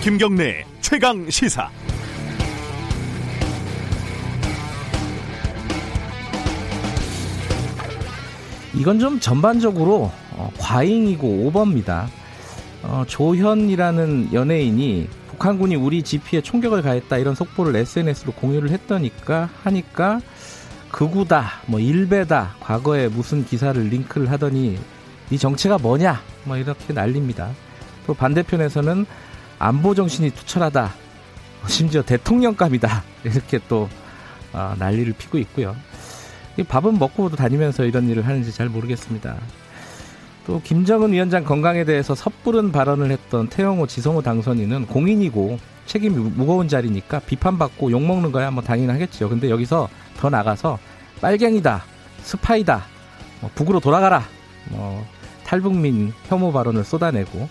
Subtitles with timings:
[0.00, 1.68] 김경래 최강 시사.
[8.74, 12.08] 이건 좀 전반적으로 어, 과잉이고 오버입니다.
[12.84, 20.20] 어, 조현이라는 연예인이 북한군이 우리 지피에 총격을 가했다 이런 속보를 SNS로 공유를 했더니까 하니까
[20.92, 24.78] 극우다, 뭐 일베다, 과거에 무슨 기사를 링크를 하더니
[25.30, 27.50] 이 정체가 뭐냐, 뭐 이렇게 난립니다.
[28.06, 29.04] 또 반대편에서는
[29.58, 30.92] 안보 정신이 투철하다,
[31.66, 33.88] 심지어 대통령감이다 이렇게 또
[34.52, 35.74] 어, 난리를 피고 있고요.
[36.68, 39.36] 밥은 먹고 다니면서 이런 일을 하는지 잘 모르겠습니다.
[40.46, 47.20] 또 김정은 위원장 건강에 대해서 섣부른 발언을 했던 태영호 지성호 당선인은 공인이고 책임이 무거운 자리니까
[47.20, 49.28] 비판받고 욕먹는 거야 뭐 당연하겠죠.
[49.28, 50.78] 근데 여기서 더 나가서
[51.20, 51.84] 빨갱이다,
[52.22, 52.82] 스파이다,
[53.40, 54.24] 뭐 북으로 돌아가라,
[54.70, 55.06] 뭐
[55.44, 57.48] 탈북민 혐오 발언을 쏟아내고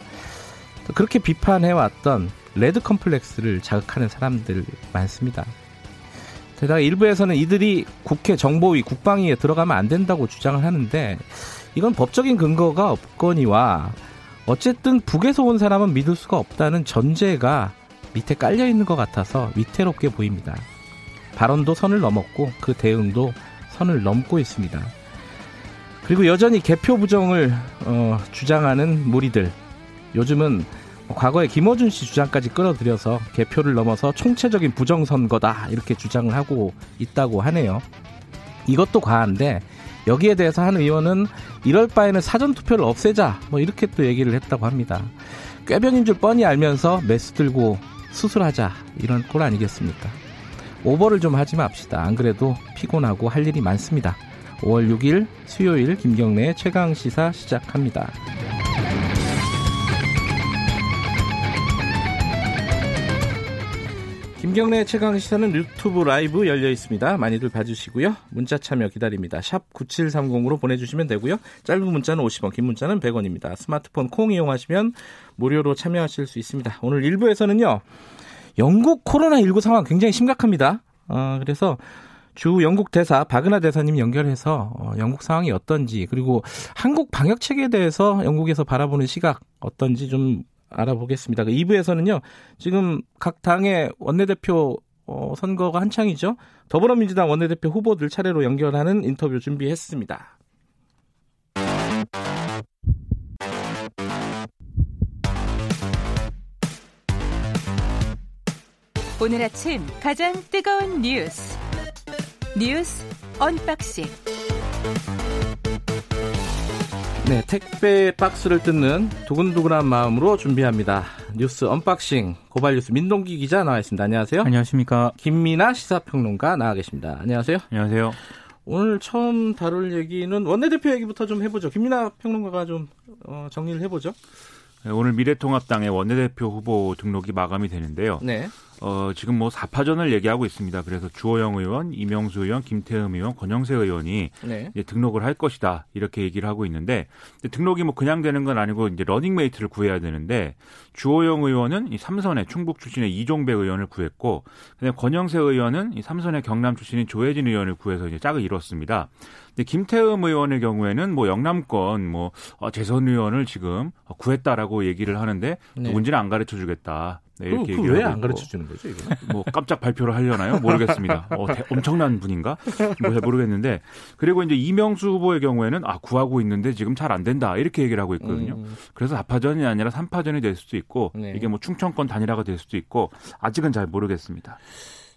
[0.93, 5.45] 그렇게 비판해왔던 레드 컴플렉스를 자극하는 사람들 많습니다.
[6.59, 11.17] 게다가 일부에서는 이들이 국회 정보위 국방위에 들어가면 안 된다고 주장을 하는데
[11.75, 13.91] 이건 법적인 근거가 없거니와
[14.47, 17.73] 어쨌든 북에서 온 사람은 믿을 수가 없다는 전제가
[18.13, 20.55] 밑에 깔려 있는 것 같아서 위태롭게 보입니다.
[21.35, 23.33] 발언도 선을 넘었고 그 대응도
[23.71, 24.81] 선을 넘고 있습니다.
[26.05, 27.53] 그리고 여전히 개표 부정을
[27.85, 29.51] 어, 주장하는 무리들
[30.17, 30.65] 요즘은
[31.15, 37.81] 과거에 김어준 씨 주장까지 끌어들여서 개표를 넘어서 총체적인 부정선거다 이렇게 주장을 하고 있다고 하네요.
[38.67, 39.61] 이것도 과한데
[40.07, 41.27] 여기에 대해서 한 의원은
[41.63, 45.01] 이럴 바에는 사전 투표를 없애자 뭐 이렇게 또 얘기를 했다고 합니다.
[45.65, 47.77] 꾀변인 줄 뻔히 알면서 매수 들고
[48.11, 50.09] 수술하자 이런 꼴 아니겠습니까?
[50.83, 52.01] 오버를 좀 하지 맙시다.
[52.01, 54.15] 안 그래도 피곤하고 할 일이 많습니다.
[54.61, 58.11] 5월 6일 수요일 김경래의 최강 시사 시작합니다.
[64.57, 67.17] 김경래 최강 시사는 유튜브 라이브 열려 있습니다.
[67.17, 68.15] 많이들 봐주시고요.
[68.31, 69.39] 문자 참여 기다립니다.
[69.39, 71.37] 샵 9730으로 보내주시면 되고요.
[71.63, 73.55] 짧은 문자는 50원, 긴 문자는 100원입니다.
[73.55, 74.93] 스마트폰 콩 이용하시면
[75.35, 76.79] 무료로 참여하실 수 있습니다.
[76.81, 77.81] 오늘 1부에서는요.
[78.57, 80.81] 영국 코로나19 상황 굉장히 심각합니다.
[81.07, 81.77] 어, 그래서
[82.33, 86.41] 주 영국 대사 박은하 대사님 연결해서 어, 영국 상황이 어떤지 그리고
[86.75, 91.43] 한국 방역 체계에 대해서 영국에서 바라보는 시각 어떤지 좀 알아보겠습니다.
[91.43, 96.35] 2부에서는요, 그 지금 각 당의 원내대표 어, 선거가 한창이죠.
[96.67, 100.37] 더불어민주당 원내대표 후보들 차례로 연결하는 인터뷰 준비했습니다.
[109.19, 111.57] 오늘 아침 가장 뜨거운 뉴스
[112.55, 113.03] 뉴스
[113.39, 114.05] unboxing
[117.29, 121.03] 네, 택배 박스를 뜯는 두근두근한 마음으로 준비합니다.
[121.35, 124.01] 뉴스 unboxing 고발 뉴스 민동기 기자 나와 있습니다.
[124.01, 124.43] 안녕하세요.
[124.43, 125.11] 안녕하십니까.
[125.17, 127.17] 김민아 시사평론가 나와 계십니다.
[127.19, 127.57] 안녕하세요.
[127.69, 128.13] 안녕하세요.
[128.63, 131.69] 오늘 처음 다룰 얘기는 원내대표 얘기부터 좀 해보죠.
[131.69, 132.87] 김민아 평론가가 좀
[133.25, 134.13] 어, 정리를 해보죠.
[134.85, 138.19] 네, 오늘 미래통합당의 원내대표 후보 등록이 마감이 되는데요.
[138.21, 138.47] 네.
[138.81, 140.83] 어, 지금 뭐 4파전을 얘기하고 있습니다.
[140.83, 144.71] 그래서 주호영 의원, 이명수 의원, 김태흠 의원, 권영세 의원이 네.
[144.73, 145.87] 이제 등록을 할 것이다.
[145.93, 147.07] 이렇게 얘기를 하고 있는데
[147.51, 150.55] 등록이 뭐 그냥 되는 건 아니고 이제 러닝메이트를 구해야 되는데
[150.93, 154.43] 주호영 의원은 이 삼선의 충북 출신의 이종배 의원을 구했고
[154.73, 159.09] 그다음에 권영세 의원은 이 삼선의 경남 출신인 조해진 의원을 구해서 이제 짝을 이뤘습니다.
[159.49, 165.81] 근데 김태흠 의원의 경우에는 뭐 영남권 뭐 어, 재선 의원을 지금 구했다라고 얘기를 하는데 네.
[165.81, 167.21] 누군지는 안 가르쳐 주겠다.
[167.39, 168.97] 네, 이렇게 그, 왜안 가르쳐 주는 거죠, 이거?
[169.31, 170.59] 뭐 깜짝 발표를 하려나요?
[170.59, 171.27] 모르겠습니다.
[171.31, 172.57] 어, 대, 엄청난 분인가?
[173.01, 173.81] 뭐 잘 모르겠는데
[174.17, 178.15] 그리고 이제 이명수 후보의 경우에는 아 구하고 있는데 지금 잘 안 된다 이렇게 얘기를 하고
[178.15, 178.55] 있거든요.
[178.55, 178.75] 음.
[178.93, 181.33] 그래서 4파전이 아니라 3파전이 될 수도 있고 네.
[181.37, 184.59] 이게 뭐 충청권 단일화가 될 수도 있고 아직은 잘 모르겠습니다.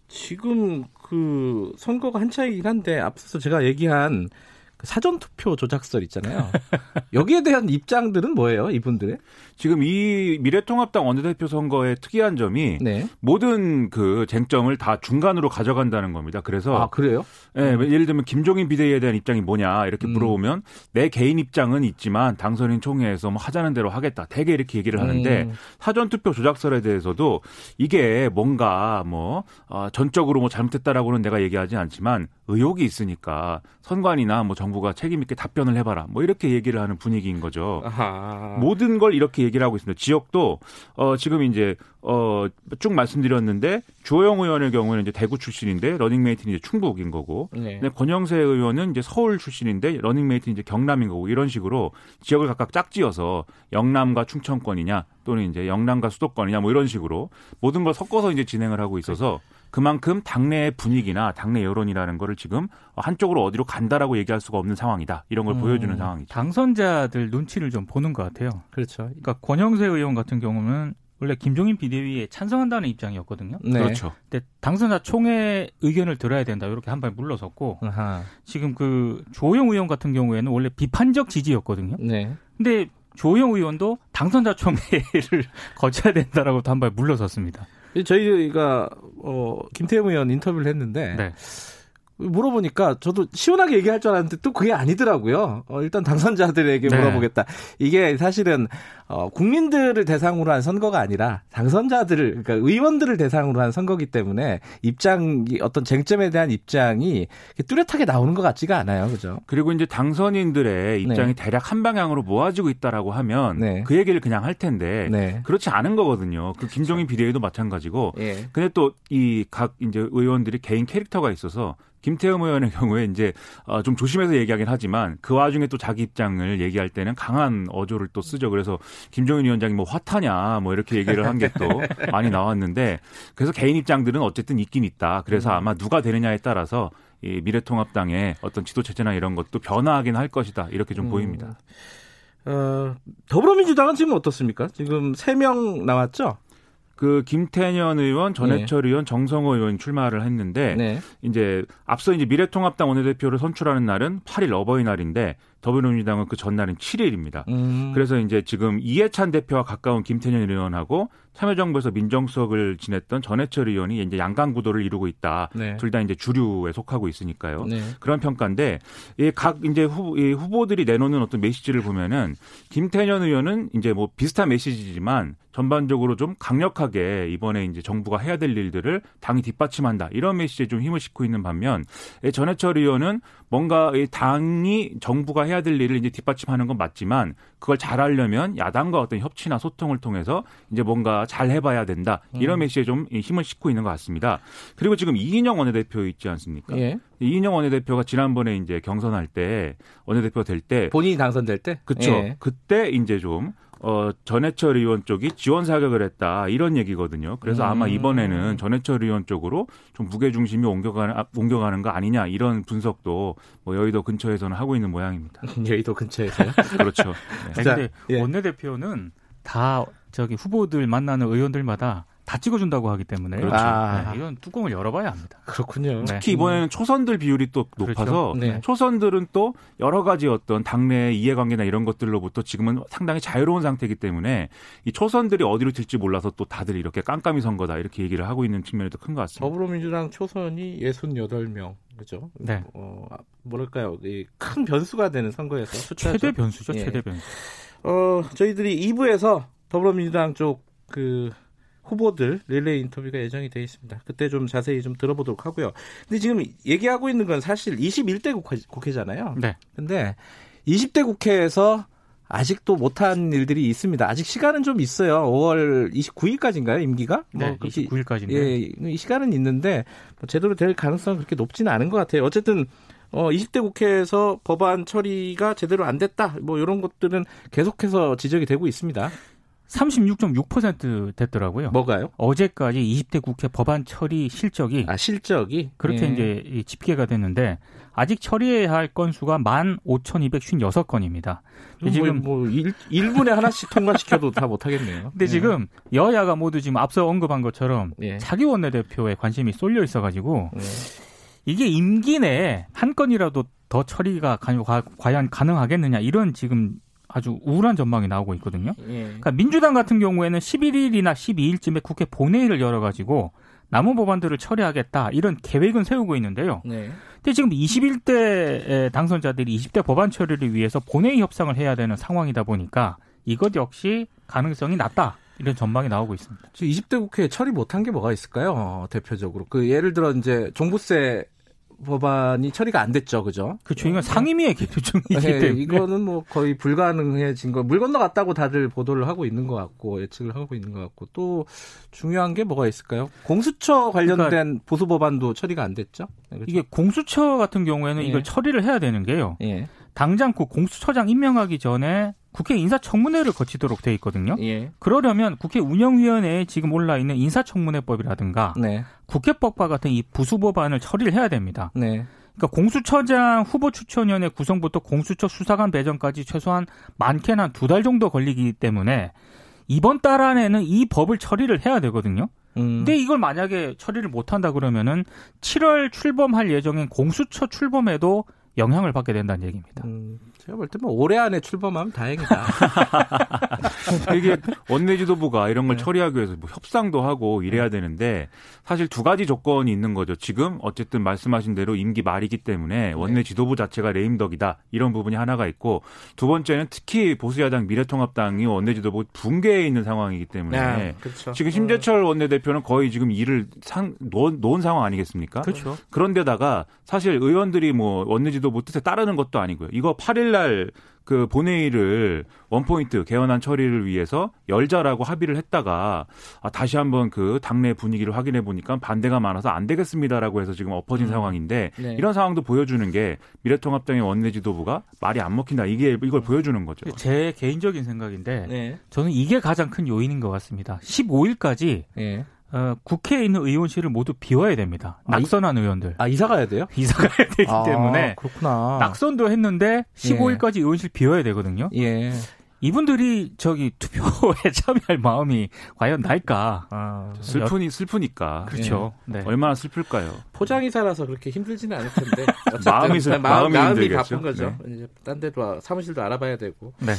[0.07, 4.37] 지금 그 선거가 한차이긴 한데 앞서서 제가 얘기한 그
[4.83, 6.49] 사전 투표 조작설 있잖아요.
[7.13, 9.19] 여기에 대한 입장들은 뭐예요, 이분들의?
[9.57, 13.07] 지금 이 미래통합당 원내대표 선거의 특이한 점이 네.
[13.21, 16.41] 모든 그 쟁점을 다 중간으로 가져간다는 겁니다.
[16.41, 17.27] 그래서 아 그래요?
[17.57, 20.13] 예, 네, 예를 들면 김종인 비대위에 대한 입장이 뭐냐 이렇게 음.
[20.13, 20.63] 물어보면
[20.93, 24.25] 내 개인 입장은 있지만 당선인 총회에서 뭐 하자는 대로 하겠다.
[24.27, 25.53] 대개 이렇게 얘기를 하는데 음.
[25.79, 27.43] 사전 투표 조작설에 대해서도
[27.77, 34.93] 이게 뭔가 뭐 어, 전적으로 뭐 잘못했다라고는 내가 얘기하지 않지만 의혹이 있으니까 선관이나 뭐 정부가
[34.93, 36.07] 책임 있게 답변을 해봐라.
[36.09, 37.83] 뭐 이렇게 얘기를 하는 분위기인 거죠.
[37.85, 38.57] 아하.
[38.61, 39.99] 모든 걸 이렇게 얘기를 하고 있습니다.
[39.99, 40.59] 지역도
[40.95, 47.11] 어 지금 이제 어 쭉 말씀드렸는데 주호영 의원의 경우는 이제 대구 출신인데 러닝메이트는 이제 충북인
[47.11, 47.79] 거고, 네.
[47.79, 51.93] 근데 권영세 의원은 이제 서울 출신인데 러닝메이트는 이제 경남인 거고 이런 식으로
[52.23, 57.29] 지역을 각각 짝지어서 영남과 충청권이냐 또는 이제 영남과 수도권이냐 뭐 이런 식으로
[57.61, 63.45] 모든 걸 섞어서 이제 진행을 하고 있어서 그만큼 당내 분위기나 당내 여론이라는 거를 지금 한쪽으로
[63.45, 65.25] 어디로 간다라고 얘기할 수가 없는 상황이다.
[65.29, 66.33] 이런 걸 음, 보여주는 상황이죠.
[66.33, 68.63] 당선자들 눈치를 좀 보는 것 같아요.
[68.71, 69.05] 그렇죠.
[69.05, 73.59] 그러니까 권영세 의원 같은 경우는 원래 김종인 비대위에 찬성한다는 입장이었거든요.
[73.63, 73.79] 네.
[73.79, 74.13] 그렇죠.
[74.31, 78.23] 근데 당선자 총회 의견을 들어야 된다 이렇게 한 발 물러섰고 아하.
[78.45, 81.97] 지금 그 조영 의원 같은 경우에는 원래 비판적 지지였거든요.
[82.01, 82.35] 네.
[82.57, 85.45] 근데 조영 의원도 당선자 총회를
[85.77, 87.67] 거쳐야 된다라고 한 발 물러섰습니다.
[88.05, 88.89] 저희가
[89.25, 91.33] 어 김태형 의원 인터뷰를 했는데 네.
[92.21, 95.65] 물어보니까 저도 시원하게 얘기할 줄 알았는데 또 그게 아니더라고요.
[95.69, 96.97] 어, 일단 당선자들에게 네.
[96.97, 97.45] 물어보겠다.
[97.79, 98.69] 이게 사실은
[99.09, 105.85] 어, 국민들을 대상으로 한 선거가 아니라 당선자들을 그러니까 의원들을 대상으로 한 선거기 때문에 입장이 어떤
[105.85, 107.27] 쟁점에 대한 입장이
[107.67, 109.09] 뚜렷하게 나오는 것 같지가 않아요.
[109.09, 109.41] 그죠?
[109.47, 111.43] 그리고 이제 당선인들의 입장이 네.
[111.43, 113.83] 대략 한 방향으로 모아지고 있다라고 하면 네.
[113.87, 115.41] 그 얘기를 그냥 할 텐데 네.
[115.45, 116.53] 그렇지 않은 거거든요.
[116.59, 118.15] 그 김종인 비대위도 마찬가지고.
[118.19, 118.47] 예.
[118.53, 123.33] 근데 또 이 각 이제 의원들이 개인 캐릭터가 있어서 김태흠 의원의 경우에 이제
[123.65, 128.23] 어, 좀 조심해서 얘기하긴 하지만 그 와중에 또 자기 입장을 얘기할 때는 강한 어조를 또
[128.23, 128.51] 쓰죠.
[128.51, 128.79] 그래서
[129.11, 131.69] 김종인 위원장이 뭐 화타냐 뭐 이렇게 얘기를 한 게 또
[132.13, 133.01] 많이 나왔는데
[133.35, 135.23] 그래서 개인 입장들은 어쨌든 있긴 있다.
[135.27, 135.55] 그래서 음.
[135.57, 136.91] 아마 누가 되느냐에 따라서
[137.23, 140.69] 이 미래통합당의 어떤 지도 체제나 이런 것도 변화하긴 할 것이다.
[140.71, 141.11] 이렇게 좀 음.
[141.11, 141.59] 보입니다.
[142.47, 142.95] 어,
[143.29, 144.69] 더불어민주당은 지금 어떻습니까?
[144.69, 146.39] 지금 3명 나왔죠?
[147.01, 148.89] 그 김태년 의원, 전해철 네.
[148.89, 150.99] 의원, 정성호 의원 출마를 했는데 네.
[151.23, 157.47] 이제 앞서 이제 미래통합당 원내대표를 선출하는 날은 8일 어버이날인데 더불어민주당은 그 전날은 7일입니다.
[157.49, 157.93] 음.
[157.95, 164.53] 그래서 이제 지금 이해찬 대표와 가까운 김태년 의원하고 참여정부에서 민정수석을 지냈던 전해철 의원이 이제 양강
[164.53, 165.49] 구도를 이루고 있다.
[165.55, 165.77] 네.
[165.77, 167.65] 둘다 이제 주류에 속하고 있으니까요.
[167.65, 167.81] 네.
[168.01, 168.79] 그런 평가인데
[169.17, 172.35] 이각 이제 후, 이 후보들이 내놓는 어떤 메시지를 보면은
[172.71, 179.03] 김태년 의원은 이제 뭐 비슷한 메시지지만 전반적으로 좀 강력하게 이번에 이제 정부가 해야 될 일들을
[179.21, 181.85] 당이 뒷받침한다 이런 메시지에 좀 힘을 싣고 있는 반면
[182.33, 189.01] 전해철 의원은 뭔가 당이 정부가 해야 될 일을 이제 뒷받침하는 건 맞지만 그걸 잘하려면 야당과
[189.01, 192.61] 어떤 협치나 소통을 통해서 이제 뭔가 잘 해봐야 된다 이런 음.
[192.61, 194.39] 메시지에 좀 힘을 싣고 있는 것 같습니다.
[194.77, 196.77] 그리고 지금 이인영 원내대표 있지 않습니까?
[196.79, 196.99] 예.
[197.21, 199.77] 이인영 원내대표가 지난번에 이제 경선할 때
[200.07, 202.11] 원내대표 될 때 본인이 당선될 때 그렇죠.
[202.13, 202.37] 예.
[202.39, 207.39] 그때 이제 좀 어, 전해철 의원 쪽이 지원 사격을 했다 이런 얘기거든요.
[207.41, 207.71] 그래서 음.
[207.71, 213.37] 아마 이번에는 전해철 의원 쪽으로 좀 무게 중심이 옮겨가는 아, 옮겨가는 거 아니냐 이런 분석도
[213.65, 215.41] 뭐 여의도 근처에서는 하고 있는 모양입니다.
[215.67, 216.53] 여의도 근처에서요?
[216.77, 217.15] 그렇죠.
[217.55, 217.63] 네.
[217.63, 218.21] 근데 예.
[218.21, 219.13] 원내대표는
[219.43, 223.57] 다 저기 후보들 만나는 의원들마다 다 찍어준다고 하기 때문에 그렇죠.
[223.57, 224.13] 아.
[224.13, 225.41] 네, 이건 뚜껑을 열어봐야 합니다.
[225.47, 226.05] 그렇군요.
[226.05, 227.91] 특히 이번에는 초선들 비율이 또 그렇죠.
[227.91, 228.39] 높아서 그렇죠.
[228.39, 228.61] 네.
[228.61, 234.49] 초선들은 또 여러 가지 어떤 당내 이해관계나 이런 것들로부터 지금은 상당히 자유로운 상태이기 때문에
[234.85, 238.91] 이 초선들이 어디로 튈지 몰라서 또 다들 이렇게 깜깜이 선거다 이렇게 얘기를 하고 있는 측면이
[238.91, 239.45] 더 큰 것 같습니다.
[239.45, 242.31] 더불어민주당 초선이 68명 그죠?
[242.39, 242.63] 네.
[242.75, 243.09] 어,
[243.43, 243.97] 뭐랄까요?
[244.39, 246.19] 큰 변수가 되는 선거에서 숫자죠.
[246.19, 246.75] 최대 변수죠.
[246.77, 246.85] 예.
[246.85, 247.21] 최대 변수.
[247.83, 251.31] 어, 저희들이 2부에서 더불어민주당 쪽그
[251.83, 254.03] 후보들 릴레이 인터뷰가 예정이 되어 있습니다.
[254.05, 255.73] 그때 좀 자세히 좀 들어보도록 하고요.
[256.09, 258.33] 근데 지금 얘기하고 있는 건 사실 21대
[258.69, 259.57] 국회, 잖아요 네.
[259.75, 260.17] 근데
[260.67, 261.87] 20대 국회에서
[262.31, 264.09] 아직도 못한 일들이 있습니다.
[264.09, 265.25] 아직 시간은 좀 있어요.
[265.25, 267.25] 5월 29일까지인가요, 임기가?
[267.35, 268.33] 네, 뭐 29일까지인데.
[268.33, 268.57] 예,
[268.89, 269.85] 이 시간은 있는데
[270.21, 272.23] 뭐 제대로 될 가능성은 그렇게 높지는 않은 것 같아요.
[272.25, 272.67] 어쨌든
[273.11, 276.37] 어 20대 국회에서 법안 처리가 제대로 안 됐다.
[276.41, 279.11] 뭐 이런 것들은 계속해서 지적이 되고 있습니다.
[279.71, 281.71] 36.6% 됐더라고요.
[281.71, 282.11] 뭐가요?
[282.17, 286.09] 어제까지 20대 국회 법안 처리 실적이 아 실적이 그렇게 예.
[286.09, 287.59] 이제 집계가 됐는데
[287.93, 291.39] 아직 처리해야 할 건수가 15,256건입니다.
[291.81, 295.11] 뭐, 지금 뭐, 뭐 1, 1분에 하나씩 통과시켜도 다 못 하겠네요.
[295.13, 295.29] 근데 예.
[295.29, 298.19] 지금 여야가 모두 지금 앞서 언급한 것처럼 예.
[298.19, 300.61] 차기 원내대표에 관심이 쏠려 있어 가지고 예.
[301.45, 304.39] 이게 임기 내에 한 건이라도 더 처리가
[304.99, 306.75] 과연 가능하겠느냐 이런 지금
[307.13, 308.73] 아주 우울한 전망이 나오고 있거든요.
[308.89, 309.05] 예.
[309.05, 313.33] 그러니까 민주당 같은 경우에는 11일이나 12일쯤에 국회 본회의를 열어가지고
[313.71, 316.63] 남은 법안들을 처리하겠다 이런 계획은 세우고 있는데요.
[316.65, 316.91] 네.
[317.17, 323.55] 근데 지금 21대 당선자들이 20대 법안 처리를 위해서 본회의 협상을 해야 되는 상황이다 보니까 이것
[323.55, 325.17] 역시 가능성이 낮다.
[325.39, 326.51] 이런 전망이 나오고 있습니다.
[326.53, 328.53] 20대 국회에 처리 못한 게 뭐가 있을까요?
[328.55, 331.25] 어, 대표적으로 그 예를 들어 이제 종부세
[331.85, 333.59] 법안이 처리가 안 됐죠, 그죠?
[333.65, 333.89] 그렇죠.
[333.89, 337.63] 이건 상임위의 계류 중이기 네, 때문에 이거는 뭐 거의 불가능해진 거.
[337.63, 341.47] 물 건너갔다고 다들 보도를 하고 있는 것 같고 예측을 하고 있는 것 같고 또
[341.91, 343.11] 중요한 게 뭐가 있을까요?
[343.25, 346.07] 공수처 관련된 그러니까 보수 법안도 처리가 안 됐죠.
[346.31, 346.45] 네, 그렇죠?
[346.49, 348.07] 이게 공수처 같은 경우에는 예.
[348.07, 349.37] 이걸 처리를 해야 되는 게요.
[349.43, 349.69] 예.
[349.95, 354.37] 당장 그 공수처장 임명하기 전에 국회 인사청문회를 거치도록 돼 있거든요.
[354.41, 354.71] 예.
[354.79, 358.85] 그러려면 국회 운영위원회에 지금 올라 있는 인사청문회법이라든가 네.
[359.07, 361.71] 국회법과 같은 이 부수 법안을 처리를 해야 됩니다.
[361.75, 362.07] 네.
[362.37, 368.53] 그러니까 공수처장 후보 추천위원회 구성부터 공수처 수사관 배정까지 최소한 많게는 한 두 달 정도 걸리기
[368.55, 369.13] 때문에
[369.69, 372.29] 이번 달 안에는 이 법을 처리를 해야 되거든요.
[372.57, 372.79] 음.
[372.79, 375.05] 근데 이걸 만약에 처리를 못 한다 그러면은
[375.41, 378.25] 7월 출범할 예정인 공수처 출범에도
[378.59, 379.85] 영향을 받게 된다는 얘기입니다.
[379.85, 382.47] 음, 제가 볼 때면 올해 안에 출범하면 다행이다.
[384.17, 384.37] 이게
[384.69, 385.83] 원내지도부가 이런 걸 네.
[385.83, 387.71] 처리하기 위해서 뭐 협상도 하고 이래야 네.
[387.71, 388.29] 되는데
[388.65, 390.17] 사실 두 가지 조건이 있는 거죠.
[390.17, 392.93] 지금 어쨌든 말씀하신 대로 임기 말이기 때문에 네.
[392.93, 395.83] 원내지도부 자체가 레임덕이다 이런 부분이 하나가 있고
[396.17, 401.33] 두 번째는 특히 보수야당 미래통합당이 원내지도부 붕괴해 있는 상황이기 때문에 네, 그렇죠.
[401.33, 405.43] 지금 심재철 원내대표는 거의 지금 일을 상, 놓은, 놓은 상황 아니겠습니까?
[405.43, 405.77] 그렇죠.
[405.91, 409.69] 그런데다가 사실 의원들이 뭐 원내지도부 뭐 뜻에 따르는 것도 아니고요.
[409.73, 410.71] 이거 8일 날
[411.11, 416.07] 그 본회의를 원포인트 개헌안 처리를 위해서 열자라고 합의를 했다가
[416.41, 421.07] 아, 다시 한번 그 당내 분위기를 확인해 보니까 반대가 많아서 안 되겠습니다라고 해서 지금 엎어진
[421.07, 421.11] 음.
[421.11, 421.95] 상황인데 네.
[421.95, 426.89] 이런 상황도 보여주는 게 미래통합당의 원내 지도부가 말이 안 먹힌다 이게 이걸 보여주는 거죠.
[426.93, 428.79] 제 개인적인 생각인데 네.
[428.91, 430.79] 저는 이게 가장 큰 요인인 것 같습니다.
[430.81, 432.25] 15일까지 네.
[432.53, 435.01] 어, 국회에 있는 의원실을 모두 비워야 됩니다.
[435.07, 435.95] 아, 낙선한 이, 의원들.
[435.99, 436.67] 아, 이사 가야 돼요?
[436.77, 438.15] 이사 가야 되기 아, 때문에.
[438.17, 438.79] 그렇구나.
[438.81, 440.61] 낙선도 했는데 15일까지 예.
[440.61, 441.71] 의원실 비워야 되거든요.
[441.75, 442.13] 예.
[442.61, 446.69] 이분들이 저기 투표에 참여할 마음이 과연 날까?
[446.71, 448.47] 아, 슬프니 슬프니까.
[448.49, 448.93] 그렇죠.
[449.09, 449.13] 예.
[449.13, 449.23] 네.
[449.25, 450.15] 얼마나 슬플까요?
[450.33, 452.27] 포장이사라서 그렇게 힘들지는 않을 텐데.
[452.65, 454.57] 마음이 슬 마음이, 마음이 바쁜 거죠.
[454.65, 454.75] 네.
[454.75, 456.75] 이제 딴 데도 사무실도 알아봐야 되고.
[456.81, 456.93] 네.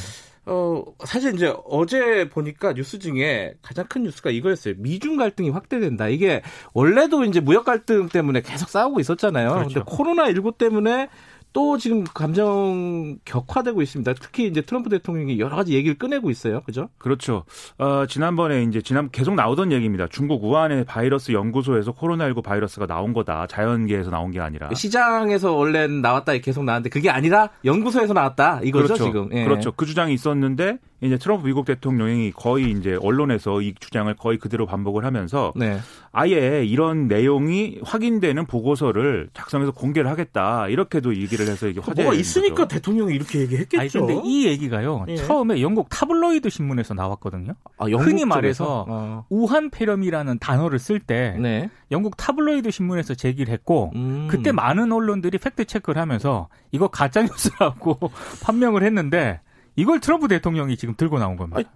[0.44, 4.74] 어, 사실 이제 어제 보니까 뉴스 중에 가장 큰 뉴스가 이거였어요.
[4.78, 6.08] 미중 갈등이 확대된다.
[6.08, 6.42] 이게
[6.72, 9.50] 원래도 이제 무역 갈등 때문에 계속 싸우고 있었잖아요.
[9.50, 9.74] 그렇죠.
[9.74, 11.08] 근데 코로나 19 때문에
[11.52, 14.14] 또 지금 감정 격화되고 있습니다.
[14.14, 16.62] 특히 이제 트럼프 대통령이 여러 가지 얘기를 꺼내고 있어요.
[16.62, 16.88] 그죠?
[16.98, 17.44] 그렇죠.
[17.78, 20.06] 어, 지난번에 이제 지난 계속 나오던 얘기입니다.
[20.08, 23.46] 중국 우한의 바이러스 연구소에서 코로나19 바이러스가 나온 거다.
[23.46, 24.72] 자연계에서 나온 게 아니라.
[24.74, 28.60] 시장에서 원래 나왔다 계속 나왔는데 그게 아니라 연구소에서 나왔다.
[28.62, 29.04] 이거죠, 그렇죠.
[29.04, 29.28] 지금.
[29.32, 29.44] 예.
[29.44, 29.72] 그렇죠.
[29.72, 35.04] 그 주장이 있었는데 이제 트럼프 미국 대통령이 거의 이제 언론에서 이 주장을 거의 그대로 반복을
[35.04, 35.78] 하면서 네.
[36.12, 42.54] 아예 이런 내용이 확인되는 보고서를 작성해서 공개를 하겠다 이렇게도 얘기를 해서 이게 화제가 뭐가 있으니까
[42.54, 42.68] 거죠.
[42.68, 43.80] 대통령이 이렇게 얘기했겠죠.
[43.80, 45.16] 아니, 근데 이 얘기가요 예.
[45.16, 47.54] 처음에 영국 타블로이드 신문에서 나왔거든요.
[47.78, 49.26] 아, 흔히 말해서 어.
[49.30, 51.70] 우한 폐렴이라는 단어를 쓸때 네.
[51.90, 54.28] 영국 타블로이드 신문에서 제기를 했고 음.
[54.30, 57.98] 그때 많은 언론들이 fact check를 하면서 이거 가짜 뉴스라고
[58.44, 59.40] 판명을 했는데.
[59.76, 61.56] 이걸 트럼프 대통령이 지금 들고 나온 겁니다.
[61.56, 61.66] 아니,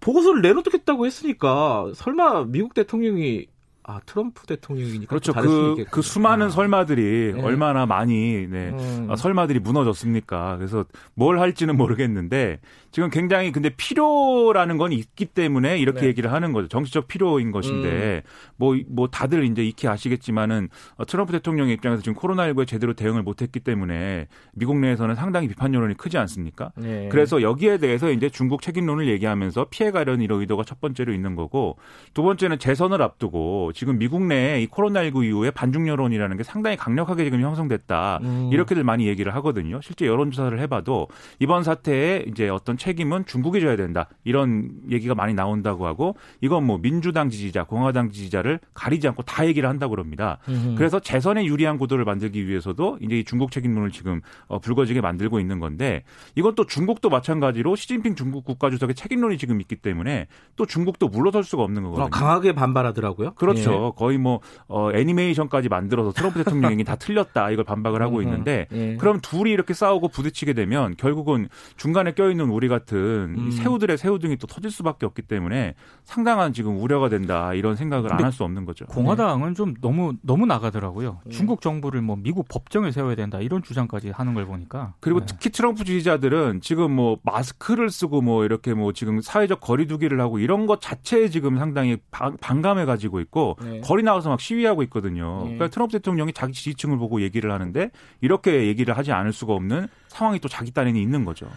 [0.00, 3.46] 보고서를 내놓겠다고 했으니까 설마 미국 대통령이
[3.84, 5.32] 아 트럼프 대통령이니까 그렇죠.
[5.32, 6.50] 그, 그 수많은 아.
[6.50, 7.42] 설마들이 네.
[7.42, 8.68] 얼마나 많이 네.
[8.70, 9.08] 음.
[9.10, 10.56] 아, 설마들이 무너졌습니까?
[10.56, 10.84] 그래서
[11.14, 12.60] 뭘 할지는 모르겠는데
[12.92, 16.06] 지금 굉장히 근데 필요라는 건 있기 때문에 이렇게 네.
[16.08, 16.68] 얘기를 하는 거죠.
[16.68, 18.22] 정치적 필요인 것인데
[18.56, 18.84] 뭐뭐 음.
[18.88, 24.28] 뭐 다들 이제 익히 아시겠지만은 어, 트럼프 대통령의 입장에서 지금 코로나19에 제대로 대응을 못했기 때문에
[24.52, 26.70] 미국 내에서는 상당히 비판 여론이 크지 않습니까?
[26.76, 27.08] 네.
[27.10, 31.78] 그래서 여기에 대해서 이제 중국 책임론을 얘기하면서 피해가려는 이런 의도가 첫 번째로 있는 거고
[32.14, 37.24] 두 번째는 재선을 앞두고 지금 미국 내에 이 코로나19 이후에 반중 여론이라는 게 상당히 강력하게
[37.24, 38.20] 지금 형성됐다.
[38.22, 38.50] 음.
[38.52, 39.80] 이렇게들 많이 얘기를 하거든요.
[39.82, 44.08] 실제 여론조사를 해봐도 이번 사태에 이제 어떤 책임은 중국이 져야 된다.
[44.24, 49.68] 이런 얘기가 많이 나온다고 하고 이건 뭐 민주당 지지자, 공화당 지지자를 가리지 않고 다 얘기를
[49.68, 50.38] 한다고 그럽니다.
[50.48, 50.74] 음.
[50.76, 55.58] 그래서 재선에 유리한 구도를 만들기 위해서도 이제 이 중국 책임론을 지금 어, 불거지게 만들고 있는
[55.58, 60.26] 건데 이건 또 중국도 마찬가지로 시진핑 중국 국가주석의 책임론이 지금 있기 때문에
[60.56, 62.06] 또 중국도 물러설 수가 없는 거거든요.
[62.06, 63.34] 어, 강하게 반발하더라고요.
[63.34, 63.61] 그렇죠.
[63.64, 63.86] 그렇죠.
[63.86, 63.98] 예.
[63.98, 68.96] 거의 뭐 어, 애니메이션까지 만들어서 트럼프 대통령이 다 틀렸다 이걸 반박을 하고 있는데 예.
[68.96, 72.98] 그럼 둘이 이렇게 싸우고 부딪히게 되면 결국은 중간에 껴있는 우리 같은
[73.38, 73.50] 음.
[73.50, 78.32] 새우들의 새우등이 또 터질 수밖에 없기 때문에 상당한 지금 우려가 된다 이런 생각을 안 할
[78.32, 78.86] 수 없는 거죠.
[78.86, 81.20] 공화당은 좀 너무 너무 나가더라고요.
[81.26, 81.30] 예.
[81.30, 85.26] 중국 정부를 뭐 미국 법정을 세워야 된다 이런 주장까지 하는 걸 보니까 그리고 네.
[85.28, 90.66] 특히 트럼프 지지자들은 지금 뭐 마스크를 쓰고 뭐 이렇게 뭐 지금 사회적 거리두기를 하고 이런
[90.66, 93.80] 것 자체에 지금 상당히 반감해 가지고 있고 네.
[93.80, 95.38] 거리 나가서 막 시위하고 있거든요.
[95.38, 95.54] 네.
[95.54, 97.90] 그러니까 트럼프 대통령이 자기 지지층을 보고 얘기를 하는데
[98.20, 101.48] 이렇게 얘기를 하지 않을 수가 없는 상황이 또 자기 딴에는 있는 거죠.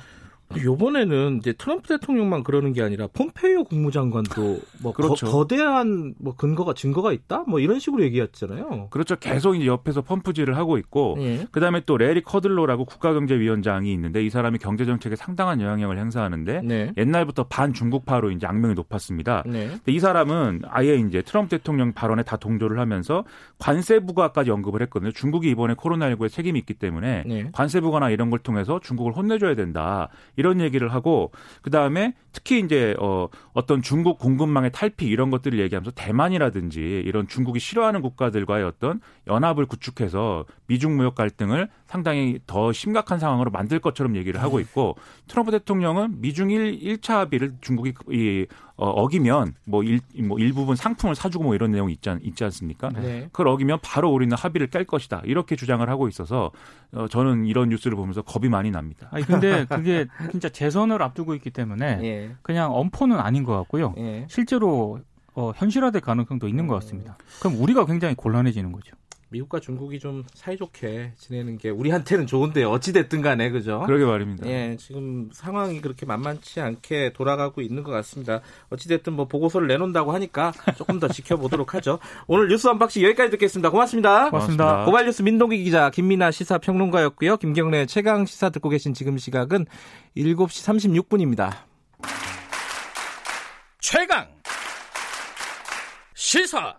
[0.57, 5.25] 요번에는 이제 트럼프 대통령만 그러는 게 아니라 폼페이오 국무장관도 뭐 그렇죠.
[5.25, 8.87] 거, 대한뭐 근거가 증거가 있다 뭐 이런 식으로 얘기했잖아요.
[8.89, 9.15] 그렇죠.
[9.17, 11.47] 계속 이제 옆에서 펌프질을 하고 있고 예.
[11.51, 16.93] 그다음에 또 레리 커들로라고 국가경제위원장이 있는데 이 사람이 경제 정책에 상당한 영향력을 행사하는데 네.
[16.97, 19.43] 옛날부터 반중국파로 이제 악명이 높았습니다.
[19.45, 19.67] 네.
[19.67, 23.25] 근데 이 사람은 아예 이제 트럼프 대통령 발언에 다 동조를 하면서
[23.57, 25.11] 관세 부과까지 언급을 했거든요.
[25.11, 27.49] 중국이 이번에 코로나19에 책임이 있기 때문에 네.
[27.51, 30.09] 관세 부과나 이런 걸 통해서 중국을 혼내줘야 된다.
[30.35, 35.91] 이런 얘기를 하고 그 다음에 특히 이제 어 어떤 중국 공급망의 탈피 이런 것들을 얘기하면서
[35.91, 43.51] 대만이라든지 이런 중국이 싫어하는 국가들과의 어떤 연합을 구축해서 미중 무역 갈등을 상당히 더 심각한 상황으로
[43.51, 44.95] 만들 것처럼 얘기를 하고 있고
[45.27, 48.45] 트럼프 대통령은 미중 1, 1차 합의를 중국이 이
[48.77, 52.89] 어, 어기면 뭐, 일, 뭐 일부분 상품을 사주고 뭐 이런 내용이 있지, 않, 있지 않습니까?
[52.89, 53.29] 네.
[53.31, 55.21] 그걸 어기면 바로 우리는 합의를 깰 것이다.
[55.23, 56.51] 이렇게 주장을 하고 있어서
[56.91, 59.07] 어, 저는 이런 뉴스를 보면서 겁이 많이 납니다.
[59.11, 62.35] 아니 근데 그게 진짜 재선을 앞두고 있기 때문에 예.
[62.41, 63.93] 그냥 엄포는 아닌 것 같고요.
[63.97, 64.25] 예.
[64.29, 64.99] 실제로
[65.35, 67.17] 어, 현실화될 가능성도 있는 것 같습니다.
[67.39, 68.95] 그럼 우리가 굉장히 곤란해지는 거죠.
[69.29, 73.83] 미국과 중국이 좀 사이좋게 지내는 게 우리한테는 좋은데 어찌 됐든 간에 그죠?
[73.85, 74.47] 그러게 말입니다.
[74.47, 78.41] 예, 지금 상황이 그렇게 만만치 않게 돌아가고 있는 것 같습니다.
[78.69, 81.99] 어찌 됐든 뭐 보고서를 내놓는다고 하니까 조금 더 지켜보도록 하죠.
[82.27, 83.69] 오늘 뉴스 unboxing 여기까지 듣겠습니다.
[83.71, 84.29] 고맙습니다.
[84.29, 84.85] 고맙습니다.
[84.85, 87.37] 고발 뉴스 민동기 기자 김민아 시사 평론가였고요.
[87.37, 89.65] 김경래 최강 시사 듣고 계신 지금 시각은
[90.15, 91.51] 7시 36분입니다.
[93.79, 94.27] 최강
[96.13, 96.75] 시사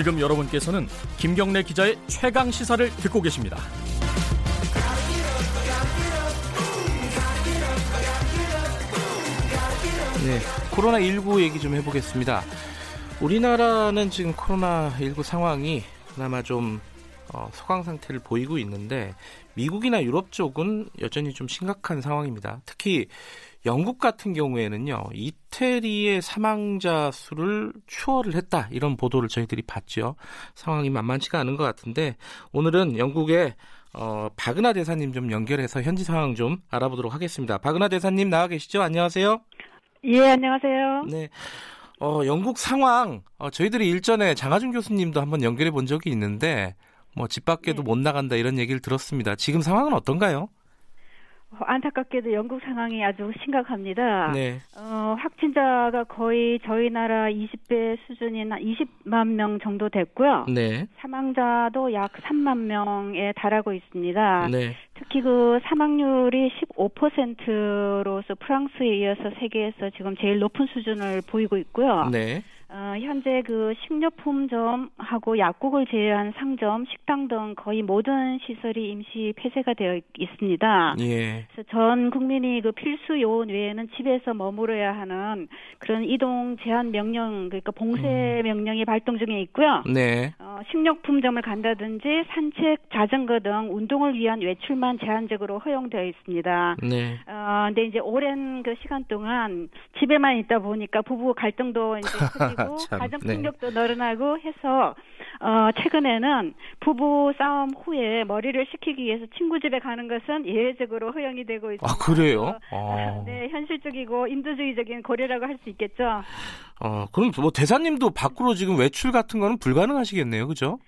[0.00, 0.88] 지금 여러분께서는
[1.18, 3.58] 김경래 기자의 최강 시사를 듣고 계십니다.
[10.24, 10.38] 네,
[10.70, 12.42] 코로나19 얘기 좀 해보겠습니다.
[13.20, 16.80] 우리나라는 지금 코로나19 상황이 그나마 좀
[17.34, 19.14] 어, 소강 상태를 보이고 있는데
[19.54, 22.60] 미국이나 유럽 쪽은 여전히 좀 심각한 상황입니다.
[22.66, 23.06] 특히
[23.66, 28.68] 영국 같은 경우에는요, 이태리의 사망자 수를 추월을 했다.
[28.70, 30.16] 이런 보도를 저희들이 봤죠.
[30.54, 32.16] 상황이 만만치가 않은 것 같은데,
[32.52, 33.54] 오늘은 영국의
[33.92, 37.58] 어, 박은하 대사님 좀 연결해서 현지 상황 좀 알아보도록 하겠습니다.
[37.58, 38.80] 박은하 대사님 나와 계시죠?
[38.82, 39.40] 안녕하세요.
[40.04, 41.02] 예, 안녕하세요.
[41.10, 41.28] 네.
[42.00, 46.76] 어, 영국 상황, 어, 저희들이 일전에 장하준 교수님도 한번 연결해 본 적이 있는데,
[47.16, 47.88] 뭐, 집 밖에도 네.
[47.88, 49.34] 못 나간다 이런 얘기를 들었습니다.
[49.36, 50.48] 지금 상황은 어떤가요?
[51.58, 54.30] 안타깝게도 영국 상황이 아주 심각합니다.
[54.32, 54.60] 네.
[54.78, 60.46] 어, 확진자가 거의 저희 나라 20배 수준인 20만 명 정도 됐고요.
[60.54, 60.86] 네.
[61.00, 64.48] 사망자도 약 3만 명에 달하고 있습니다.
[64.52, 64.76] 네.
[64.94, 72.08] 특히 그 사망률이 15%로서 프랑스에 이어서 세계에서 지금 제일 높은 수준을 보이고 있고요.
[72.10, 72.42] 네.
[72.72, 80.00] 어, 현재 그 식료품점하고 약국을 제외한 상점, 식당 등 거의 모든 시설이 임시 폐쇄가 되어
[80.16, 80.94] 있습니다.
[81.00, 81.46] 예.
[81.52, 85.48] 그래서 전 국민이 그 필수 요원 외에는 집에서 머무러야 하는
[85.80, 88.42] 그런 이동 제한 명령, 그러니까 봉쇄 음.
[88.44, 89.82] 명령이 발동 중에 있고요.
[89.92, 90.32] 네.
[90.38, 96.76] 어, 식료품점을 간다든지 산책, 자전거 등 운동을 위한 외출만 제한적으로 허용되어 있습니다.
[96.88, 97.18] 네.
[97.26, 102.08] 어, 근데 이제 오랜 그 시간 동안 집에만 있다 보니까 부부 갈등도 이제
[102.64, 103.80] 늘어나고 가정 폭력도 네.
[103.80, 104.94] 늘어나고 해서
[105.40, 111.72] 어 최근에는 부부 싸움 후에 머리를 식히기 위해서 친구 집에 가는 것은 예외적으로 허용이 되고
[111.72, 111.86] 있습니다.
[111.86, 112.58] 아 그래요?
[112.72, 113.22] 아.
[113.24, 116.22] 네 현실적이고 인도주의적인 고려라고 할 수 있겠죠.
[116.80, 120.78] 어 그럼 뭐 대사님도 밖으로 지금 외출 같은 거는 불가능하시겠네요, 그죠?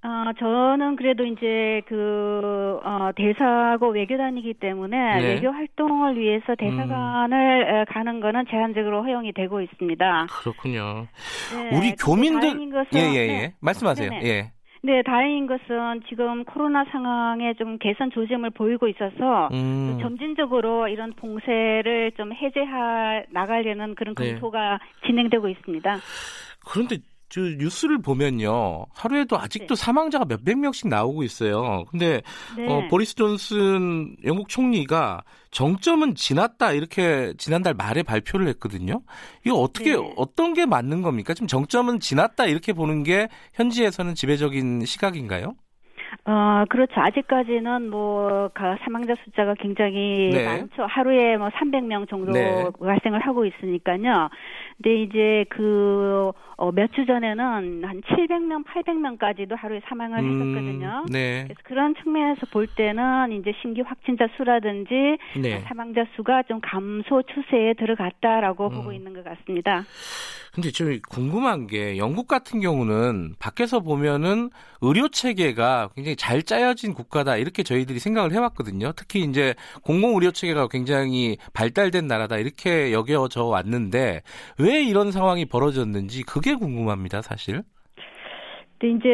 [0.00, 5.34] 아, 저는 그래도 이제 그, 어, 대사고 외교단이기 때문에 네.
[5.34, 7.84] 외교 활동을 위해서 대사관을 음.
[7.92, 10.26] 가는 거는 제한적으로 허용이 되고 있습니다.
[10.42, 11.08] 그렇군요.
[11.52, 12.48] 네, 우리 교민들.
[12.94, 13.26] 예, 예, 예.
[13.26, 13.54] 네.
[13.60, 14.10] 말씀하세요.
[14.10, 14.26] 네네.
[14.26, 14.52] 예.
[14.82, 19.98] 네, 다행인 것은 지금 코로나 상황에 좀 개선 조짐을 보이고 있어서 음.
[20.00, 24.32] 점진적으로 이런 봉쇄를 좀 해제하 나가려는 그런 네.
[24.32, 25.06] 검토가 네.
[25.08, 25.96] 진행되고 있습니다.
[26.70, 28.86] 그런데 저 뉴스를 보면요.
[28.92, 29.82] 하루에도 아직도 네.
[29.82, 31.84] 사망자가 몇백 명씩 나오고 있어요.
[31.90, 32.22] 근데
[32.56, 32.66] 네.
[32.66, 39.02] 어, 보리스 존슨 영국 총리가 정점은 지났다 이렇게 지난달 말에 발표를 했거든요.
[39.44, 40.14] 이거 어떻게 네.
[40.16, 41.34] 어떤 게 맞는 겁니까?
[41.34, 45.54] 지금 정점은 지났다 이렇게 보는 게 현지에서는 지배적인 시각인가요?
[46.30, 46.92] 어, 그렇죠.
[47.00, 48.50] 아직까지는 뭐,
[48.84, 50.44] 사망자 숫자가 굉장히 네.
[50.44, 50.84] 많죠.
[50.84, 52.70] 하루에 뭐 300명 정도 네.
[52.78, 54.28] 발생을 하고 있으니까요.
[54.76, 61.04] 근데 이제 그, 어, 몇 주 전에는 한 700명, 800명까지도 하루에 사망을 음, 했었거든요.
[61.10, 61.44] 네.
[61.44, 65.60] 그래서 그런 측면에서 볼 때는 이제 신규 확진자 수라든지 네.
[65.68, 68.74] 사망자 수가 좀 감소 추세에 들어갔다라고 음.
[68.74, 69.84] 보고 있는 것 같습니다.
[70.58, 77.36] 근데 좀 궁금한 게 영국 같은 경우는 밖에서 보면은 의료 체계가 굉장히 잘 짜여진 국가다
[77.36, 78.90] 이렇게 저희들이 생각을 해왔거든요.
[78.96, 84.22] 특히 이제 공공 의료 체계가 굉장히 발달된 나라다 이렇게 여겨져 왔는데
[84.58, 87.62] 왜 이런 상황이 벌어졌는지 그게 궁금합니다, 사실.
[88.80, 89.08] 근데 이제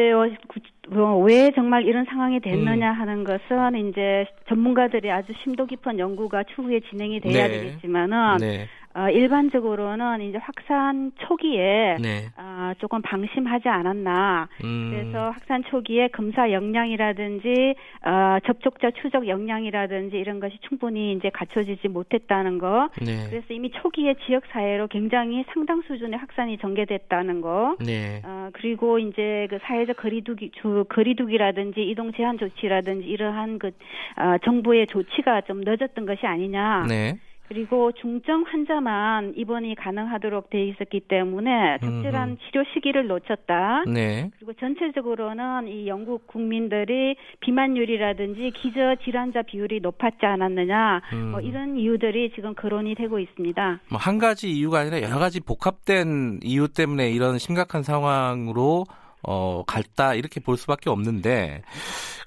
[0.89, 2.99] 뭐왜 정말 이런 상황이 됐느냐 음.
[3.01, 7.59] 하는 것은 이제 전문가들이 아주 심도 깊은 연구가 추후에 진행이 돼야 네.
[7.59, 8.67] 되겠지만은 네.
[8.95, 12.29] 어, 일반적으로는 이제 확산 초기에 네.
[12.37, 14.47] 어, 조금 방심하지 않았나.
[14.63, 14.89] 음.
[14.89, 22.57] 그래서 확산 초기에 검사 역량이라든지 어, 접촉자 추적 역량이라든지 이런 것이 충분히 이제 갖춰지지 못했다는
[22.57, 22.87] 거.
[23.05, 23.27] 네.
[23.29, 27.75] 그래서 이미 초기에 지역 사회로 굉장히 상당 수준의 확산이 전개됐다는 거.
[27.85, 28.21] 네.
[28.23, 34.87] 어, 그리고 이제 그 사회적 거리두기 주 거리두기라든지 이동 제한 조치라든지 이러한 그 어, 정부의
[34.87, 36.85] 조치가 좀 늦었던 것이 아니냐.
[36.87, 37.17] 네.
[37.47, 43.83] 그리고 중증 환자만 입원이 가능하도록 돼 있었기 때문에 적절한 음 치료 시기를 놓쳤다.
[43.85, 44.31] 네.
[44.37, 51.01] 그리고 전체적으로는 이 영국 국민들이 비만율이라든지 기저 질환자 비율이 높았지 않았느냐.
[51.13, 51.31] 음.
[51.31, 53.79] 뭐 이런 이유들이 지금 거론이 되고 있습니다.
[53.89, 58.85] 뭐 한 가지 이유가 아니라 여러 가지 복합된 이유 때문에 이런 심각한 상황으로
[59.23, 61.63] 어, 갈다 이렇게 볼 수밖에 없는데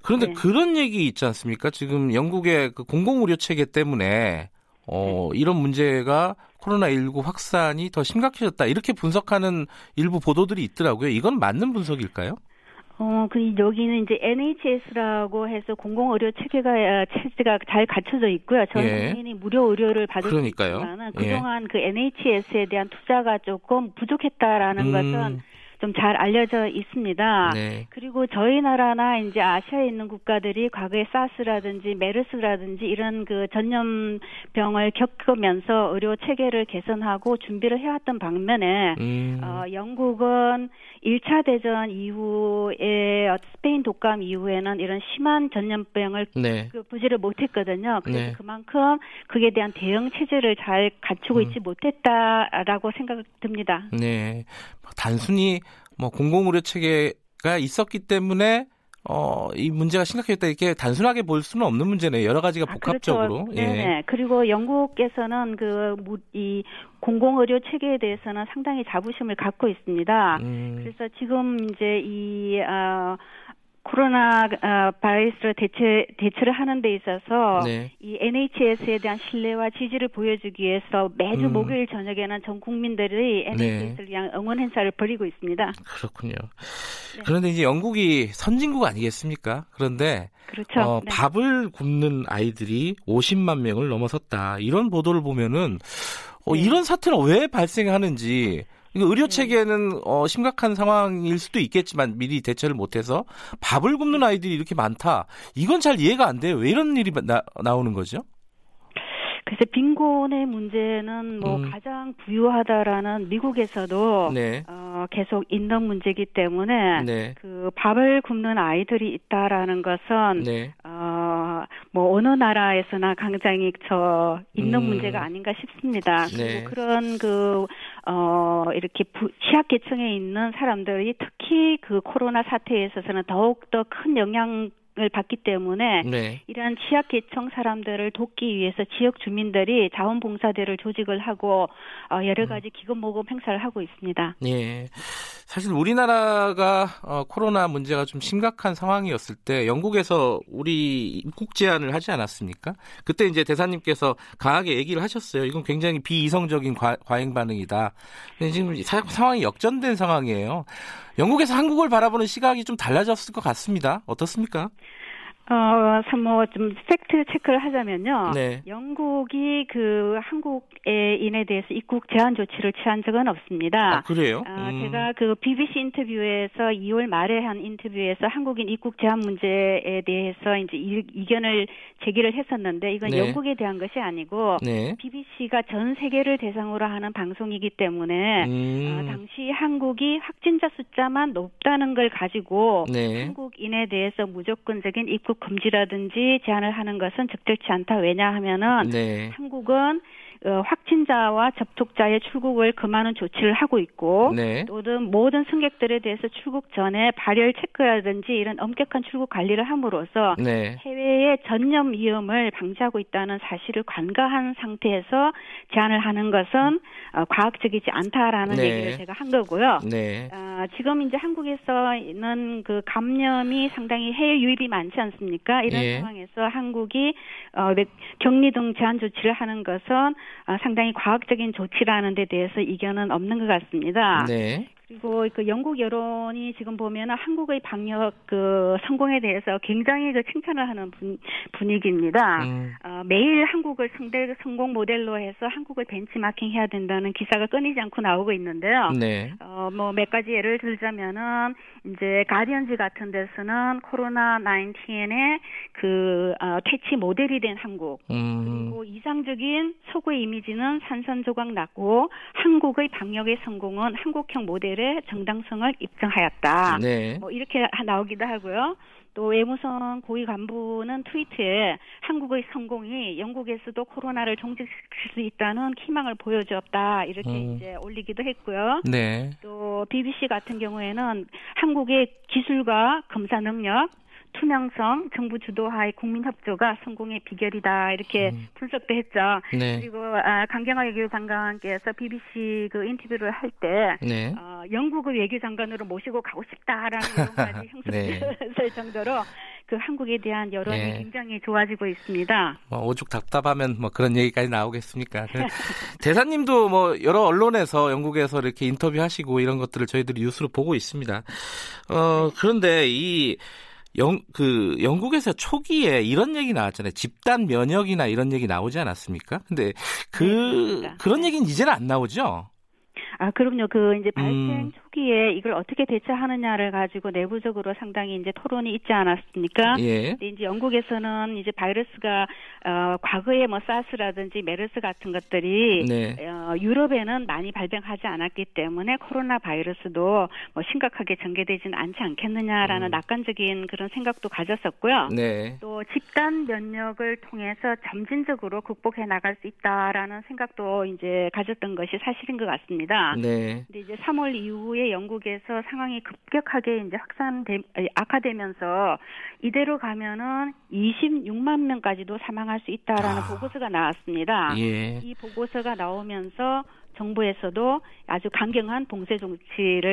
[0.02, 0.32] 그런데 네.
[0.32, 1.70] 그런 얘기 있지 않습니까?
[1.70, 4.50] 지금 영국의 그 공공의료 체계 때문에
[4.90, 8.66] 어, 이런 문제가 코로나19 확산이 더 심각해졌다.
[8.66, 11.08] 이렇게 분석하는 일부 보도들이 있더라고요.
[11.10, 12.36] 이건 맞는 분석일까요?
[13.00, 18.64] 어, 그 여기는 이제 NHS라고 해서 공공의료 체계가 아, 체제가 잘 갖춰져 있고요.
[18.72, 19.10] 전 예.
[19.10, 20.80] 국민이 무료 의료를 받을 그러니까요.
[20.80, 21.66] 수 있지만 그동안 예.
[21.70, 24.92] 그 NHS에 대한 투자가 조금 부족했다라는 음.
[24.92, 25.42] 것은
[25.80, 27.50] 좀 잘 알려져 있습니다.
[27.54, 27.86] 네.
[27.90, 36.14] 그리고 저희 나라나 이제 아시아에 있는 국가들이 과거에 사스라든지 메르스라든지 이런 그 전염병을 겪으면서 의료
[36.16, 39.40] 체계를 개선하고 준비를 해왔던 방면에 음.
[39.42, 40.68] 어, 영국은
[41.04, 46.68] 1차 대전 이후에 스페인 독감 이후에는 이런 심한 전염병을 네.
[46.70, 48.00] 그 부지를 못했거든요.
[48.04, 48.32] 그래서 네.
[48.36, 51.42] 그만큼 그에 대한 대응 체제를 잘 갖추고 음.
[51.42, 53.84] 있지 못했다라고 생각됩니다.
[53.92, 54.44] 네,
[54.96, 55.60] 단순히
[55.98, 58.66] 뭐 공공의료 체계가 있었기 때문에
[59.08, 62.28] 어, 이 문제가 심각했다 이렇게 단순하게 볼 수는 없는 문제네요.
[62.28, 63.40] 여러 가지가 복합적으로.
[63.40, 63.62] 아, 그렇죠.
[63.62, 63.66] 예.
[63.66, 64.02] 네.
[64.06, 65.96] 그리고 영국에서는 그
[66.34, 66.62] 이
[67.00, 70.38] 공공의료 체계에 대해서는 상당히 자부심을 갖고 있습니다.
[70.42, 70.80] 음.
[70.82, 73.16] 그래서 지금 이제 이 어,
[73.90, 77.90] 코로나 어, 바이러스를 대체 대처를 하는 데 있어서 네.
[78.00, 81.52] 이 NHS에 대한 신뢰와 지지를 보여주기 위해서 매주 음.
[81.52, 84.10] 목요일 저녁에는 전 국민들이 NHS를 네.
[84.10, 85.72] 위한 응원 행사를 벌이고 있습니다.
[85.96, 86.34] 그렇군요.
[87.16, 87.22] 네.
[87.24, 89.64] 그런데 이제 영국이 선진국 아니겠습니까?
[89.70, 90.80] 그런데 그렇죠.
[90.80, 91.10] 어, 네.
[91.10, 94.58] 밥을 굶는 아이들이 50만 명을 넘어섰다.
[94.58, 95.78] 이런 보도를 보면은
[96.44, 96.60] 어, 네.
[96.60, 99.28] 이런 사태는 왜 발생하는지 의료 네.
[99.28, 103.24] 체계는 어, 심각한 상황일 수도 있겠지만 미리 대처를 못해서
[103.60, 105.26] 밥을 굶는 아이들이 이렇게 많다.
[105.54, 106.56] 이건 잘 이해가 안 돼요.
[106.56, 108.24] 왜 이런 일이 나, 나오는 거죠?
[109.48, 111.70] 글쎄 빈곤의 문제는 뭐 음.
[111.70, 114.62] 가장 부유하다라는 미국에서도 네.
[114.68, 117.34] 어, 계속 있는 문제이기 때문에 네.
[117.40, 120.74] 그 밥을 굶는 아이들이 있다라는 것은 네.
[120.84, 124.84] 어, 뭐 어느 나라에서나 굉장히 저 있는 음.
[124.84, 126.26] 문제가 아닌가 싶습니다.
[126.26, 126.64] 네.
[126.64, 127.66] 그리고 그런 그
[128.06, 134.70] 어, 이렇게 부, 취약계층에 있는 사람들이 특히 그 코로나 사태에 있어서는 더욱 더 큰 영향
[134.98, 136.42] 을 받기 때문에 네.
[136.48, 141.68] 이러한 취약 계층 사람들을 돕기 위해서 지역 주민들이 자원봉사대를 조직을 하고
[142.10, 142.48] 어, 여러 음.
[142.48, 144.36] 가지 기금 모금 행사를 하고 있습니다.
[144.46, 144.86] 예.
[145.48, 152.74] 사실 우리나라가 어, 코로나 문제가 좀 심각한 상황이었을 때 영국에서 우리 입국 제한을 하지 않았습니까?
[153.02, 155.46] 그때 이제 대사님께서 강하게 얘기를 하셨어요.
[155.46, 157.94] 이건 굉장히 비이성적인 과, 과잉 반응이다.
[158.38, 160.66] 근데 지금 사, 상황이 역전된 상황이에요.
[161.18, 164.02] 영국에서 한국을 바라보는 시각이 좀 달라졌을 것 같습니다.
[164.04, 164.68] 어떻습니까?
[165.50, 168.32] 어, 뭐좀 팩트 체크를 하자면요.
[168.34, 168.62] 네.
[168.66, 173.96] 영국이 그 한국인에 대해서 입국 제한 조치를 취한 적은 없습니다.
[173.96, 174.42] 아, 그래요?
[174.46, 174.82] 어, 음.
[174.82, 181.24] 제가 그 BBC 인터뷰에서 2월 말에 한 인터뷰에서 한국인 입국 제한 문제에 대해서 이제 이,
[181.26, 181.66] 견을
[182.04, 183.18] 제기를 했었는데 이건 네.
[183.18, 184.94] 영국에 대한 것이 아니고 네.
[184.98, 188.98] BBC가 전 세계를 대상으로 하는 방송이기 때문에 음.
[189.00, 193.24] 어, 당시 한국이 확진자 숫자만 높다는 걸 가지고 네.
[193.24, 197.96] 한국인에 대해서 무조건적인 입국 금지라든지 제한을 하는 것은 적절치 않다.
[197.96, 199.30] 왜냐하면은 네.
[199.34, 200.00] 한국은 어,
[200.44, 204.64] 확진자와 접촉자의 출국을 금하는 조치를 하고 있고 네.
[204.66, 210.76] 또는 모든 승객들에 대해서 출국 전에 발열 체크라든지 이런 엄격한 출국 관리를 함으로써 네.
[210.84, 215.32] 해외의 전염 위험을 방지하고 있다는 사실을 관가한 상태에서
[215.74, 216.80] 제한을 하는 것은
[217.14, 218.70] 어, 과학적이지 않다라는 네.
[218.70, 219.80] 얘기를 제가 한 거고요.
[219.90, 220.28] 네.
[220.32, 225.62] 어, 지금 이제 한국에서는 그 감염이 상당히 해외 유입이 많지 않습니까?
[225.62, 225.98] 이런 예.
[225.98, 227.14] 상황에서 한국이
[227.54, 227.74] 어,
[228.20, 230.14] 격리 등 제한 조치를 하는 것은 어,
[230.62, 234.24] 상당히 과학적인 조치라는 데 대해서 이견은 없는 것 같습니다.
[234.26, 234.68] 네.
[234.88, 240.90] 그리고 그 영국 여론이 지금 보면 한국의 방역 그 성공에 대해서 굉장히 그 칭찬을 하는
[240.92, 241.18] 분,
[241.52, 242.44] 분위기입니다.
[242.44, 242.72] 음.
[242.82, 248.32] 어, 매일 한국을 성대 성공 모델로 해서 한국을 벤치마킹 해야 된다는 기사가 끊이지 않고 나오고
[248.32, 248.92] 있는데요.
[248.98, 249.34] 네.
[249.40, 255.40] 어, 뭐 몇 가지 예를 들자면은 이제 가디언즈 같은 데서는 코로나 19의
[255.72, 258.44] 그 어, 퇴치 모델이 된 한국 음.
[258.44, 266.78] 그리고 이상적인 서구의 이미지는 산산조각 났고 한국의 방역의 성공은 한국형 모델 의 정당성을 입증하였다.
[266.78, 267.18] 네.
[267.18, 268.76] 뭐 이렇게 나오기도 하고요.
[269.14, 277.28] 또 외무성 고위 간부는 트위터에 한국의 성공이 영국에서도 코로나를 종식시킬 수 있다는 희망을 보여주었다 이렇게
[277.28, 277.56] 음.
[277.56, 278.82] 이제 올리기도 했고요.
[278.84, 279.30] 네.
[279.42, 283.90] 또 BBC 같은 경우에는 한국의 기술과 검사 능력
[284.32, 288.48] 투명성, 정부 주도하의 국민 협조가 성공의 비결이다 이렇게 음.
[288.54, 289.18] 분석도 했죠.
[289.52, 289.80] 네.
[289.80, 294.34] 그리고 아, 강경화 외교장관께서 BBC 그 인터뷰를 할때 네.
[294.38, 298.68] 어, 영국의 외교장관으로 모시고 가고 싶다라는 내용까지 형성될 네.
[298.74, 299.22] 정도로
[299.68, 300.98] 그 한국에 대한 여론이 네.
[300.98, 302.58] 굉장히 좋아지고 있습니다.
[302.70, 305.26] 뭐 오죽 답답하면 뭐 그런 얘기까지 나오겠습니까?
[305.30, 305.38] 그
[306.00, 311.22] 대사님도 뭐 여러 언론에서 영국에서 이렇게 인터뷰하시고 이런 것들을 저희들이 뉴스로 보고 있습니다.
[311.90, 313.36] 어 그런데 이
[313.96, 316.92] 영, 그, 영국에서 초기에 이런 얘기 나왔잖아요.
[316.92, 319.40] 집단 면역이나 이런 얘기 나오지 않았습니까?
[319.46, 319.72] 근데
[320.10, 322.48] 그, 네, 그런 얘기는 이제는 안 나오죠?
[323.18, 323.66] 아, 그럼요.
[323.68, 324.72] 그 이제 발생 음.
[324.98, 329.76] 초기에 이걸 어떻게 대처하느냐를 가지고 내부적으로 상당히 이제 토론이 있지 않았습니까?
[329.78, 330.16] 예.
[330.20, 332.26] 이제 영국에서는 이제 바이러스가
[332.64, 336.16] 어 과거에 뭐 사스라든지 메르스 같은 것들이 네.
[336.26, 342.90] 어 유럽에는 많이 발병하지 않았기 때문에 코로나 바이러스도 뭐 심각하게 전개되지는 않지 않겠느냐라는 음.
[342.90, 345.08] 낙관적인 그런 생각도 가졌었고요.
[345.14, 345.56] 네.
[345.60, 352.46] 또 집단 면역을 통해서 점진적으로 극복해 나갈 수 있다라는 생각도 이제 가졌던 것이 사실인 것
[352.46, 353.14] 같습니다.
[353.16, 353.64] 네.
[353.66, 357.58] 근데 이제 3월 이후에 영국에서 상황이 급격하게 이제 확산돼
[357.94, 358.98] 악화되면서
[359.42, 363.28] 이대로 가면은 26만 명까지도 사망할 수 있다라는 아.
[363.28, 364.54] 보고서가 나왔습니다.
[364.58, 364.98] 예.
[365.02, 366.64] 이 보고서가 나오면서
[366.98, 369.16] 정부에서도 아주 강경한 봉쇄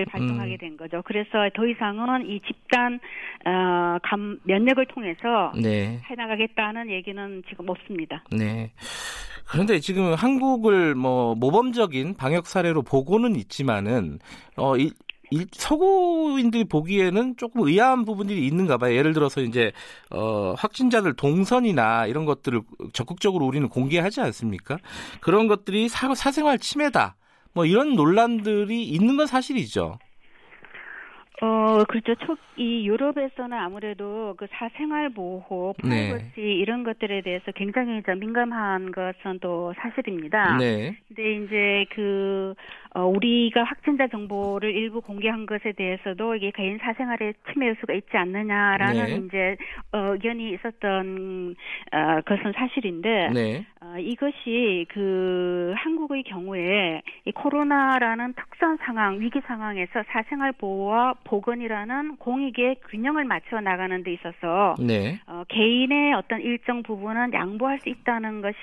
[0.06, 0.58] 발동하게 음.
[0.58, 1.02] 된 거죠.
[1.06, 3.00] 그래서 더 이상은 이 집단
[3.46, 6.02] 어, 감 면역을 통해서 네.
[6.10, 8.24] 해나가겠다는 얘기는 지금 없습니다.
[8.32, 8.72] 네.
[9.48, 14.20] 그런데 지금 한국을 뭐 모범적인 방역 사례로 보고는 있지만은
[14.58, 14.92] 어 이,
[15.32, 18.96] 일, 서구인들이 보기에는 조금 의아한 부분들이 있는가 봐요.
[18.96, 19.72] 예를 들어서 이제
[20.12, 22.62] 어, 확진자들 동선이나 이런 것들을
[22.94, 24.78] 적극적으로 우리는 공개하지 않습니까?
[25.22, 27.16] 그런 것들이 사, 사생활 침해다.
[27.54, 29.98] 뭐 이런 논란들이 있는 건 사실이죠.
[31.42, 32.16] 어, 그렇죠.
[32.26, 36.42] 초, 이 유럽에서는 아무래도 그 사생활 보호, 프라이버시 네.
[36.42, 40.58] 이런 것들에 대해서 굉장히 민감한 것은 또 사실입니다.
[40.58, 40.98] 네.
[41.08, 42.54] 근데 이제 그
[42.96, 49.06] 어, 우리가 확진자 정보를 일부 공개한 것에 대해서도 이게 개인 사생활에 침해 요소가 있지 않느냐라는
[49.06, 49.26] 네.
[49.26, 49.58] 이제
[49.92, 51.56] 어, 의견이 있었던
[51.92, 53.66] 어, 것은 사실인데 네.
[53.82, 62.78] 어, 이것이 그 한국의 경우에 이 코로나라는 특수한 상황, 위기 상황에서 사생활 보호와 보건이라는 공익의
[62.90, 65.20] 균형을 맞춰 나가는 데 있어서 네.
[65.28, 68.56] 어, 개인의 어떤 일정 부분은 양보할 수 있다는 것이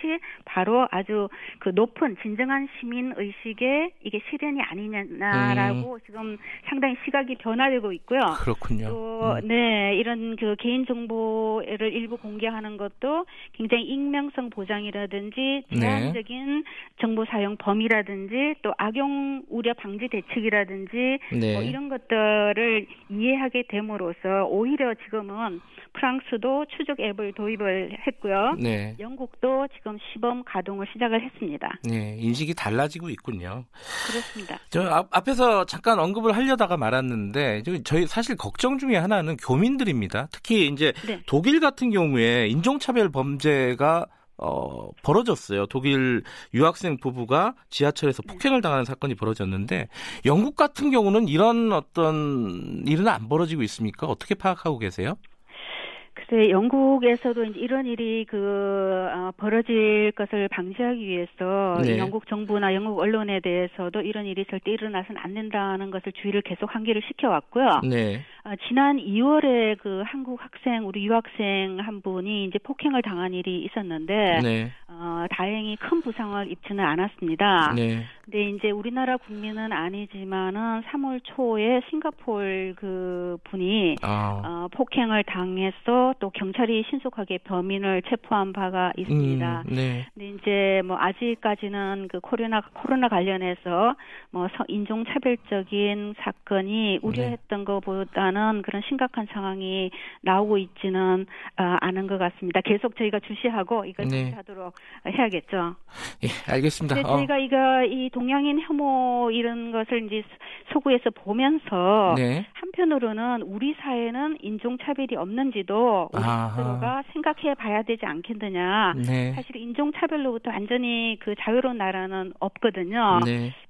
[0.47, 5.99] 바로 아주 그 높은 진정한 시민 의식의 이게 실현이 아니냐라고 음.
[6.07, 8.21] 지금 상당히 시각이 변화되고 있고요.
[8.41, 8.89] 그렇군요.
[8.89, 9.49] 또, 음.
[9.49, 15.81] 네, 이런 그 개인 정보를 일부 공개하는 것도 굉장히 익명성 보장이라든지 네.
[15.81, 16.71] 제한적인 네.
[17.01, 21.53] 정보 사용 범위라든지 또 악용 우려 방지 대책이라든지 네.
[21.55, 25.61] 뭐 이런 것들을 이해하게 됨으로써 오히려 지금은
[25.95, 28.57] 프랑스도 추적 앱을 도입을 했고요.
[28.59, 28.97] 네.
[28.99, 31.79] 영국도 지금 시범 가동을 시작을 했습니다.
[31.85, 33.65] 네, 인식이 달라지고 있군요.
[34.07, 34.59] 그렇습니다.
[34.71, 40.29] 저 앞, 앞에서 잠깐 언급을 하려다가 말았는데 저희 사실 걱정 중에 하나는 교민들입니다.
[40.33, 41.23] 특히 이제 네.
[41.27, 44.07] 독일 같은 경우에 인종차별 범죄가
[44.39, 45.67] 어, 벌어졌어요.
[45.67, 48.33] 독일 유학생 부부가 지하철에서 네.
[48.33, 49.89] 폭행을 당하는 사건이 벌어졌는데
[50.27, 54.07] 영국 같은 경우는 이런 어떤 일은 안 벌어지고 있습니까?
[54.07, 55.17] 어떻게 파악하고 계세요?
[56.29, 61.99] 글쎄 영국에서도 이제 이런 일이 그 어, 벌어질 것을 방지하기 위해서 네.
[61.99, 67.03] 영국 정부나 영국 언론에 대해서도 이런 일이 절대 일어나서는 안 된다는 것을 주의를 계속 환기를
[67.09, 67.81] 시켜왔고요.
[67.89, 68.23] 네.
[68.45, 74.41] 어, 지난 2월에 그 한국 학생 우리 유학생 한 분이 이제 폭행을 당한 일이 있었는데
[74.43, 74.73] 네.
[74.89, 77.73] 어, 다행히 큰 부상을 입지는 않았습니다.
[77.77, 78.05] 네.
[78.25, 84.43] 근데 이제 우리나라 국민은 아니지만은 3월 초에 싱가폴 그 분이 아.
[84.45, 89.63] 어, 폭행을 당해서 또 경찰이 신속하게 범인을 체포한 바가 있습니다.
[89.69, 90.07] 음, 네.
[90.15, 93.95] 근데 이제 뭐 아직까지는 그 코로나 코로나 관련해서
[94.33, 97.65] 뭐 인종 차별적인 사건이 우려했던 네.
[97.65, 99.91] 것보다 는 그런 심각한 상황이
[100.23, 101.27] 나오고 있지는
[101.59, 102.61] 어, 않은 것 같습니다.
[102.63, 104.33] 계속 저희가 주시하고 이걸 네.
[104.33, 104.75] 하도록
[105.07, 105.77] 해야겠죠.
[106.25, 107.01] 예, 알겠습니다.
[107.01, 107.17] 어.
[107.17, 110.23] 저희가 이거 이 동양인 혐오 이런 것을 이제
[110.73, 112.47] 소구에서 보면서 네.
[112.55, 118.95] 한편으로는 우리 사회는 인종 차별이 없는지도 우리 스스로가 생각해 봐야 되지 않겠느냐.
[118.97, 119.33] 네.
[119.35, 123.21] 사실 인종 차별로부터 완전히 그 자유로운 나라는 없거든요.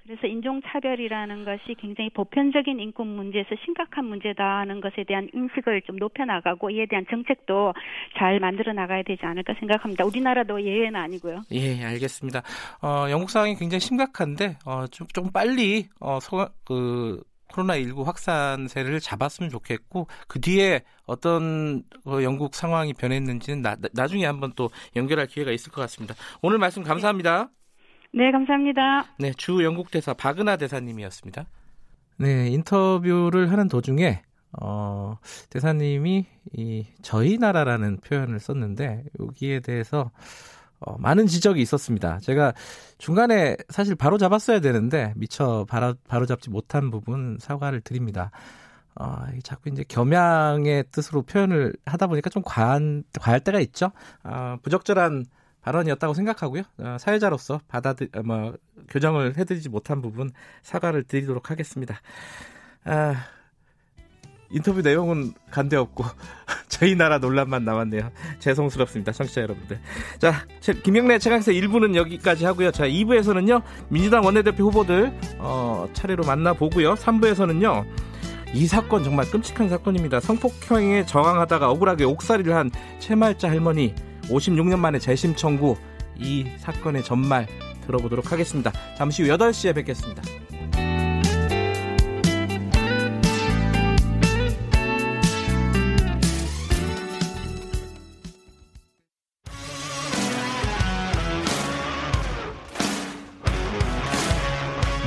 [0.04, 0.16] 네.
[0.16, 6.70] 그래서 인종차별이라는 것이 굉장히 보편적인 인권 문제에서 심각한 문제다 하는 것에 대한 인식을 좀 높여나가고
[6.70, 7.74] 이에 대한 정책도
[8.18, 10.04] 잘 만들어 나가야 되지 않을까 생각합니다.
[10.04, 11.42] 우리나라도 예외는 아니고요.
[11.52, 12.42] 예, 알겠습니다.
[12.82, 19.50] 어, 영국 상황이 굉장히 심각한데 어, 좀, 좀 빨리 어, 소, 그 코로나19 확산세를 잡았으면
[19.50, 25.70] 좋겠고 그 뒤에 어떤 어, 영국 상황이 변했는지는 나, 나중에 한번 또 연결할 기회가 있을
[25.70, 26.14] 것 같습니다.
[26.40, 27.44] 오늘 말씀 감사합니다.
[27.44, 27.61] 네,
[28.32, 29.06] 감사합니다.
[29.18, 31.46] 네, 주 영국 대사 박은하 대사님이었습니다.
[32.18, 34.22] 네, 인터뷰를 하는 도중에
[34.60, 35.16] 어,
[35.48, 40.10] 대사님이 이 저희 나라라는 표현을 썼는데 여기에 대해서
[40.80, 42.18] 어, 많은 지적이 있었습니다.
[42.18, 42.52] 제가
[42.98, 48.30] 중간에 사실 바로 잡았어야 되는데 미처 바로, 바로 잡지 못한 부분 사과를 드립니다.
[48.94, 53.90] 어, 자꾸 이제 겸양의 뜻으로 표현을 하다 보니까 좀 과한, 과할 때가 있죠.
[54.22, 55.24] 어, 부적절한
[55.62, 56.62] 발언이었다고 생각하고요.
[56.78, 58.54] 어, 사회자로서 받아들, 어, 뭐,
[58.88, 60.30] 교정을 해드리지 못한 부분
[60.62, 62.00] 사과를 드리도록 하겠습니다.
[62.84, 63.14] 아,
[64.50, 66.04] 인터뷰 내용은 간대없고
[66.68, 68.10] 저희 나라 논란만 나왔네요.
[68.38, 69.12] 죄송스럽습니다.
[69.12, 69.80] 청취자 여러분들.
[70.18, 70.44] 자,
[70.82, 72.70] 김영래 최강사 1부는 여기까지 하고요.
[72.70, 73.62] 자, 2부에서는요.
[73.88, 76.94] 민주당 원내대표 후보들 어, 차례로 만나보고요.
[76.94, 77.86] 3부에서는요.
[78.54, 80.20] 이 사건 정말 끔찍한 사건입니다.
[80.20, 83.94] 성폭행에 저항하다가 억울하게 옥살이를 한 채말자 할머니
[84.32, 85.76] 56년 만에 재심 청구
[86.18, 87.46] 이 사건의 전말
[87.86, 88.72] 들어보도록 하겠습니다.
[88.96, 90.22] 잠시 후 8시에 뵙겠습니다.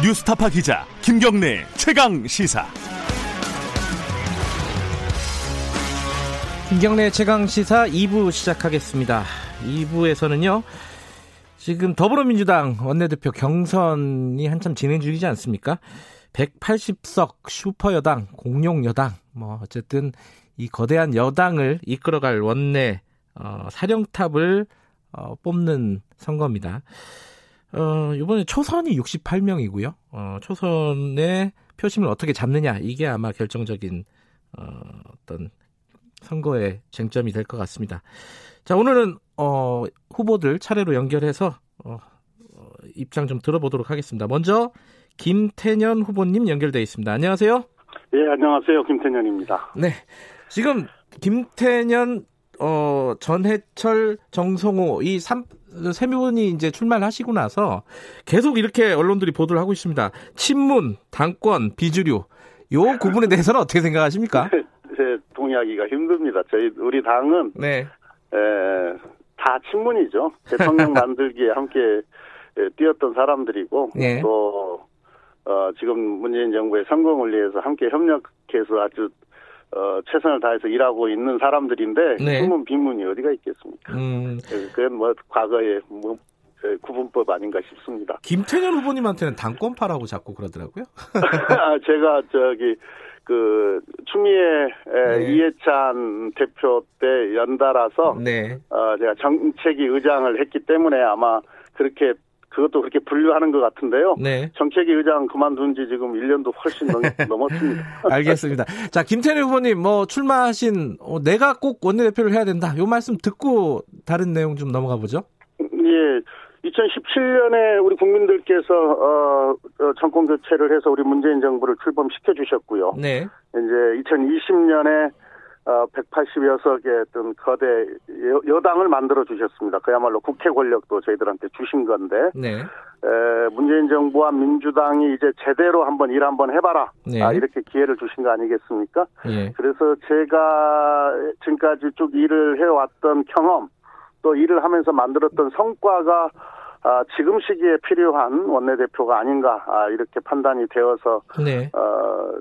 [0.04, 2.68] 뉴스타파 기자 김경래 최강 시사.
[6.70, 9.24] 김경래 최강 시사 2부 시작하겠습니다.
[9.64, 10.64] 2부에서는요.
[11.58, 15.80] 지금 더불어민주당 원내대표 경선이 한참 진행 중이지 않습니까?
[16.34, 20.12] 180석 슈퍼 여당, 공룡 여당, 뭐 어쨌든
[20.58, 23.02] 이 거대한 여당을 이끌어갈 원내
[23.36, 24.66] 어, 사령탑을
[25.12, 26.82] 어, 뽑는 선거입니다.
[27.74, 29.94] 어, 이번에 초선이 68명이고요.
[30.12, 34.04] 어, 초선의 표심을 어떻게 잡느냐 이게 아마 결정적인
[34.58, 34.64] 어,
[35.14, 35.52] 어떤
[36.26, 38.02] 선거의 쟁점이 될 것 같습니다.
[38.66, 39.84] 자, 오늘은 어,
[40.14, 41.98] 후보들 차례로 연결해서 어,
[42.56, 44.28] 어, 입장 좀 들어보도록 하겠습니다.
[44.28, 44.72] 먼저
[45.18, 47.12] 김태년 후보님 연결돼 있습니다.
[47.12, 47.64] 안녕하세요.
[48.12, 48.84] 네, 안녕하세요.
[48.84, 49.74] 김태년입니다.
[49.78, 49.92] 네.
[50.50, 50.88] 지금
[51.22, 52.26] 김태년
[52.60, 55.44] 어, 전해철, 정성호 이 삼,
[55.94, 57.84] 세 분이 이제 출마하시고 나서
[58.26, 60.12] 계속 이렇게 언론들이 보도를 하고 있습니다.
[60.36, 62.24] 친문, 당권, 비주류
[62.74, 64.50] 요 구분에 대해서는 어떻게 생각하십니까?
[64.52, 66.42] 제 동의하기가 힘듭니다.
[66.50, 67.88] 저희 우리 당은 네.
[68.34, 68.98] 에,
[69.38, 70.32] 다 친문이죠.
[70.50, 72.02] 대통령 만들기에 함께
[72.78, 74.22] 뛰었던 사람들이고 네.
[74.22, 74.82] 또
[75.46, 79.10] 어, 지금 문재인 정부의 성공을 위해서 함께 협력해서 아주
[79.76, 82.40] 어, 최선을 다해서 일하고 있는 사람들인데 네.
[82.40, 83.94] 친문 비문이 어디가 있겠습니까?
[83.94, 84.40] 음.
[84.74, 86.18] 그건 뭐 과거에 뭐
[86.82, 88.18] 구분법 아닌가 싶습니다.
[88.24, 90.86] 김태년 후보님한테는 당권파라고 자꾸 그러더라고요.
[91.86, 92.76] 제가 저기
[93.26, 95.34] 그 추미애 네.
[95.34, 98.58] 이해찬 대표 때 연달아서 네.
[98.70, 101.42] 어 제가 정책위 의장을 했기 때문에 아마
[101.74, 102.14] 그렇게
[102.56, 104.16] 그것도 그렇게 분류하는 것 같은데요.
[104.18, 104.50] 네.
[104.56, 107.84] 정책위 의장 그만둔 지 지금 1년도 훨씬 넘, 넘었습니다.
[108.10, 108.64] 알겠습니다.
[108.92, 112.74] 자, 김태리 후보님, 뭐, 출마하신, 어, 내가 꼭 원내대표를 해야 된다.
[112.78, 115.24] 요 말씀 듣고 다른 내용 좀 넘어가 보죠.
[115.60, 116.22] 예.
[116.66, 122.94] 2017년에 우리 국민들께서 어, 어, 정권 교체를 해서 우리 문재인 정부를 출범시켜 주셨고요.
[122.98, 123.28] 네.
[123.52, 125.12] 이제 2020년에
[125.68, 127.66] 어, 180여석의 어떤 거대
[128.48, 129.80] 여, 당을 만들어 주셨습니다.
[129.80, 132.60] 그야말로 국회 권력도 저희들한테 주신 건데 네.
[132.60, 137.22] 에, 문재인 정부와 민주당이 이제 제대로 한번 일 한번 해봐라 네.
[137.22, 139.08] 아, 이렇게 기회를 주신 거 아니겠습니까?
[139.26, 139.54] 네.
[139.58, 141.14] 그래서 제가
[141.44, 143.70] 지금까지 쭉 일을 해왔던 경험
[144.26, 146.30] 또 일을 하면서 만들었던 성과가
[146.82, 151.70] 아, 지금 시기에 필요한 원내대표가 아닌가 아, 이렇게 판단이 되어서 네.
[151.74, 152.32] 어,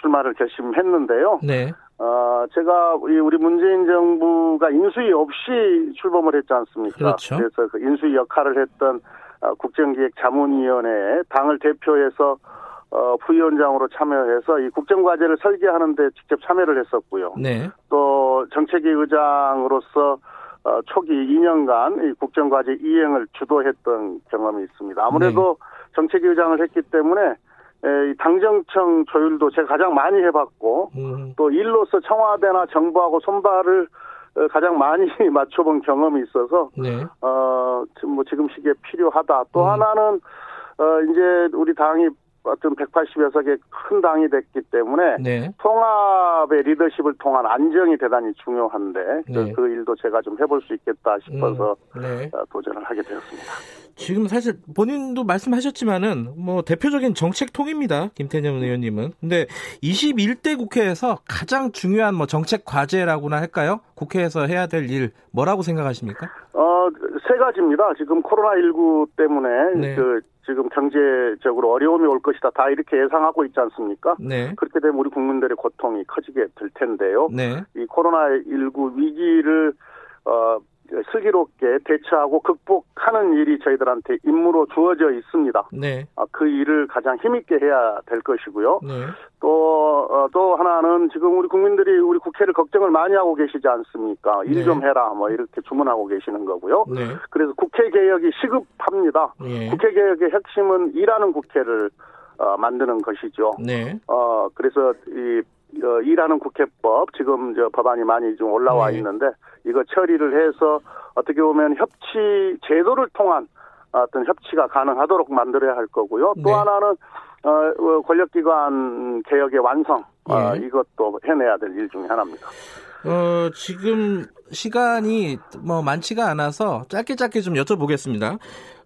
[0.00, 1.40] 출마를 결심했는데요.
[1.42, 1.72] 네.
[1.98, 6.98] 어, 제가 우리 문재인 정부가 인수위 없이 출범을 했지 않습니까?
[6.98, 7.38] 그렇죠.
[7.38, 9.00] 그래서 그 인수위 역할을 했던
[9.40, 12.36] 어, 국정기획자문위원회에 당을 대표해서
[12.90, 17.34] 어, 부위원장으로 참여해서 이 국정과제를 설계하는데 직접 참여를 했었고요.
[17.38, 17.70] 네.
[17.88, 20.18] 또 정책위 의장으로서
[20.64, 25.04] 어, 초기 2년간 이 국정과제 이행을 주도했던 경험이 있습니다.
[25.04, 25.92] 아무래도 네.
[25.94, 27.34] 정책위 의장을 했기 때문에
[27.84, 31.32] 에, 당정청 조율도 제가 가장 많이 해봤고 음.
[31.36, 33.86] 또 일로서 청와대나 정부하고 손발을
[34.36, 37.04] 어, 가장 많이 맞춰본 경험이 있어서 네.
[37.22, 39.44] 어, 뭐 지금 시기에 필요하다.
[39.52, 39.68] 또 음.
[39.70, 40.20] 하나는
[40.78, 42.08] 어, 이제 우리 당이
[42.48, 45.50] 어떤 180여 석의 큰 당이 됐기 때문에 네.
[45.58, 49.52] 통합의 리더십을 통한 안정이 대단히 중요한데 그, 네.
[49.52, 52.00] 그, 일도 제가 좀 해볼 수 있겠다 싶어서 음.
[52.00, 52.30] 네.
[52.32, 53.48] 어, 도전을 하게 되었습니다.
[53.94, 58.08] 지금 사실 본인도 말씀하셨지만은 뭐 대표적인 정책 통입니다.
[58.14, 59.10] 김태년 의원님은.
[59.20, 59.46] 근데
[59.82, 63.80] 21대 국회에서 가장 중요한 뭐 정책 과제라고나 할까요?
[63.94, 66.26] 국회에서 해야 될 일 뭐라고 생각하십니까?
[66.54, 66.88] 어,
[67.28, 67.92] 세 가지입니다.
[67.98, 69.94] 지금 코로나 19 때문에 네.
[69.94, 72.50] 그 지금 경제적으로 어려움이 올 것이다.
[72.50, 74.16] 다 이렇게 예상하고 있지 않습니까?
[74.18, 74.54] 네.
[74.56, 77.28] 그렇게 되면 우리 국민들의 고통이 커지게 될 텐데요.
[77.30, 77.62] 네.
[77.76, 79.74] 이 코로나 19 위기를
[80.24, 80.58] 어
[81.12, 85.68] 슬기롭게 대처하고 극복하는 일이 저희들한테 임무로 주어져 있습니다.
[85.72, 86.06] 네.
[86.16, 88.80] 아, 그 일을 가장 힘있게 해야 될 것이고요.
[88.82, 89.06] 네.
[89.40, 94.42] 또, 어, 또 하나는 지금 우리 국민들이 우리 국회를 걱정을 많이 하고 계시지 않습니까?
[94.44, 94.86] 일좀 네.
[94.86, 96.86] 해라, 뭐 이렇게 주문하고 계시는 거고요.
[96.88, 97.16] 네.
[97.30, 99.34] 그래서 국회 개혁이 시급합니다.
[99.40, 99.68] 네.
[99.70, 101.90] 국회 개혁의 핵심은 일하는 국회를
[102.38, 103.52] 어, 만드는 것이죠.
[103.58, 103.98] 네.
[104.06, 105.42] 어, 그래서 이
[105.82, 108.98] 어, 일하는 국회법 지금 저 법안이 많이 좀 올라와 네.
[108.98, 109.26] 있는데
[109.64, 110.80] 이거 처리를 해서
[111.14, 113.46] 어떻게 보면 협치 제도를 통한
[113.92, 116.34] 어떤 협치가 가능하도록 만들어야 할 거고요.
[116.42, 116.52] 또 네.
[116.52, 116.96] 하나는
[117.44, 120.66] 어, 어 권력기관 개혁의 완성 어, 네.
[120.66, 122.46] 이것도 해내야 될 일 중에 하나입니다.
[123.04, 128.38] 어, 지금 시간이 뭐 많지가 않아서 짧게 짧게 좀 여쭤보겠습니다.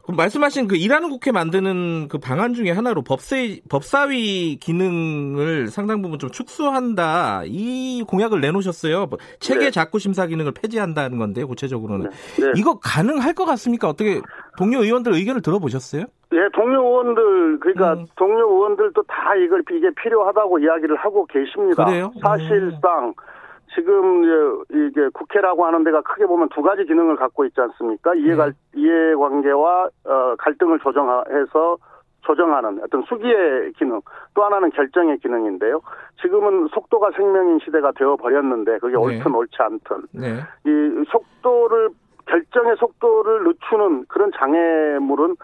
[0.08, 6.30] 말씀하신 그 일하는 국회 만드는 그 방안 중에 하나로 법세, 법사위 기능을 상당 부분 좀
[6.30, 7.42] 축소한다.
[7.46, 9.06] 이 공약을 내놓으셨어요.
[9.06, 9.70] 뭐 체계 네.
[9.70, 12.44] 작구 심사 기능을 폐지한다는 건데 구체적으로는 네.
[12.44, 12.52] 네.
[12.56, 13.88] 이거 가능할 것 같습니까?
[13.88, 14.20] 어떻게
[14.58, 16.02] 동료 의원들 의견을 들어보셨어요?
[16.32, 18.06] 예, 동료 의원들 그러니까 음.
[18.16, 21.84] 동료 의원들도 다 이걸 이게 필요하다고 이야기를 하고 계십니다.
[21.84, 22.12] 그래요?
[22.22, 23.14] 사실상 음.
[23.74, 24.24] 지금
[24.70, 28.14] 이게 국회라고 하는 데가 크게 보면 두 가지 기능을 갖고 있지 않습니까?
[28.14, 28.52] 이해가 네.
[28.74, 31.78] 이해관계와 어, 갈등을 조정해서
[32.22, 34.00] 조정하는 어떤 수기의 기능,
[34.34, 35.80] 또 하나는 결정의 기능인데요.
[36.20, 38.98] 지금은 속도가 생명인 시대가 되어 버렸는데 그게 네.
[38.98, 40.40] 옳든 옳지 않든 네.
[40.64, 41.90] 이 속도를
[42.26, 45.34] 결정의 속도를 늦추는 그런 장애물은 예,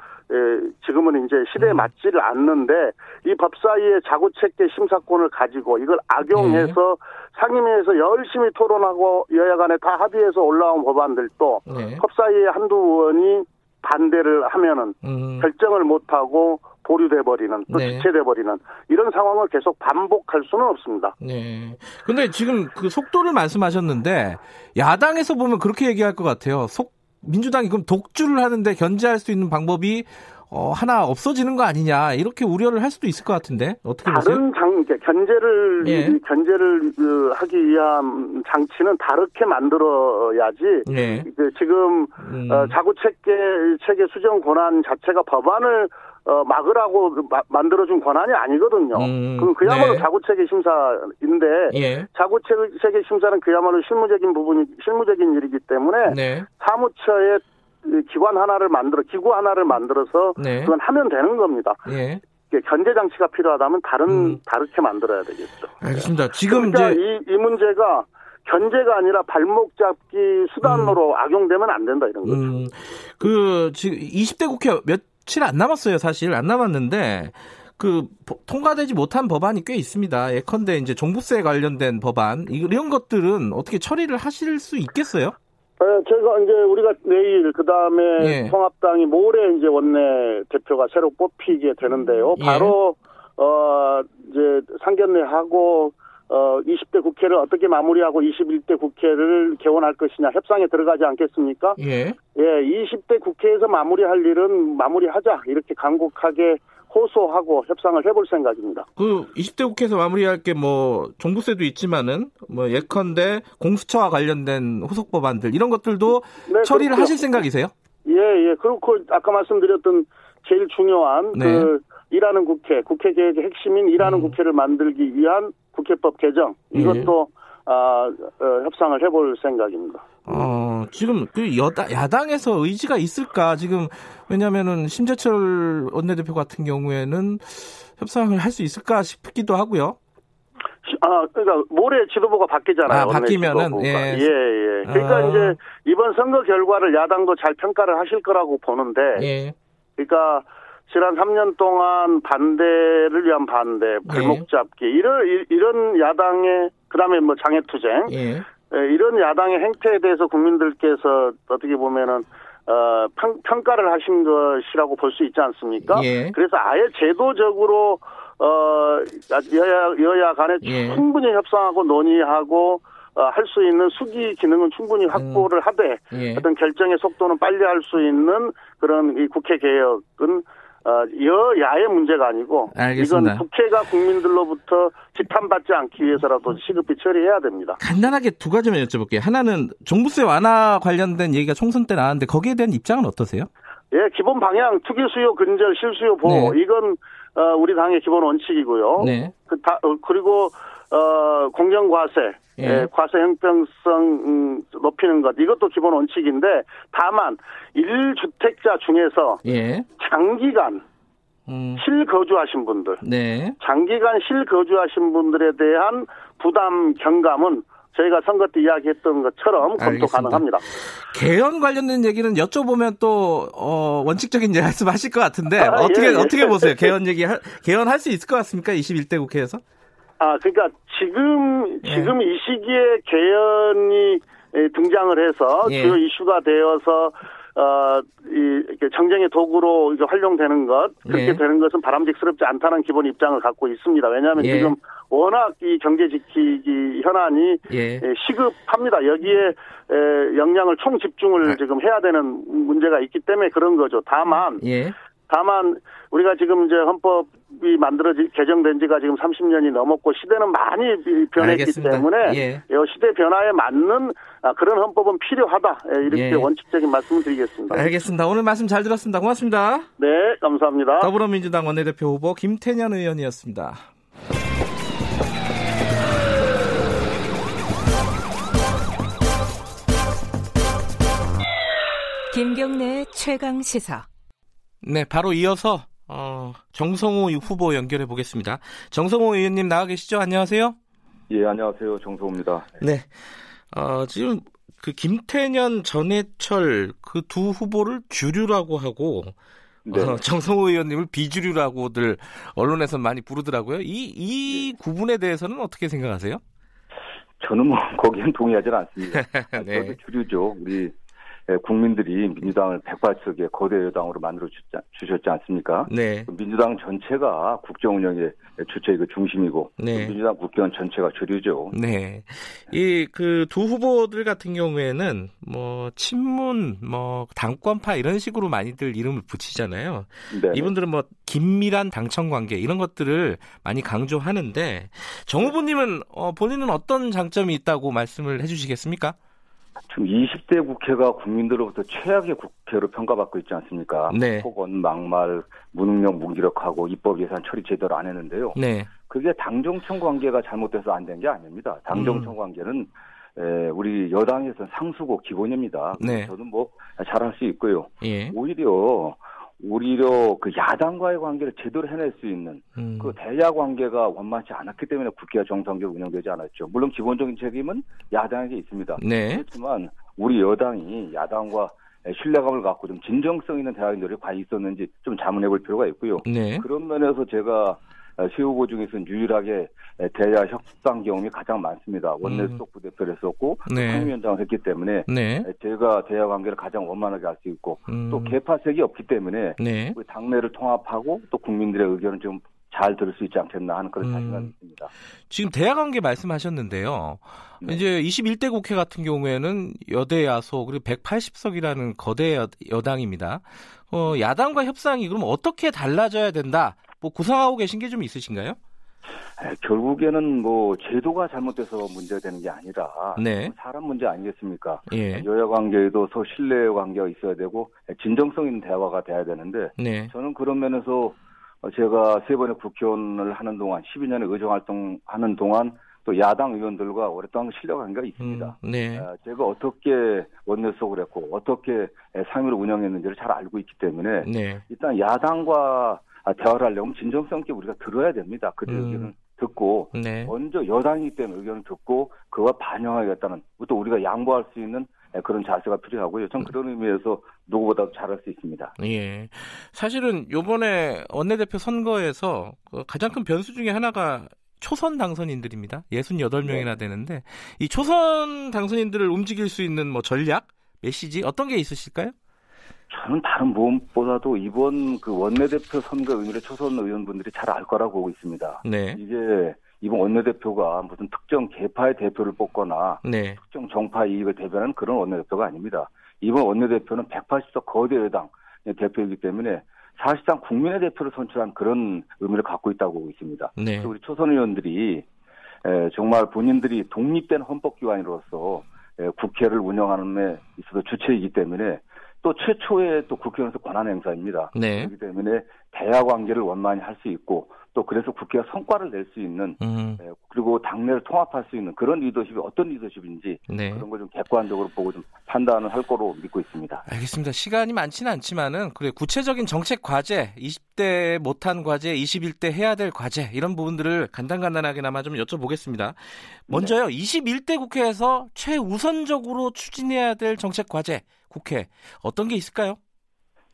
[0.85, 1.77] 지금은 이제 시대에 음.
[1.77, 2.93] 맞지를 않는데
[3.27, 7.41] 이 법사위의 자구책계 심사권을 가지고 이걸 악용해서 네.
[7.41, 11.97] 상임위에서 열심히 토론하고 여야 간에 다 합의해서 올라온 법안들도 네.
[11.97, 13.45] 법사위의 한두 의원이
[13.81, 15.39] 반대를 하면은 음.
[15.41, 17.99] 결정을 못하고 보류돼 버리는 또 네.
[17.99, 18.59] 지체돼 버리는
[18.89, 21.15] 이런 상황을 계속 반복할 수는 없습니다.
[21.21, 21.77] 네.
[22.05, 24.37] 근데 지금 그 속도를 말씀하셨는데
[24.77, 26.67] 야당에서 보면 그렇게 얘기할 것 같아요.
[26.67, 30.05] 속 민주당이 그럼 독주를 하는데 견제할 수 있는 방법이
[30.51, 34.35] 어, 하나 없어지는 거 아니냐 이렇게 우려를 할 수도 있을 것 같은데 어떻게 보세요?
[34.35, 36.19] 다른 장 견제를 예.
[36.27, 40.85] 견제를 그, 하기 위한 장치는 다르게 만들어야지.
[40.91, 41.25] 예.
[41.37, 42.49] 그, 지금 음.
[42.51, 43.33] 어, 자구 체계
[43.87, 45.89] 체계 수정 권한 자체가 법안을
[46.25, 48.97] 어, 막으라고 마, 만들어준 권한이 아니거든요.
[48.99, 49.99] 음, 그럼 그야말로 네.
[49.99, 52.07] 자구체계 심사인데 예.
[52.17, 56.45] 자구체계 심사는 그야말로 실무적인 부분이 실무적인 일이기 때문에 네.
[56.67, 57.41] 사무처의
[58.11, 60.61] 기관 하나를 만들어 기구 하나를 만들어서 네.
[60.61, 61.75] 그건 하면 되는 겁니다.
[61.91, 62.21] 예.
[62.67, 64.39] 견제 장치가 필요하다면 다른 음.
[64.47, 65.67] 다르게 만들어야 되겠죠.
[65.81, 66.29] 알겠습니다.
[66.33, 68.05] 지금 그러니까 이제 이, 이 문제가
[68.45, 71.17] 견제가 아니라 발목 잡기 수단으로 음.
[71.17, 72.41] 악용되면 안 된다 이런 거죠.
[72.41, 72.67] 음.
[73.19, 74.71] 그 지금 20대 국회
[75.29, 77.33] 며칠 안 남았어요, 사실 안 남았는데
[77.77, 78.05] 그
[78.47, 80.35] 통과되지 못한 법안이 꽤 있습니다.
[80.35, 85.33] 예컨대 이제 종부세 관련된 법안 이런 것들은 어떻게 처리를 하실 수 있겠어요?
[85.81, 88.49] 네, 제가 이제 우리가 내일 그 다음에 예.
[88.51, 92.35] 통합당이 모레 이제 원내 대표가 새로 뽑히게 되는데요.
[92.41, 92.45] 예.
[92.45, 92.97] 바로
[93.37, 94.01] 어
[94.31, 94.41] 이제
[94.83, 95.93] 상견례하고
[96.29, 101.75] 어 20대 국회를 어떻게 마무리하고 21대 국회를 개원할 것이냐 협상에 들어가지 않겠습니까?
[101.81, 102.13] 예.
[102.39, 106.59] 예, 20대 국회에서 마무리할 일은 마무리하자 이렇게 간곡하게
[106.95, 108.85] 호소하고 협상을 해볼 생각입니다.
[108.97, 115.71] 그 20대 국회에서 마무리할 게 뭐 종부세도 있지만은 뭐 예컨대 공수처와 관련된 후속 법안들 이런
[115.71, 116.23] 것들도
[116.53, 117.03] 네, 처리를 그렇죠.
[117.03, 117.69] 하실 생각이세요?
[118.09, 118.55] 예, 예.
[118.57, 120.05] 그렇고 아까 말씀드렸던
[120.49, 121.45] 제일 중요한 네.
[121.45, 124.23] 그 일하는 국회, 국회 개혁의 핵심인 일하는 음.
[124.23, 127.39] 국회를 만들기 위한 국회법 개정 이것도 예.
[127.67, 128.11] 아,
[128.41, 130.03] 어, 협상을 해볼 생각입니다.
[130.25, 133.57] 어, 지금 그 여당, 야당에서 의지가 있을까?
[133.57, 133.89] 지금
[134.29, 137.39] 왜냐면은 심재철 원내대표 같은 경우에는
[137.99, 139.99] 협상을 할 수 있을까 싶기도 하고요.
[141.03, 143.03] 아, 그러니까 모레 지도부가 바뀌잖아요.
[143.03, 143.85] 아, 바뀌면은.
[143.85, 144.23] 예, 예.
[144.23, 144.85] 예.
[144.87, 145.29] 그러니까 아.
[145.29, 145.55] 이제
[145.85, 149.53] 이번 선거 결과를 야당도 잘 평가를 하실 거라고 보는데, 예.
[149.95, 150.43] 그러니까
[150.93, 154.45] 지난 3년 동안 반대를 위한 반대, 발목 네.
[154.51, 158.43] 잡기 이런 이런 야당의 그다음에 뭐 장애 투쟁 예.
[158.73, 162.25] 이런 야당의 행태에 대해서 국민들께서 어떻게 보면은
[162.67, 166.01] 어, 평, 평가를 하신 것이라고 볼 수 있지 않습니까?
[166.05, 166.31] 예.
[166.33, 167.99] 그래서 아예 제도적으로
[168.39, 168.99] 어
[169.55, 170.95] 여야 여야 간에 예.
[170.95, 172.81] 충분히 협상하고 논의하고
[173.15, 175.63] 어, 할 수 있는 수기 기능은 충분히 확보를 음.
[175.65, 176.37] 하되 예.
[176.37, 180.43] 어떤 결정의 속도는 빨리 할 수 있는 그런 이 국회 개혁은
[180.85, 183.35] 어, 여야의 문제가 아니고 알겠습니다.
[183.35, 187.77] 이건 국회가 국민들로부터 지탄받지 않기 위해서라도 시급히 처리해야 됩니다.
[187.81, 189.21] 간단하게 두 가지만 여쭤볼게요.
[189.21, 193.45] 하나는 종부세 완화 관련된 얘기가 총선 때 나왔는데 거기에 대한 입장은 어떠세요?
[193.93, 196.61] 예, 기본 방향 투기 수요 근절 실수요 보호 네.
[196.61, 196.97] 이건
[197.35, 199.03] 어, 우리 당의 기본 원칙이고요.
[199.05, 199.33] 네.
[199.47, 200.51] 그 다, 어, 그리고
[200.91, 202.65] 어, 공정과세, 예.
[202.65, 206.63] 예, 과세 형평성 음, 높이는 것 이것도 기본 원칙인데
[206.93, 207.37] 다만
[207.77, 209.85] 1주택자 중에서 예.
[210.11, 210.81] 장기간
[211.49, 211.77] 음.
[211.85, 213.55] 실거주하신 분들, 네.
[213.65, 216.07] 장기간 실거주하신 분들에 대한
[216.39, 217.63] 부담 경감은
[217.97, 220.17] 저희가 선거 때 이야기했던 것처럼 검토 알겠습니다.
[220.17, 220.59] 가능합니다.
[221.17, 226.15] 개헌 관련된 얘기는 여쭤보면 또 어, 원칙적인 말씀하실 것 같은데 아, 어떻게 예, 예.
[226.15, 226.75] 어떻게 보세요?
[226.77, 227.25] 개헌 얘기
[227.65, 228.73] 개헌 할 수 있을 것 같습니까?
[228.73, 229.59] 21대 국회에서?
[230.19, 231.95] 아, 그러니까 지금 예.
[231.95, 234.19] 지금 이 시기에 개헌이
[234.75, 235.83] 등장을 해서 예.
[235.83, 237.13] 주요 이슈가 되어서
[237.55, 238.01] 어,
[238.31, 238.63] 이,
[238.95, 241.33] 정쟁의 도구로 이제 활용되는 것, 그렇게 예.
[241.37, 244.09] 되는 것은 바람직스럽지 않다는 기본 입장을 갖고 있습니다.
[244.09, 244.59] 왜냐하면 예.
[244.59, 244.77] 지금
[245.11, 248.01] 워낙 이 경제 지키기 현안이 예.
[248.27, 249.05] 시급합니다.
[249.05, 249.49] 여기에
[249.91, 251.57] 에, 역량을 총 집중을 아.
[251.57, 254.03] 지금 해야 되는 문제가 있기 때문에 그런 거죠.
[254.07, 254.93] 다만, 예.
[255.29, 255.77] 다만
[256.11, 261.91] 우리가 지금 이제 헌법이 만들어지 개정된 지가 지금 30년이 넘었고 시대는 많이 변했기 알겠습니다.
[261.91, 262.63] 때문에 예.
[262.93, 264.13] 시대 변화에 맞는
[264.43, 266.35] 아, 그런 헌법은 필요하다 예, 이렇게 예.
[266.35, 267.79] 원칙적인 말씀을 드리겠습니다.
[267.79, 268.27] 알겠습니다.
[268.27, 269.21] 오늘 말씀 잘 들었습니다.
[269.21, 269.79] 고맙습니다.
[269.99, 270.09] 네,
[270.41, 271.01] 감사합니다.
[271.01, 273.75] 더불어민주당 원내대표 후보 김태년 의원이었습니다.
[282.35, 284.07] 김경래 최강 시사.
[284.81, 288.59] 네, 바로 이어서 어, 정성호 후보 연결해 보겠습니다.
[288.91, 290.21] 정성호 의원님 나와 계시죠?
[290.21, 290.75] 안녕하세요.
[291.33, 291.99] 예, 안녕하세요.
[292.01, 292.67] 정성호입니다.
[292.83, 293.01] 네.
[293.77, 294.41] 어, 지금
[294.81, 299.25] 그 김태년, 전해철 그 두 후보를 주류라고 하고
[299.85, 300.01] 네.
[300.01, 302.17] 어, 정성호 의원님을 비주류라고들
[302.55, 303.81] 언론에서 많이 부르더라고요.
[303.81, 304.79] 이, 이 네.
[304.83, 306.39] 구분에 대해서는 어떻게 생각하세요?
[307.47, 309.23] 저는 뭐 거기엔 동의하지 않습니다.
[309.65, 309.87] 네.
[309.87, 310.57] 저도 주류죠.
[310.61, 310.91] 우리 예,
[311.65, 314.47] 국민들이 민주당을 백발석의 거대 여당으로 만들어
[314.99, 315.87] 주셨지 않습니까?
[315.91, 316.25] 네.
[316.37, 318.31] 민주당 전체가 국정 운영의
[318.73, 320.07] 주체이고 중심이고 네.
[320.07, 321.73] 민주당 국회의원 전체가 주류죠.
[321.81, 322.23] 네.
[322.73, 330.05] 이 그 두 후보들 같은 경우에는 뭐 친문, 뭐 당권파 이런 식으로 많이들 이름을 붙이잖아요.
[330.43, 330.51] 네.
[330.55, 334.91] 이분들은 뭐 긴밀한 당청 관계 이런 것들을 많이 강조하는데
[335.27, 339.15] 정 후보님은 어, 본인은 어떤 장점이 있다고 말씀을 해주시겠습니까?
[339.91, 344.11] 지금 20대 국회가 국민들로부터 최악의 국회로 평가받고 있지 않습니까?
[344.19, 344.41] 네.
[344.43, 348.55] 폭언, 막말, 무능력, 무기력하고 입법 예산 처리 제대로 안 했는데요.
[348.57, 348.85] 네.
[349.09, 351.79] 그게 당정청 관계가 잘못돼서 안 된 게 아닙니다.
[351.85, 352.37] 당정청 음.
[352.39, 352.87] 관계는
[353.39, 355.95] 에, 우리 여당에서는 상수고 기본입니다.
[356.01, 356.27] 네.
[356.27, 356.69] 저는 뭐
[357.07, 357.87] 잘할 수 있고요.
[358.05, 358.31] 예.
[358.35, 359.15] 오히려
[359.63, 362.99] 오히려 그 야당과의 관계를 제대로 해낼 수 있는 음.
[363.01, 366.69] 그 대야 관계가 원만치 않았기 때문에 국회가 정상적으로 운영되지 않았죠.
[366.73, 367.83] 물론 기본적인 책임은
[368.13, 368.99] 야당에게 있습니다.
[369.03, 369.35] 네.
[369.35, 371.71] 그렇지만 우리 여당이 야당과
[372.23, 376.19] 신뢰감을 갖고 좀 진정성 있는 대화의 노력이 과연 있었는지 좀 자문해 볼 필요가 있고요.
[376.25, 376.59] 네.
[376.59, 377.77] 그런 면에서 제가
[378.37, 379.69] 새 후보 중에서는 유일하게
[380.15, 382.15] 대야 협상 경험이 가장 많습니다.
[382.21, 382.49] 원내 음.
[382.51, 383.93] 수석 부대표를 했었고 네.
[383.93, 385.45] 상임위원장을 했기 때문에 네.
[385.63, 388.09] 제가 대야 관계를 가장 원만하게 할수 있고 음.
[388.11, 389.95] 또 개파색이 없기 때문에 네.
[390.07, 394.13] 당내를 통합하고 또 국민들의 의견을 좀잘 들을 수 있지 않겠나 하는 그런 음.
[394.13, 394.89] 자신감이 있습니다.
[395.29, 397.19] 지금 대화관계 말씀하셨는데요.
[397.63, 397.75] 네.
[397.75, 403.41] 이제 21대 국회 같은 경우에는 여대 야소 그리고 180석이라는 거대 여 당입니다.
[403.91, 406.77] 어, 야당과 협상이 그럼 어떻게 달라져야 된다?
[407.01, 408.55] 뭐 구상하고 계신 게 좀 있으신가요?
[409.63, 412.91] 결국에는 뭐 제도가 잘못돼서 문제가 되는 게 아니라
[413.23, 413.51] 네.
[413.57, 414.83] 사람 문제 아니겠습니까?
[414.93, 415.23] 예.
[415.25, 417.71] 여야 관계에도 서 신뢰 관계가 있어야 되고
[418.03, 420.09] 진정성 있는 대화가 돼야 되는데 네.
[420.09, 421.15] 저는 그런 면에서
[421.75, 425.73] 제가 세 번의 국회의원을 하는 동안 12년의 의정 활동하는 동안
[426.05, 428.59] 또 야당 의원들과 오랫동안 신뢰 관계가 있습니다.
[428.65, 429.01] 음, 네.
[429.25, 429.91] 제가 어떻게
[430.47, 431.87] 원내 속을 했고 어떻게
[432.33, 434.61] 상임위를 운영했는지를 잘 알고 있기 때문에 네.
[434.69, 436.01] 일단 야당과
[436.35, 438.53] 대화를 하려면 진정성 있게 우리가 들어야 됩니다.
[438.57, 438.85] 그들 음.
[438.85, 440.25] 의견을 듣고 네.
[440.25, 444.87] 먼저 여당이기 때문에 의견을 듣고 그와 반영하겠다는 또 우리가 양보할 수 있는
[445.25, 446.29] 그런 자세가 필요하고요.
[446.29, 448.75] 전 그런 의미에서 누구보다도 잘할 수 있습니다.
[448.85, 449.29] 예.
[449.73, 454.29] 사실은 요번에 원내대표 선거에서 그 가장 큰 변수 중에 하나가
[454.61, 455.85] 초선 당선인들입니다.
[455.93, 457.23] 68명이나 되는데
[457.59, 460.49] 이 초선 당선인들을 움직일 수 있는 뭐 전략,
[460.83, 462.11] 메시지 어떤 게 있으실까요?
[463.01, 468.63] 저는 다른 무엇보다도 이번 그 원내대표 선거 의미를 초선 의원분들이 잘 알 거라고 보고 있습니다.
[468.65, 468.95] 네.
[468.99, 473.35] 이게 이번 원내대표가 무슨 특정 개파의 대표를 뽑거나 네.
[473.37, 475.89] 특정 정파 이익을 대변하는 그런 원내대표가 아닙니다.
[476.21, 478.29] 이번 원내대표는 180석 거대 여당
[478.65, 479.63] 대표이기 때문에
[479.99, 483.53] 사실상 국민의 대표를 선출한 그런 의미를 갖고 있다고 보고 있습니다.
[483.57, 483.83] 네.
[483.85, 485.05] 우리 초선 의원들이
[485.95, 488.63] 정말 본인들이 독립된 헌법기관으로서
[489.17, 491.79] 국회를 운영하는 데 있어서 주체이기 때문에
[492.23, 494.51] 또 최초의 또 국회의원에서 권한 행사입니다.
[494.55, 494.87] 네.
[494.87, 495.41] 그렇기 때문에
[495.79, 499.97] 대화 관계를 원만히 할 수 있고 또 그래서 국회가 성과를 낼 수 있는 음.
[500.03, 503.71] 예, 그리고 당내를 통합할 수 있는 그런 리더십이 어떤 리더십인지 네.
[503.71, 506.85] 그런 걸 좀 객관적으로 보고 좀 판단을 할 거로 믿고 있습니다.
[506.91, 507.31] 알겠습니다.
[507.31, 513.55] 시간이 많지는 않지만은 그래 구체적인 정책 과제, 20대 못한 과제, 21대 해야 될 과제 이런
[513.55, 515.95] 부분들을 간단간단하게나마 좀 여쭤보겠습니다.
[516.47, 516.95] 먼저요, 네.
[516.95, 521.69] 21대 국회에서 최우선적으로 추진해야 될 정책 과제 국회
[522.03, 522.77] 어떤 게 있을까요?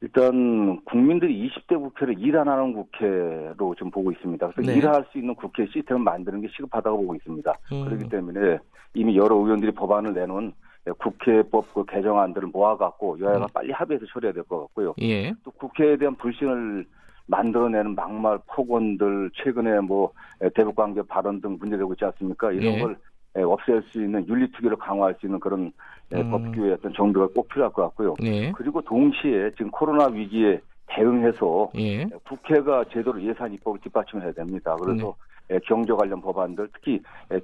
[0.05, 4.51] 일단 국민들이 20대 국회를 일안 하는 국회로 좀 보고 있습니다.
[4.51, 4.77] 그래서 네.
[4.77, 7.53] 일할 수 있는 국회 시스템을 만드는 게 시급하다고 보고 있습니다.
[7.73, 7.85] 음.
[7.87, 8.59] 그렇기 때문에
[8.93, 10.53] 이미 여러 의원들이 법안을 내놓은
[10.99, 13.49] 국회법 그 개정안들을 모아갖고 여야가 음.
[13.55, 14.95] 빨리 합의해서 처리해야 될 것 같고요.
[15.01, 15.33] 예.
[15.43, 16.85] 또 국회에 대한 불신을
[17.27, 20.13] 만들어내는 막말 폭언들 최근에 뭐
[20.55, 22.53] 대북 관계 발언 등 문제되고 있지 않습니까?
[22.53, 22.81] 이런 예.
[22.83, 22.97] 걸
[23.37, 25.73] 없앨 수 있는 윤리투기를 강화할 수 있는 그런
[26.13, 26.31] 음.
[26.31, 28.15] 법규의 어떤 정도가 꼭 필요할 것 같고요.
[28.21, 28.53] 네.
[28.53, 32.05] 그리고 동시에 지금 코로나 위기에 대응해서 예.
[32.29, 34.77] 국회가 제대로 예산 입법을 뒷받침을 해야 됩니다.
[34.77, 35.15] 그래서
[35.49, 35.59] 네.
[35.67, 37.01] 경제 관련 법안들 특히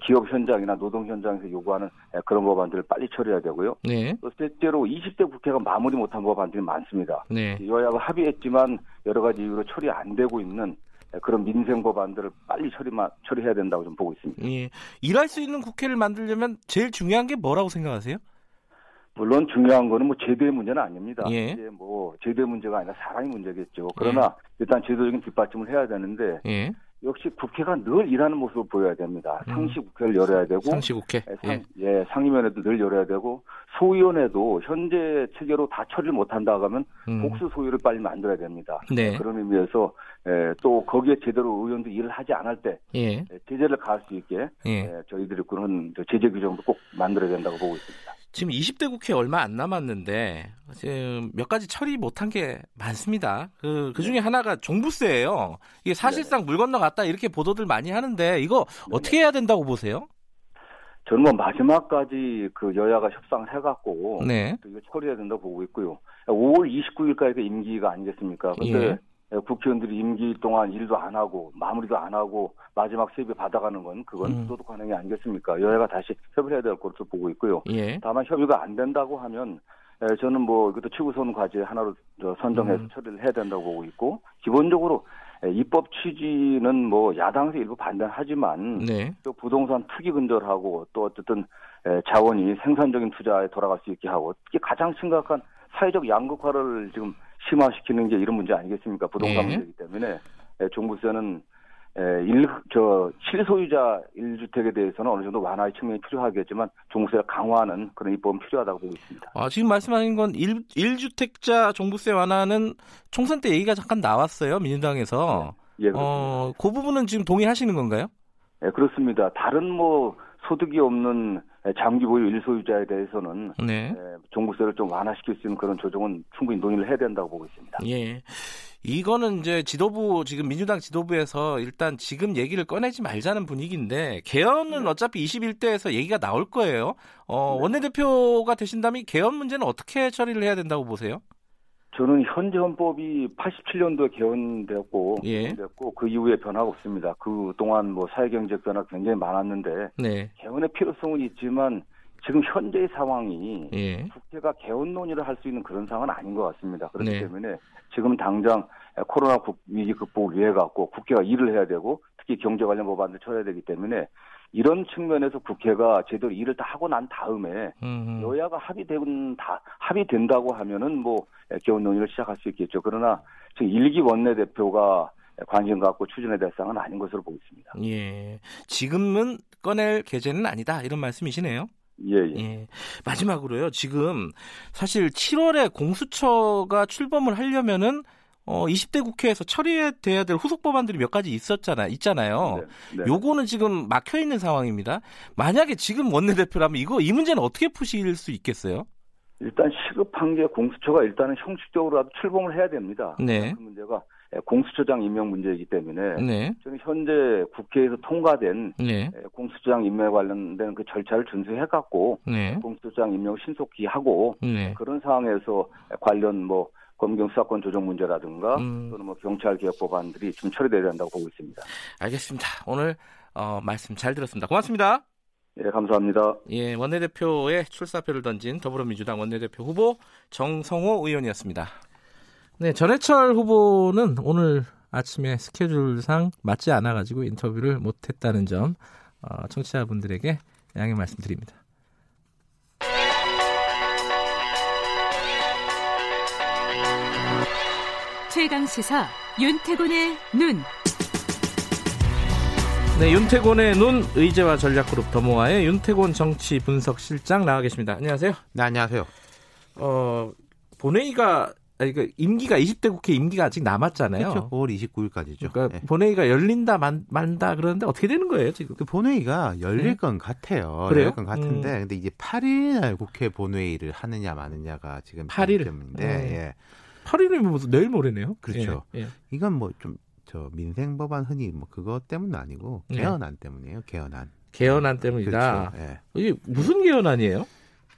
[0.07, 1.89] 기업 현장이나 노동 현장에서 요구하는
[2.25, 3.77] 그런 법안들을 빨리 처리해야 되고요.
[3.83, 4.15] 네.
[4.21, 7.25] 또 실제로 20대 국회가 마무리 못한 법안들이 많습니다.
[7.29, 7.59] 네.
[7.67, 10.77] 여야가 합의했지만 여러 가지 이유로 처리 안 되고 있는
[11.23, 14.49] 그런 민생 법안들을 빨리 처리만 처리해야 된다고 좀 보고 있습니다.
[14.49, 14.71] 예.
[15.01, 18.17] 일할 수 있는 국회를 만들려면 제일 중요한 게 뭐라고 생각하세요?
[19.15, 21.25] 물론 중요한 거는 뭐 제도의 문제는 아닙니다.
[21.31, 21.51] 예.
[21.51, 23.89] 이제 뭐 제도의 문제가 아니라 사람의 문제겠죠.
[23.97, 24.43] 그러나 예.
[24.61, 26.73] 일단 제도적인 뒷받침을 해야 되는데 예.
[27.03, 29.43] 역시 국회가 늘 일하는 모습을 보여야 됩니다.
[29.49, 29.55] 음.
[29.55, 32.05] 상시 국회를 열어야 되고 상시 국회 예, 상, 예.
[32.11, 33.43] 상임위원회도 늘 열어야 되고
[33.79, 37.23] 소위원회도 현재 체계로 다 처리를 못한다 하면 음.
[37.23, 38.79] 복수 소위를 빨리 만들어야 됩니다.
[38.95, 39.17] 네.
[39.17, 39.93] 그런 의미에서
[40.27, 43.01] 예, 또 거기에 제대로 의원도 일을 하지 않을 때 예.
[43.01, 44.71] 예 제재를 가할 수 있게 예.
[44.71, 48.20] 예, 저희들이 그런 제재 규정도 꼭 만들어야 된다고 보고 있습니다.
[48.33, 53.51] 지금 20대 국회 얼마 안 남았는데 지금 몇 가지 처리 못한 게 많습니다.
[53.59, 54.19] 그, 그 중에 네.
[54.21, 55.59] 하나가 종부세예요.
[55.85, 56.47] 이게 사실상 네.
[56.47, 60.07] 물 건너갔다 이렇게 보도들 많이 하는데 이거 어떻게 해야 된다고 보세요?
[61.09, 64.57] 저는 뭐 마지막까지 그 여야가 협상을 해갖고 네.
[64.65, 65.99] 이거 처리해야 된다고 보고 있고요.
[66.27, 68.53] 5월 29일까지 임기가 아니겠습니까?
[68.53, 68.99] 근데 예.
[69.33, 74.33] 예, 국회의원들이 임기 동안 일도 안 하고 마무리도 안 하고 마지막 세비 받아가는 건 그건
[74.33, 74.47] 음.
[74.49, 75.61] 도덕 관행이 아니겠습니까?
[75.61, 77.63] 여야가 다시 협의를 해야 될 것으로 보고 있고요.
[77.71, 77.99] 예.
[78.01, 79.61] 다만 협의가 안 된다고 하면
[80.03, 81.95] 예, 저는 뭐 이것도 최우선 과제 하나로
[82.41, 82.89] 선정해서 음.
[82.93, 85.07] 처리를 해야 된다고 보고 있고 기본적으로
[85.45, 89.15] 예, 입법 취지는 뭐 야당에서 일부 반대하지만 네.
[89.23, 91.45] 또 부동산 투기 근절하고 또 어쨌든
[92.13, 95.41] 자원이 생산적인 투자에 돌아갈 수 있게 하고 특히 가장 심각한
[95.79, 97.15] 사회적 양극화를 지금
[97.49, 99.07] 심화시키는 게 이런 문제 아니겠습니까?
[99.07, 99.57] 부동산 네.
[99.57, 100.19] 문제이기 때문에
[100.73, 101.43] 종부세는
[101.97, 108.79] 일, 저, 실소유자 1주택에 대해서는 어느 정도 완화의 측면이 필요하겠지만 종부세를 강화하는 그런 입법은 필요하다고
[108.79, 109.33] 보고 있습니다.
[109.35, 112.75] 아, 지금 말씀하신 건 1, 1주택자 종부세 완화는
[113.11, 114.61] 총선 때 얘기가 잠깐 나왔어요.
[114.61, 115.55] 민주당에서.
[115.77, 115.87] 네.
[115.87, 118.07] 예, 어, 그 부분은 지금 동의하시는 건가요?
[118.61, 119.31] 네, 그렇습니다.
[119.31, 120.17] 다른 뭐
[120.47, 121.41] 소득이 없는
[121.79, 123.95] 장기 보유 일소유자에 대해서는 네.
[124.31, 127.79] 종부세를 좀 완화시킬 수 있는 그런 조정은 충분히 논의를 해야 된다고 보고 있습니다.
[127.87, 128.23] 예.
[128.83, 134.89] 이거는 이제 지도부 지금 민주당 지도부에서 일단 지금 얘기를 꺼내지 말자는 분위기인데 개헌은 네.
[134.89, 136.95] 어차피 21대에서 얘기가 나올 거예요.
[137.27, 137.63] 어, 네.
[137.63, 141.21] 원내대표가 되신다면 개헌 문제는 어떻게 처리를 해야 된다고 보세요?
[142.01, 145.55] 저는 현재 헌법이 87년도에 개헌되었고, 예.
[145.55, 147.15] 됐고 그 이후에 변화가 없습니다.
[147.19, 150.31] 그 동안 뭐 사회 경제적 변화 굉장히 많았는데 네.
[150.39, 151.83] 개헌의 필요성은 있지만
[152.25, 154.09] 지금 현재의 상황이 예.
[154.09, 156.89] 국회가 개헌 논의를 할 수 있는 그런 상황은 아닌 것 같습니다.
[156.89, 157.21] 그렇기 네.
[157.21, 157.57] 때문에
[157.95, 158.67] 지금 당장
[159.07, 159.37] 코로나
[159.67, 164.07] 위기 극복을 위해 갖고 국회가 일을 해야 되고 특히 경제 관련 법안을 처리해야 되기 때문에
[164.53, 168.23] 이런 측면에서 국회가 제대로 일을 다 하고 난 다음에 음흠.
[168.23, 171.17] 여야가 합의된 다 합의된다고 하면은 뭐
[171.65, 172.81] 개헌 논의를 시작할 수 있겠죠.
[172.81, 173.23] 그러나
[173.57, 175.11] 지금 일기 원내 대표가
[175.47, 177.73] 관심 갖고 추진의 대상은 아닌 것으로 보고 있습니다.
[177.85, 178.41] 예.
[178.67, 181.67] 지금은 꺼낼 계제는 아니다 이런 말씀이시네요.
[182.09, 182.35] 예, 예.
[182.39, 182.67] 예.
[183.05, 183.71] 마지막으로요.
[183.71, 184.31] 지금
[184.73, 188.03] 사실 7월에 공수처가 출범을 하려면은
[188.51, 192.67] 어 20대 국회에서 처리돼야 될 후속 법안들이 몇 가지 있었잖아 있잖아요.
[192.93, 193.05] 네, 네.
[193.07, 195.01] 요거는 지금 막혀 있는 상황입니다.
[195.37, 198.87] 만약에 지금 원내대표라면 이거 이 문제는 어떻게 푸실 수 있겠어요?
[199.39, 203.17] 일단 시급한 게 공수처가 일단은 형식적으로라도 출범을 해야 됩니다.
[203.21, 203.53] 네.
[203.55, 204.03] 그 문제가
[204.45, 206.53] 공수처장 임명 문제이기 때문에 네.
[206.63, 209.11] 지금 현재 국회에서 통과된 네.
[209.33, 212.59] 공수처장 임명 관련된 그 절차를 준수해 갖고 네.
[212.61, 214.75] 공수처장 임명 신속히 하고 네.
[214.77, 215.69] 그런 상황에서
[216.01, 216.69] 관련 뭐
[217.01, 218.91] 검경 수사권 조정 문제라든가 음.
[218.91, 221.63] 또는 뭐 경찰 개혁 법안들이 좀 처리돼야 된다고 보고 있습니다.
[221.99, 222.47] 알겠습니다.
[222.67, 222.95] 오늘
[223.35, 224.47] 어, 말씀 잘 들었습니다.
[224.47, 225.05] 고맙습니다.
[225.65, 226.37] 예, 감사합니다.
[226.51, 229.97] 예, 원내대표의 출사표를 던진 더불어민주당 원내대표 후보
[230.29, 231.67] 정성호 의원이었습니다.
[232.59, 238.75] 네, 전해철 후보는 오늘 아침에 스케줄상 맞지 않아가지고 인터뷰를 못했다는 점
[239.23, 240.39] 어, 청취자분들에게
[240.77, 241.60] 양해 말씀드립니다.
[248.33, 249.09] 최강 시사
[249.41, 250.63] 윤태곤의 눈.
[253.01, 257.95] 네, 윤태곤의 눈 의제와 전략그룹 더모아의 윤태곤 정치 분석 실장 나와 계십니다.
[257.95, 258.33] 안녕하세요.
[258.53, 259.05] 네, 안녕하세요.
[259.77, 260.31] 어,
[260.79, 264.29] 본회의가 아니, 그 임기가 20대 국회 임기가 아직 남았잖아요.
[264.29, 264.51] 그렇죠.
[264.51, 265.51] 5월 29일까지죠.
[265.51, 265.87] 그러니까 네.
[265.87, 268.77] 본회의가 열린다 만, 만다 그러는데 어떻게 되는 거예요 지금?
[268.77, 269.97] 그 본회의가 열릴 네.
[269.97, 270.87] 건 같아요.
[270.89, 271.05] 그래요?
[271.05, 271.79] 열릴 건 같은데, 음.
[271.81, 276.35] 근데 이제 8일 날 국회 본회의를 하느냐 마느냐가 지금 8일 때문인데, 네.
[276.37, 276.55] 예.
[277.11, 278.37] 8일이면 무슨 내일 모레네요.
[278.41, 278.85] 그렇죠.
[278.95, 279.01] 예.
[279.01, 279.07] 예.
[279.31, 279.97] 이건 뭐 좀
[280.31, 282.99] 저 민생 법안 흔히 뭐 그것 때문은 아니고 네.
[282.99, 283.83] 개헌안 때문이에요.
[283.87, 284.31] 개헌안.
[284.53, 285.71] 개헌안 때문이다.
[285.73, 285.77] 그렇죠.
[285.85, 286.01] 예.
[286.15, 287.45] 이게 무슨 개헌안이에요?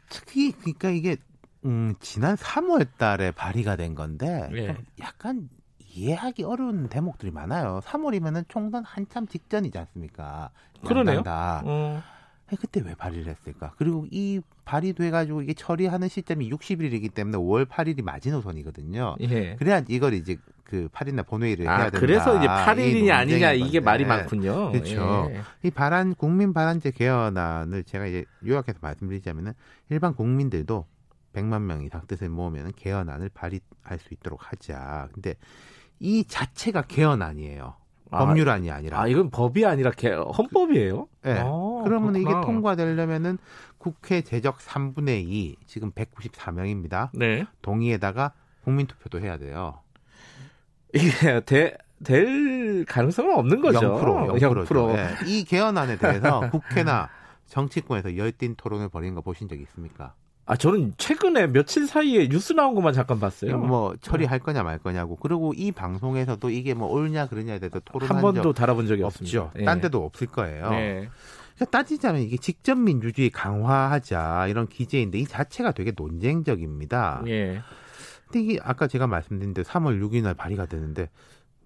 [0.09, 1.17] 특히 그러니까 이게
[1.67, 4.79] 음, 지난 3월 달에 발의가 된 건데 예.
[5.01, 7.81] 약간 이해하기 어려운 대목들이 많아요.
[7.85, 10.53] 3월이면은 총선 한참 직전이지 않습니까?
[10.87, 11.23] 그러네요.
[11.27, 12.03] 어.
[12.57, 13.75] 그때 왜 발의를 했을까?
[13.77, 19.17] 그리고 이 발의돼 가지고 이게 처리하는 시점이 60일이기 때문에 5월 8일이 마지노선이거든요.
[19.21, 19.57] 예.
[19.57, 22.01] 그래야 이걸 이제 그 8일날 본회의를 아, 해야 된다.
[22.01, 23.81] 그래서 이제 8일이냐 아니냐 이게.
[23.81, 24.73] 말이 많군요.
[24.73, 25.29] 그렇죠.
[25.31, 25.41] 예.
[25.63, 29.53] 이 발안 국민 발안제 개헌안을 제가 이제 요약해서 말씀드리자면은
[29.91, 30.87] 일반 국민들도
[31.35, 35.09] 100만 명 이상 뜻을 모으면 개헌안을 발의할 수 있도록 하자.
[35.13, 35.35] 근데
[35.99, 37.75] 이 자체가 개헌안이에요.
[38.19, 39.01] 법률안이 아니라.
[39.01, 41.09] 아, 이건 법이 아니라 개, 헌법이에요?
[41.23, 41.39] 네.
[41.39, 41.45] 아,
[41.85, 42.19] 그러면 그렇구나.
[42.19, 43.39] 이게 통과되려면은
[43.79, 47.11] 국회 제적 3분의 2, 지금 194명입니다.
[47.15, 47.45] 네.
[47.63, 48.33] 동의에다가
[48.65, 49.81] 국민투표도 해야 돼요.
[50.95, 53.81] 이게 대, 될 가능성은 없는 거죠.
[53.81, 54.39] 0%.
[54.39, 54.67] 0%.
[54.67, 54.95] 0%.
[54.95, 55.09] 네.
[55.27, 57.09] 이 개헌안에 대해서 국회나
[57.47, 60.15] 정치권에서 열띤 토론을 벌이는 거 보신 적 있습니까?
[60.53, 63.57] 아, 저는 최근에 며칠 사이에 뉴스 나온 것만 잠깐 봤어요.
[63.57, 65.17] 뭐 처리할 거냐 말 거냐고.
[65.17, 69.51] 그리고 이 방송에서도 이게 뭐 옳냐 그러냐에 대해서 토론한 한 번도 적 달아본 적이 없죠.
[69.59, 69.65] 예.
[69.65, 70.69] 딴 데도 없을 거예요.
[70.69, 71.09] 네.
[71.55, 77.23] 그러니까 따지자면 이게 직접 민주주의 강화하자 이런 기제인데 이 자체가 되게 논쟁적입니다.
[77.29, 77.63] 예.
[78.27, 81.09] 근데 이게 아까 제가 말씀드린 대로 3월 6일 날 발의가 되는데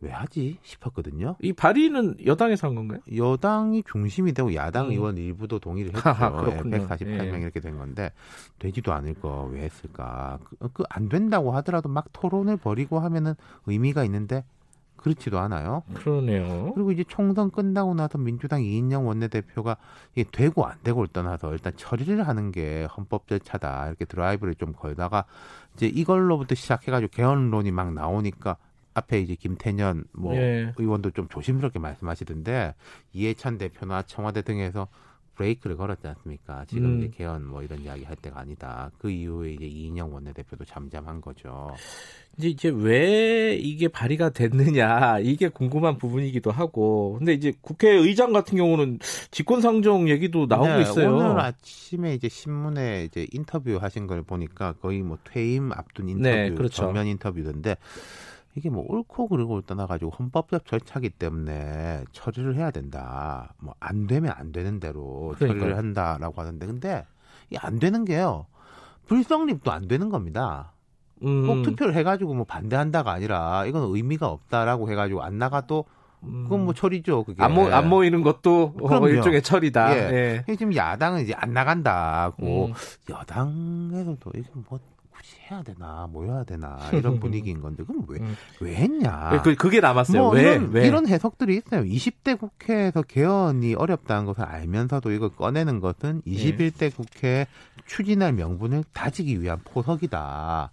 [0.01, 1.36] 왜 하지 싶었거든요.
[1.40, 3.01] 이 발의는 여당에서 한 건가요?
[3.14, 4.90] 여당이 중심이 되고 야당 음.
[4.92, 6.09] 의원 일부도 동의를 했죠.
[6.09, 6.76] 하하, 그렇군요.
[6.86, 7.40] 148명 예.
[7.40, 8.12] 이렇게 된 건데
[8.59, 10.38] 되지도 않을 거 왜 했을까?
[10.74, 13.34] 그안 된다고 하더라도 막 토론을 벌이고 하면은
[13.66, 14.44] 의미가 있는데
[14.97, 15.82] 그렇지도 않아요.
[15.94, 16.72] 그러네요.
[16.74, 19.76] 그리고 이제 총선 끝나고 나서 민주당 이인영 원내대표가
[20.14, 25.24] 이게 되고 안 되고를 떠나서 일단 처리를 하는 게 헌법 절차다 이렇게 드라이브를 좀 걸다가
[25.74, 28.57] 이제 이걸로부터 시작해가지고 개헌론이 막 나오니까
[28.97, 30.72] 앞에 이제 김태년 뭐 예.
[30.78, 32.74] 의원도 좀 조심스럽게 말씀하시던데
[33.12, 34.88] 이해찬 대표나 청와대 등에서
[35.34, 36.64] 브레이크를 걸었지 않습니까?
[36.66, 36.99] 지금 음.
[36.99, 38.90] 이제 개헌 뭐 이런 이야기 할 때가 아니다.
[38.99, 41.74] 그 이후에 이제 이인영 원내대표도 잠잠한 거죠.
[42.38, 48.99] 이제 이제 왜 이게 발의가 됐느냐 이게 궁금한 부분이기도 하고 근데 이제 국회의장 같은 경우는
[49.30, 51.14] 직권상정 얘기도 나오고 네, 있어요.
[51.14, 56.51] 오늘 아침에 이제 신문에 이제 인터뷰 하신 걸 보니까 거의 뭐 퇴임 앞둔 인터뷰, 네,
[56.51, 56.76] 그렇죠.
[56.76, 57.76] 전면 인터뷰던데
[58.57, 63.55] 이게 뭐 옳고 그르고 떠나가지고 헌법적 절차기 때문에 처리를 해야 된다.
[63.59, 65.61] 뭐 안 되면 안 되는 대로 그러니까요.
[65.61, 67.07] 처리를 한다라고 하는데 근데
[67.51, 68.47] 이 안 되는 게요.
[69.07, 70.73] 불성립도 안 되는 겁니다.
[71.23, 71.47] 음.
[71.47, 75.85] 꼭 투표를 해가지고 뭐 반대한다가 아니라 이건 의미가 없다라고 해가지고 안 나가도
[76.21, 77.23] 그건 뭐 처리죠.
[77.25, 79.97] 그게 안, 모, 안 모이는 것도 어, 일종의 처리다.
[79.97, 80.43] 예.
[80.49, 80.57] 예.
[80.57, 82.73] 지금 야당은 이제 안 나간다고 음.
[83.09, 84.81] 여당에서도 이게 뭐
[85.17, 88.37] 굳이 해야 되나 모여야 되나 이런 분위기인 건데 그럼 왜왜 음.
[88.61, 89.41] 왜 했냐?
[89.43, 90.23] 그, 그게 남았어요.
[90.23, 90.87] 뭐 왜, 이런, 왜?
[90.87, 91.83] 이런 해석들이 있어요.
[91.83, 96.91] 20대 국회에서 개헌이 어렵다는 것을 알면서도 이걸 꺼내는 것은 21대 예.
[96.91, 97.47] 국회
[97.87, 100.73] 추진할 명분을 다지기 위한 포석이다.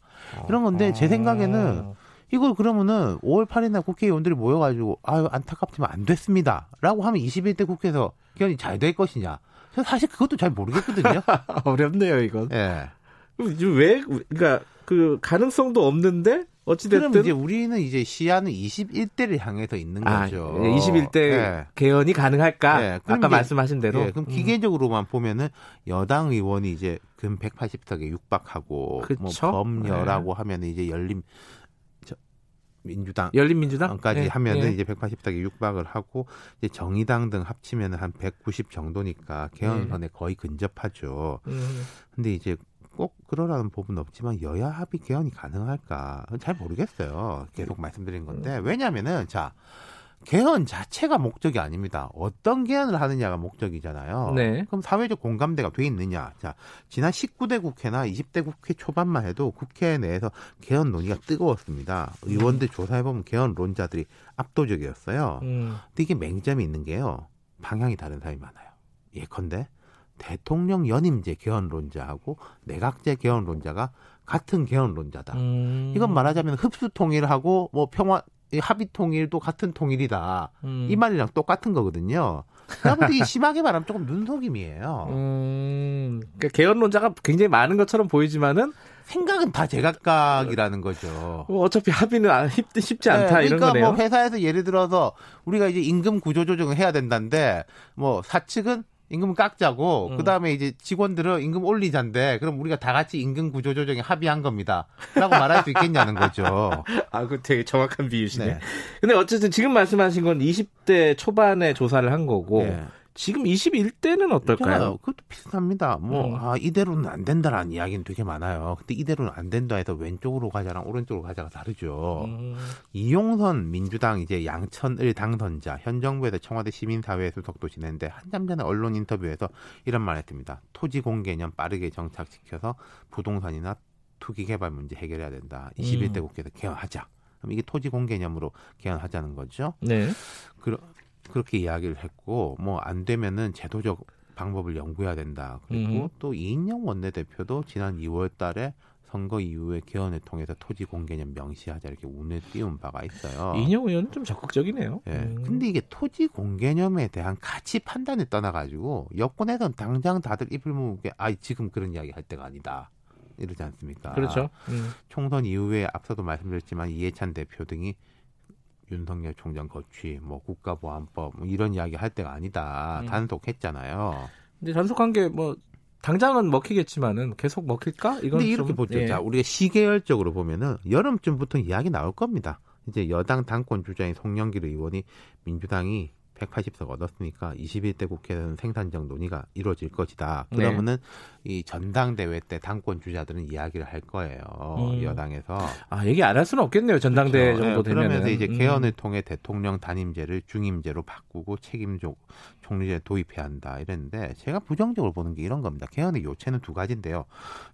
[0.49, 1.93] 이런 건데 제 생각에는
[2.31, 8.57] 이걸 그러면은 5월 8일 날 국회의원들이 모여가지고 아유 안타깝지만 안 됐습니다라고 하면 21대 국회에서 개헌이
[8.57, 9.39] 잘 될 것이냐?
[9.85, 11.21] 사실 그것도 잘 모르겠거든요.
[11.65, 12.49] 어렵네요 이건.
[12.51, 12.89] 예.
[13.37, 20.21] 왜 그러니까 그 가능성도 없는데 어찌됐든 그럼 이제 우리는 이제 시야는 21대를 향해서 있는 아,
[20.21, 20.57] 거죠.
[20.61, 21.67] 21대 네.
[21.75, 22.79] 개헌이 가능할까?
[22.79, 22.99] 네.
[23.05, 24.05] 아까 말씀하신 대로.
[24.05, 24.11] 네.
[24.11, 24.33] 그럼 음.
[24.33, 25.49] 기계적으로만 보면은
[25.87, 29.51] 여당 의원이 이제 금 180석에 육박하고 그쵸?
[29.51, 30.37] 뭐 범여라고 네.
[30.37, 31.23] 하면 이제 열림
[32.05, 32.15] 저,
[32.81, 34.27] 민주당 열린 민주당까지 네.
[34.27, 34.71] 하면은 네.
[34.71, 36.27] 이제 180석에 육박을 하고
[36.59, 41.41] 이제 정의당 등 합치면은 한 190 정도니까 개헌선에 거의 근접하죠.
[41.47, 41.83] 음.
[42.15, 42.55] 근데 이제
[42.95, 47.47] 꼭 그러라는 법은 없지만 여야 합의 개헌이 가능할까 잘 모르겠어요.
[47.53, 48.65] 계속 말씀드린 건데 음.
[48.65, 49.53] 왜냐하면은 자
[50.25, 52.09] 개헌 자체가 목적이 아닙니다.
[52.13, 54.33] 어떤 개헌을 하느냐가 목적이잖아요.
[54.35, 54.63] 네.
[54.65, 56.31] 그럼 사회적 공감대가 돼 있느냐?
[56.39, 56.55] 자,
[56.87, 60.31] 지난 19대 국회나 20대 국회 초반만 해도 국회 내에서
[60.61, 62.13] 개헌 논의가 뜨거웠습니다.
[62.23, 62.71] 의원들 음.
[62.71, 65.39] 조사해 보면 개헌론자들이 압도적이었어요.
[65.43, 65.77] 음.
[65.87, 67.27] 근데 이게 맹점이 있는 게요.
[67.61, 68.69] 방향이 다른 사람이 많아요.
[69.15, 69.67] 예컨대
[70.17, 73.91] 대통령 연임제 개헌론자하고 내각제 개헌론자가
[74.25, 75.33] 같은 개헌론자다.
[75.33, 75.93] 음.
[75.95, 78.21] 이건 말하자면 흡수 통일하고 뭐 평화
[78.59, 80.51] 합의 통일도 같은 통일이다.
[80.63, 80.87] 음.
[80.89, 82.43] 이 말이랑 똑같은 거거든요.
[82.99, 85.07] 되게 심하게 말하면 조금 눈속임이에요.
[85.09, 88.73] 음, 그러니까 개헌론자가 굉장히 많은 것처럼 보이지만은
[89.05, 91.45] 생각은 다 제각각이라는 거죠.
[91.49, 93.87] 뭐 어차피 합의는 쉽, 쉽지 않다 네, 그러니까 거네요.
[93.87, 95.13] 뭐 회사에서 예를 들어서
[95.45, 100.17] 우리가 이제 임금 구조 조정을 해야 된다는데 뭐 사측은 임금 깎자고 음.
[100.17, 105.63] 그다음에 이제 직원들은 임금 올리자인데 그럼 우리가 다 같이 임금 구조 조정에 합의한 겁니다라고 말할
[105.63, 106.83] 수 있겠냐는 거죠.
[107.11, 108.45] 아, 그 되게 정확한 비유시네.
[108.45, 108.59] 네.
[109.01, 112.83] 근데 어쨌든 지금 말씀하신 건 20대 초반에 조사를 한 거고 네.
[113.15, 114.97] 지금 21대는 어떨까요?
[114.97, 115.97] 그것도 비슷합니다.
[115.97, 116.35] 뭐, 음.
[116.35, 118.75] 아, 이대로는 안 된다라는 이야기는 되게 많아요.
[118.79, 122.25] 근데 이대로는 안 된다 해서 왼쪽으로 가자랑 오른쪽으로 가자가 다르죠.
[122.25, 122.55] 음.
[122.93, 129.49] 이용선 민주당 이제 양천을 당선자, 현 정부에서 청와대 시민사회 수석도 지냈는데 한참 전에 언론 인터뷰에서
[129.85, 130.61] 이런 말 했습니다.
[130.73, 132.75] 토지 공개념 빠르게 정착시켜서
[133.11, 133.75] 부동산이나
[134.19, 135.69] 투기 개발 문제 해결해야 된다.
[135.77, 136.27] 21대 음.
[136.27, 137.07] 국회에서 개헌하자.
[137.39, 139.73] 그럼 이게 토지 공개념으로 개헌하자는 거죠.
[139.81, 140.09] 네.
[140.61, 140.77] 그러,
[141.29, 144.05] 그렇게 이야기를 했고 뭐 안 되면은 제도적
[144.35, 145.59] 방법을 연구해야 된다.
[145.67, 146.09] 그리고 음.
[146.19, 152.41] 또 이인영 원내대표도 지난 2월 달에 선거 이후에 개헌을 통해서 토지 공개념 명시하자 이렇게 운을
[152.51, 153.53] 띄운 바가 있어요.
[153.55, 155.01] 이인영 의원은 좀 적극적이네요.
[155.05, 155.11] 예.
[155.11, 155.43] 음.
[155.45, 161.69] 근데 이게 토지 공개념에 대한 가치 판단에 떠나가지고 여권에선 당장 다들 입을 모으게 아 지금
[161.69, 162.89] 그런 이야기 할 때가 아니다.
[163.37, 164.13] 이러지 않습니까?
[164.13, 164.49] 그렇죠.
[164.69, 164.89] 음.
[165.09, 167.95] 총선 이후에 앞서도 말씀드렸지만 이해찬 대표 등이
[168.93, 173.07] 윤석열 총장 거취, 뭐 국가보안법 뭐 이런 이야기 할 때가 아니다 음.
[173.07, 174.29] 단속했잖아요.
[174.59, 175.55] 근데 단속한 게 뭐
[176.03, 178.19] 당장은 먹히겠지만은 계속 먹힐까?
[178.19, 178.99] 이건 근데 이렇게 좀, 보죠.
[178.99, 179.07] 예.
[179.07, 182.59] 자, 우리가 시계열적으로 보면은 여름쯤부터 이야기 나올 겁니다.
[182.87, 185.03] 이제 여당 당권 주자인 송영길 의원이
[185.45, 190.47] 민주당이 180석 얻었으니까 21대 국회에서는 생산적 논의가 이루어질 것이다.
[190.51, 190.57] 네.
[190.57, 191.03] 그러면은 네.
[191.45, 194.39] 이 전당대회 때 당권 주자들은 이야기를 할 거예요.
[194.79, 195.03] 음.
[195.03, 195.57] 여당에서.
[195.89, 196.97] 아, 얘기 안 할 수는 없겠네요.
[196.99, 197.61] 전당대회 그렇죠.
[197.63, 198.03] 정도 네, 되면.
[198.07, 198.57] 그러면서 이제 음.
[198.57, 198.93] 개헌을 음.
[198.97, 202.17] 통해 대통령 단임제를 중임제로 바꾸고 책임족
[202.61, 203.77] 총리제 도입해야 한다.
[203.79, 205.85] 이랬는데 제가 부정적으로 보는 게 이런 겁니다.
[205.91, 207.25] 개헌의 요체는 두 가지인데요.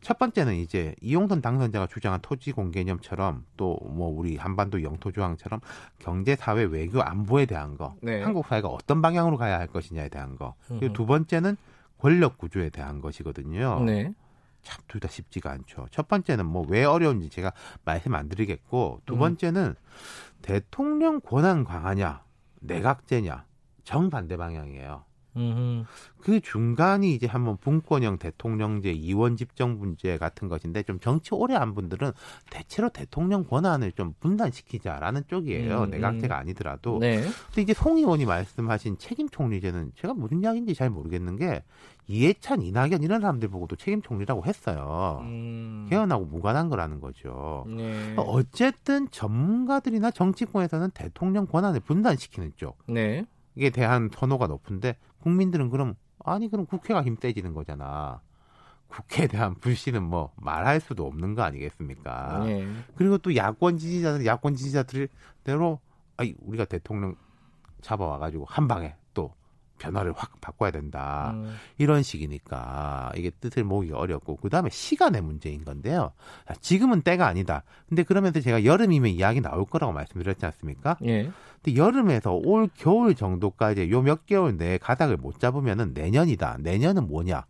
[0.01, 5.59] 첫 번째는 이제 이용선 당선자가 주장한 토지 공개념처럼 또 뭐 우리 한반도 영토 조항처럼
[5.99, 7.95] 경제, 사회, 외교, 안보에 대한 거.
[8.01, 8.21] 네.
[8.21, 10.55] 한국 사회가 어떤 방향으로 가야 할 것이냐에 대한 거.
[10.67, 11.55] 그리고 두 번째는
[11.99, 13.83] 권력 구조에 대한 것이거든요.
[13.85, 14.13] 네.
[14.63, 15.87] 참 둘 다 쉽지가 않죠.
[15.91, 17.53] 첫 번째는 뭐 왜 어려운지 제가
[17.85, 19.19] 말씀 안 드리겠고 두 음.
[19.19, 19.75] 번째는 음.
[20.41, 22.23] 대통령 권한 강화냐
[22.61, 23.45] 내각제냐
[23.83, 25.05] 정반대 방향이에요.
[25.39, 25.85] 음흠.
[26.21, 32.11] 그 중간이 이제 한번 분권형 대통령제, 이원 집정분제 같은 것인데 좀 정치 오래 한 분들은
[32.49, 35.83] 대체로 대통령 권한을 좀 분단시키자라는 쪽이에요.
[35.83, 36.39] 음, 내각제가 음.
[36.41, 36.99] 아니더라도.
[36.99, 37.21] 네.
[37.47, 41.63] 근데 이제 송 의원이 말씀하신 책임 총리제는 제가 무슨 이야기인지 잘 모르겠는 게
[42.07, 45.19] 이해찬, 이낙연 이런 사람들 보고도 책임 총리라고 했어요.
[45.21, 45.85] 음.
[45.89, 47.65] 개헌하고 무관한 거라는 거죠.
[47.67, 48.15] 네.
[48.17, 52.77] 어쨌든 전문가들이나 정치권에서는 대통령 권한을 분단시키는 쪽.
[52.87, 53.25] 네.
[53.55, 58.21] 이게 대한 선호가 높은데 국민들은 그럼 아니 그럼 국회가 힘 빼지는 거잖아.
[58.87, 62.43] 국회에 대한 불신은 뭐 말할 수도 없는 거 아니겠습니까?
[62.45, 62.67] 네.
[62.95, 65.79] 그리고 또 야권 지지자들 야권 지지자들대로
[66.17, 67.15] 아이 우리가 대통령
[67.81, 68.98] 잡아와가지고 한 방에 또
[69.79, 71.31] 변화를 확 바꿔야 된다.
[71.33, 71.55] 음.
[71.77, 76.11] 이런 식이니까 이게 뜻을 모으기 어렵고 그다음에 시간의 문제인 건데요.
[76.61, 77.63] 지금은 때가 아니다.
[77.87, 80.97] 근데 그러면서 제가 여름이면 이야기 나올 거라고 말씀드렸지 않습니까?
[81.05, 81.31] 예.
[81.63, 86.57] 근데 여름에서 올 겨울 정도까지 요 몇 개월 내에 가닥을 못 잡으면은 내년이다.
[86.61, 87.45] 내년은 뭐냐?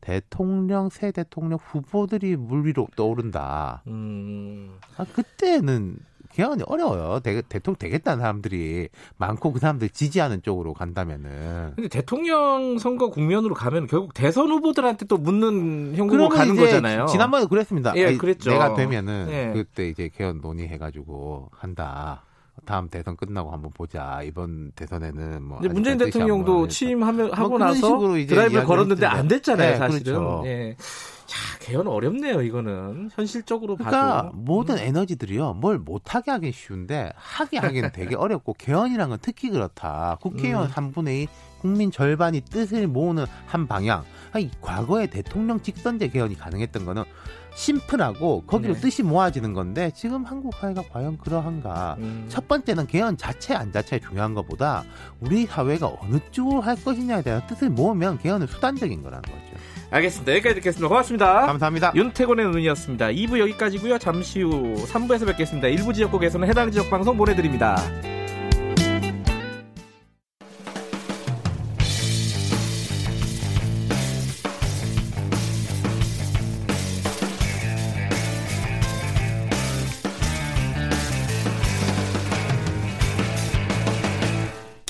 [0.00, 3.82] 대통령 새 대통령 후보들이 물 위로 떠오른다.
[3.86, 4.78] 음.
[4.96, 5.98] 아, 그때는
[6.32, 7.20] 개헌이 어려워요.
[7.20, 11.72] 대, 통령 되겠다는 사람들이 많고 그 사람들 지지하는 쪽으로 간다면은.
[11.76, 17.06] 근데 대통령 선거 국면으로 가면 결국 대선 후보들한테 또 묻는 형국으로 가는 거잖아요.
[17.06, 17.92] 지난번에 그랬습니다.
[17.96, 18.50] 예, 그랬죠.
[18.50, 19.52] 내가 되면은 예.
[19.54, 22.22] 그때 이제 개헌 논의해가지고 한다.
[22.64, 24.20] 다음 대선 끝나고 한번 보자.
[24.24, 25.60] 이번 대선에는 뭐.
[25.70, 30.02] 문재인 대통령도 취임하면 하고 뭐 나서 드라이브 걸었는데 안 됐잖아요, 네, 사실은.
[30.14, 30.42] 그렇죠.
[30.46, 30.76] 예.
[31.30, 33.10] 야, 개헌 어렵네요, 이거는.
[33.14, 34.36] 현실적으로 그러니까 봐도.
[34.36, 34.82] 모든 음.
[34.82, 40.18] 에너지들이요, 뭘 못하게 하긴 쉬운데, 하게 하기는 되게 어렵고, 개헌이란 건 특히 그렇다.
[40.20, 40.70] 국회의원 음.
[40.70, 41.28] 3분의 2,
[41.60, 44.02] 국민 절반이 뜻을 모으는 한 방향.
[44.32, 47.04] 아니, 과거에 대통령 직선제 개헌이 가능했던 거는
[47.54, 48.80] 심플하고 거기로 네.
[48.80, 51.96] 뜻이 모아지는 건데 지금 한국 사회가 과연 그러한가?
[51.98, 52.26] 음.
[52.28, 54.84] 첫 번째는 개헌 자체 안 자체 중요한 것보다
[55.20, 59.60] 우리 사회가 어느 쪽으로 할 것이냐에 대한 뜻을 모으면 개헌은 수단적인 거라는 거죠.
[59.90, 60.32] 알겠습니다.
[60.32, 60.88] 여기까지 듣겠습니다.
[60.88, 61.46] 고맙습니다.
[61.46, 61.92] 감사합니다.
[61.94, 63.08] 윤태곤의 눈이었습니다.
[63.08, 63.98] 2부 여기까지고요.
[63.98, 65.68] 잠시 후 3부에서 뵙겠습니다.
[65.68, 67.76] 일부 지역국에서는 해당 지역 방송 보내드립니다.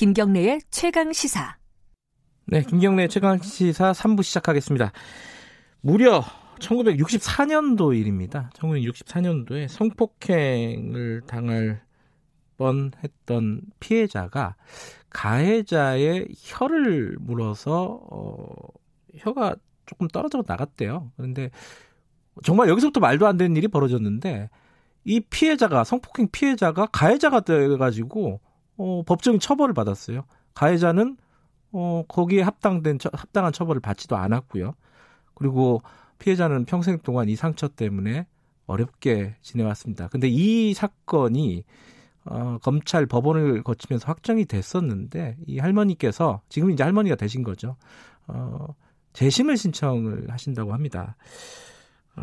[0.00, 1.58] 김경래의 최강 시사.
[2.46, 4.92] 네, 김경래 최강 시사 3부 시작하겠습니다.
[5.82, 6.24] 무려
[6.58, 8.48] 1964년도 일입니다.
[8.54, 11.82] 1964년도에 성폭행을 당할
[12.56, 14.56] 뻔했던 피해자가
[15.10, 18.54] 가해자의 혀를 물어서 어,
[19.18, 21.12] 혀가 조금 떨어져 나갔대요.
[21.18, 21.50] 그런데
[22.42, 24.48] 정말 여기서부터 말도 안 되는 일이 벌어졌는데
[25.04, 28.40] 이 피해자가 성폭행 피해자가 가해자가 돼가지고
[28.80, 30.24] 어, 법적인 처벌을 받았어요.
[30.54, 31.18] 가해자는
[31.72, 34.74] 어, 거기에 합당된, 합당한 처벌을 받지도 않았고요.
[35.34, 35.82] 그리고
[36.18, 38.26] 피해자는 평생 동안 이 상처 때문에
[38.66, 40.08] 어렵게 지내왔습니다.
[40.08, 41.64] 근데 이 사건이
[42.24, 47.76] 어, 검찰 법원을 거치면서 확정이 됐었는데 이 할머니께서 지금 이제 할머니가 되신 거죠.
[48.28, 48.74] 어,
[49.12, 51.16] 재심을 신청을 하신다고 합니다.
[52.16, 52.22] 어,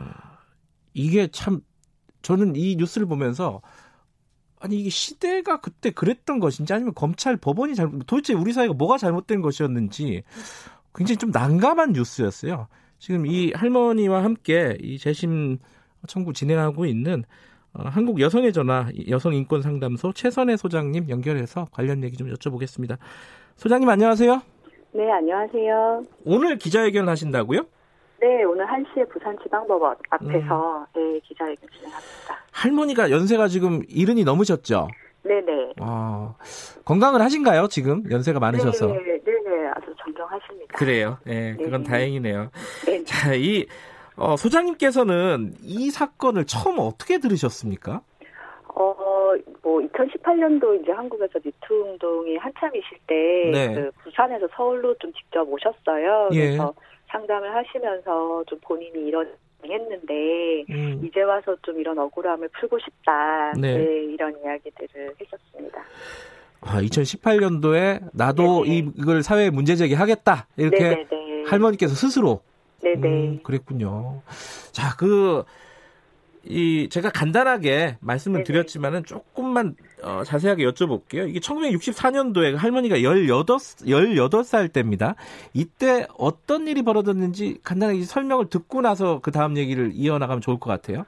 [0.93, 1.61] 이게 참
[2.23, 3.61] 저는 이 뉴스를 보면서
[4.59, 9.41] 아니 이게 시대가 그때 그랬던 것인지 아니면 검찰 법원이 잘못 도대체 우리 사회가 뭐가 잘못된
[9.41, 10.23] 것이었는지
[10.95, 12.67] 굉장히 좀 난감한 뉴스였어요.
[12.97, 15.59] 지금 이 할머니와 함께 이 재심
[16.07, 17.23] 청구 진행하고 있는
[17.73, 22.97] 어, 한국 여성의 전화 여성 인권 상담소 최선혜 소장님 연결해서 관련 얘기 좀 여쭤보겠습니다.
[23.55, 24.41] 소장님 안녕하세요.
[24.93, 26.03] 네, 안녕하세요.
[26.25, 27.61] 오늘 기자회견 하신다고요?
[28.19, 31.13] 네, 오늘 1시에 부산지방법원 앞에서 음.
[31.13, 32.46] 네, 기자회견 진행합니다.
[32.57, 34.87] 할머니가 연세가 지금 이른이 넘으셨죠?
[35.21, 35.73] 네네.
[35.79, 36.33] 아,
[36.85, 38.03] 건강을 하신가요, 지금?
[38.09, 38.87] 연세가 많으셔서?
[38.87, 39.67] 네네, 네네.
[39.75, 40.75] 아주 정정하십니다.
[40.75, 41.19] 그래요.
[41.23, 42.49] 네, 그건 네 다행이네요.
[42.87, 43.03] 네.
[43.03, 43.67] 자, 이,
[44.15, 48.01] 어, 소장님께서는 이 사건을 처음 어떻게 들으셨습니까?
[48.73, 48.95] 어,
[49.61, 53.73] 뭐, 2018년도 이제 한국에서 미투 운동이 한참이실 때, 네.
[53.75, 56.29] 그 부산에서 서울로 좀 직접 오셨어요.
[56.31, 56.39] 예.
[56.39, 56.73] 그래서
[57.09, 59.31] 상담을 하시면서 좀 본인이 이런
[59.63, 61.01] 했는데 음.
[61.05, 63.77] 이제 와서 좀 이런 억울함을 풀고 싶다 네.
[63.77, 65.83] 네, 이런 이야기들을 했었습니다.
[66.61, 68.91] 아, 2018년도에 나도 네네.
[68.97, 71.43] 이걸 사회에 문제 제기하겠다 이렇게 네네네.
[71.45, 72.41] 할머니께서 스스로
[72.81, 74.21] 네네 음, 그랬군요.
[74.71, 75.43] 자, 그
[76.49, 78.43] 이 제가 간단하게 말씀을 네네.
[78.45, 81.27] 드렸지만은 조금만 어, 자세하게 여쭤볼게요.
[81.27, 83.45] 이게 1964년도에 할머니가 18,
[83.85, 85.15] 18살 때입니다.
[85.53, 91.05] 이때 어떤 일이 벌어졌는지 간단하게 설명을 듣고 나서 그 다음 얘기를 이어나가면 좋을 것 같아요.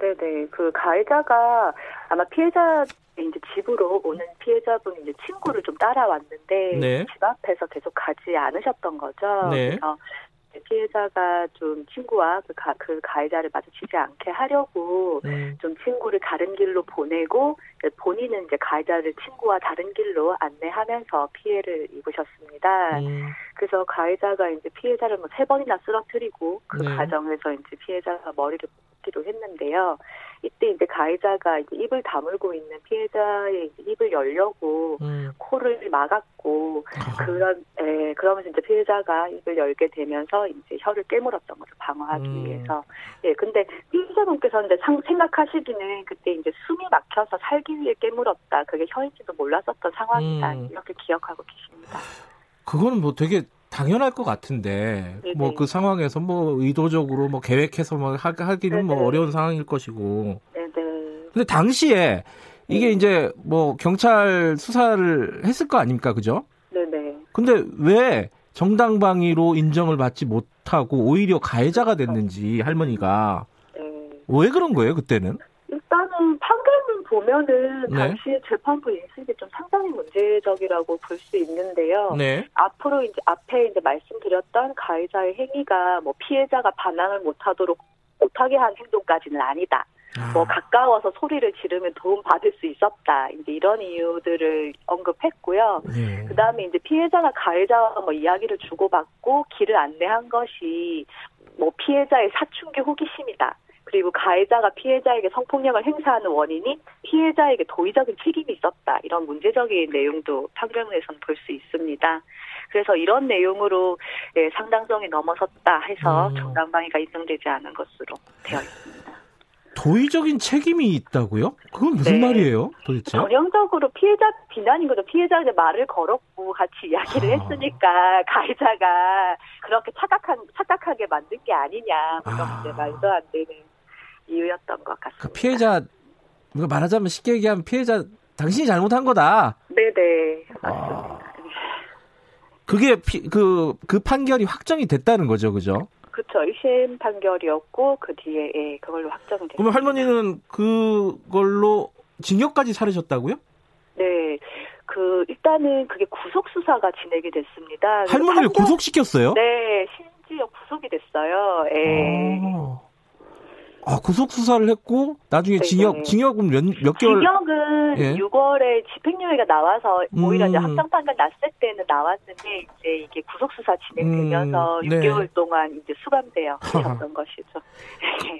[0.00, 0.46] 네네.
[0.50, 1.72] 그 가해자가
[2.08, 2.84] 아마 피해자
[3.18, 7.06] 이제 집으로 오는 피해자분이 이제 친구를 좀 따라왔는데 네.
[7.12, 9.48] 집 앞에서 계속 가지 않으셨던 거죠.
[9.50, 9.70] 네.
[9.70, 9.96] 그래서
[10.64, 15.56] 피해자가 좀 친구와 그, 가, 그 가해자를 마주치지 않게 하려고 음.
[15.60, 17.58] 좀 친구를 다른 길로 보내고
[17.96, 22.98] 본인은 이제 가해자를 친구와 다른 길로 안내하면서 피해를 입으셨습니다.
[23.00, 23.28] 음.
[23.54, 26.96] 그래서 가해자가 이제 피해자를 뭐 세 번이나 쓰러뜨리고 그 네.
[26.96, 28.68] 과정에서 이제 피해자가 머리를
[29.00, 29.98] 뽑기도 했는데요.
[30.42, 35.30] 이때 이제 가해자가 이제 입을 다물고 있는 피해자의 입을 열려고 음.
[35.36, 37.24] 코를 막았고 아.
[37.24, 42.44] 그런 예, 그러면서 이제 피해자가 입을 열게 되면서 이제 혀를 깨물었던 거죠 방어하기 음.
[42.46, 42.82] 위해서
[43.24, 49.34] 예 근데 피해자분께서는 이제 상, 생각하시기는 그때 이제 숨이 막혀서 살기 위해 깨물었다 그게 혀인지도
[49.34, 50.68] 몰랐었던 상황이다 음.
[50.70, 51.98] 이렇게 기억하고 계십니다.
[52.64, 58.86] 그거는 뭐 되게 당연할 것 같은데 뭐 그 상황에서 뭐 의도적으로 뭐 계획해서 뭐 하기는
[58.86, 59.00] 뭐 네네.
[59.00, 60.40] 뭐 어려운 상황일 것이고.
[60.52, 60.72] 네네.
[61.32, 62.24] 근데 당시에
[62.68, 62.92] 이게 네.
[62.92, 66.44] 이제 뭐 경찰 수사를 했을 거 아닙니까, 그죠?
[66.70, 67.16] 네네.
[67.32, 73.46] 근데 왜 정당방위로 인정을 받지 못하고 오히려 가해자가 됐는지 할머니가
[73.76, 73.80] 네.
[74.26, 75.38] 왜 그런 거예요 그때는?
[75.68, 76.38] 일단은
[77.10, 77.98] 보면은 네.
[77.98, 82.14] 당시 재판부 인식이 좀 상당히 문제적이라고 볼 수 있는데요.
[82.16, 82.46] 네.
[82.54, 87.76] 앞으로 이제 앞에 이제 말씀드렸던 가해자의 행위가 뭐 피해자가 반항을 못하도록
[88.20, 89.84] 못하게 한 행동까지는 아니다.
[90.18, 90.32] 아.
[90.32, 93.28] 뭐 가까워서 소리를 지르면 도움 받을 수 있었다.
[93.30, 95.82] 이제 이런 이유들을 언급했고요.
[95.94, 96.24] 네.
[96.26, 101.04] 그다음에 이제 피해자가 가해자와 뭐 이야기를 주고받고 길을 안내한 것이
[101.58, 103.56] 뭐 피해자의 사춘기 호기심이다.
[103.90, 109.00] 그리고 가해자가 피해자에게 성폭력을 행사하는 원인이 피해자에게 도의적인 책임이 있었다.
[109.02, 112.22] 이런 문제적인 내용도 판결문에서는 볼 수 있습니다.
[112.70, 113.98] 그래서 이런 내용으로
[114.36, 116.36] 예, 상당성이 넘어섰다 해서 음.
[116.36, 118.14] 정당방위가 인정되지 않은 것으로
[118.44, 119.10] 되어 있습니다.
[119.76, 121.52] 도의적인 책임이 있다고요?
[121.72, 122.26] 그건 무슨 네.
[122.26, 123.12] 말이에요, 도대체?
[123.16, 125.02] 전형적으로 피해자 비난인 거죠.
[125.04, 127.38] 피해자한테 말을 걸었고 같이 이야기를 아.
[127.38, 132.20] 했으니까 가해자가 그렇게 착각한 착각하게 만든 게 아니냐.
[132.24, 132.60] 그런 아.
[132.60, 133.46] 이제 말도 안 되는
[134.30, 135.28] 이유였던 것 같습니다.
[135.28, 135.82] 그 피해자
[136.52, 138.04] 말하자면 쉽게 얘기하면 피해자
[138.36, 139.56] 당신이 잘못한 거다.
[139.68, 140.96] 네네 맞습니다.
[140.96, 141.18] 아.
[142.64, 145.88] 그게 피, 그, 그 판결이 확정이 됐다는 거죠, 그죠?
[146.12, 146.38] 그렇죠.
[146.38, 149.56] 1심 판결이었고 그 뒤에 예, 그걸로 확정됐.
[149.56, 151.90] 그러면 할머니는 그걸로
[152.22, 153.34] 징역까지 살으셨다고요?
[153.96, 154.38] 네.
[154.86, 158.04] 그 일단은 그게 구속 수사가 진행이 됐습니다.
[158.08, 158.52] 할머니를 판결...
[158.52, 159.34] 구속시켰어요?
[159.34, 161.66] 네, 심지어 구속이 됐어요.
[161.74, 162.40] 예.
[162.44, 162.89] 아.
[163.86, 166.02] 아, 구속 수사를 했고 나중에 네 징역 네.
[166.02, 167.20] 징역은 몇, 몇 개월?
[167.20, 168.14] 징역은 예.
[168.14, 170.50] 6월에 집행유예가 나와서 오히려 음.
[170.50, 174.88] 이제 확정 판결 났을 때는 나왔는데 이제 이게 구속 수사 진행되면서 음.
[174.88, 177.60] 6개월 동안 이제 수감되어 있었던 것이죠.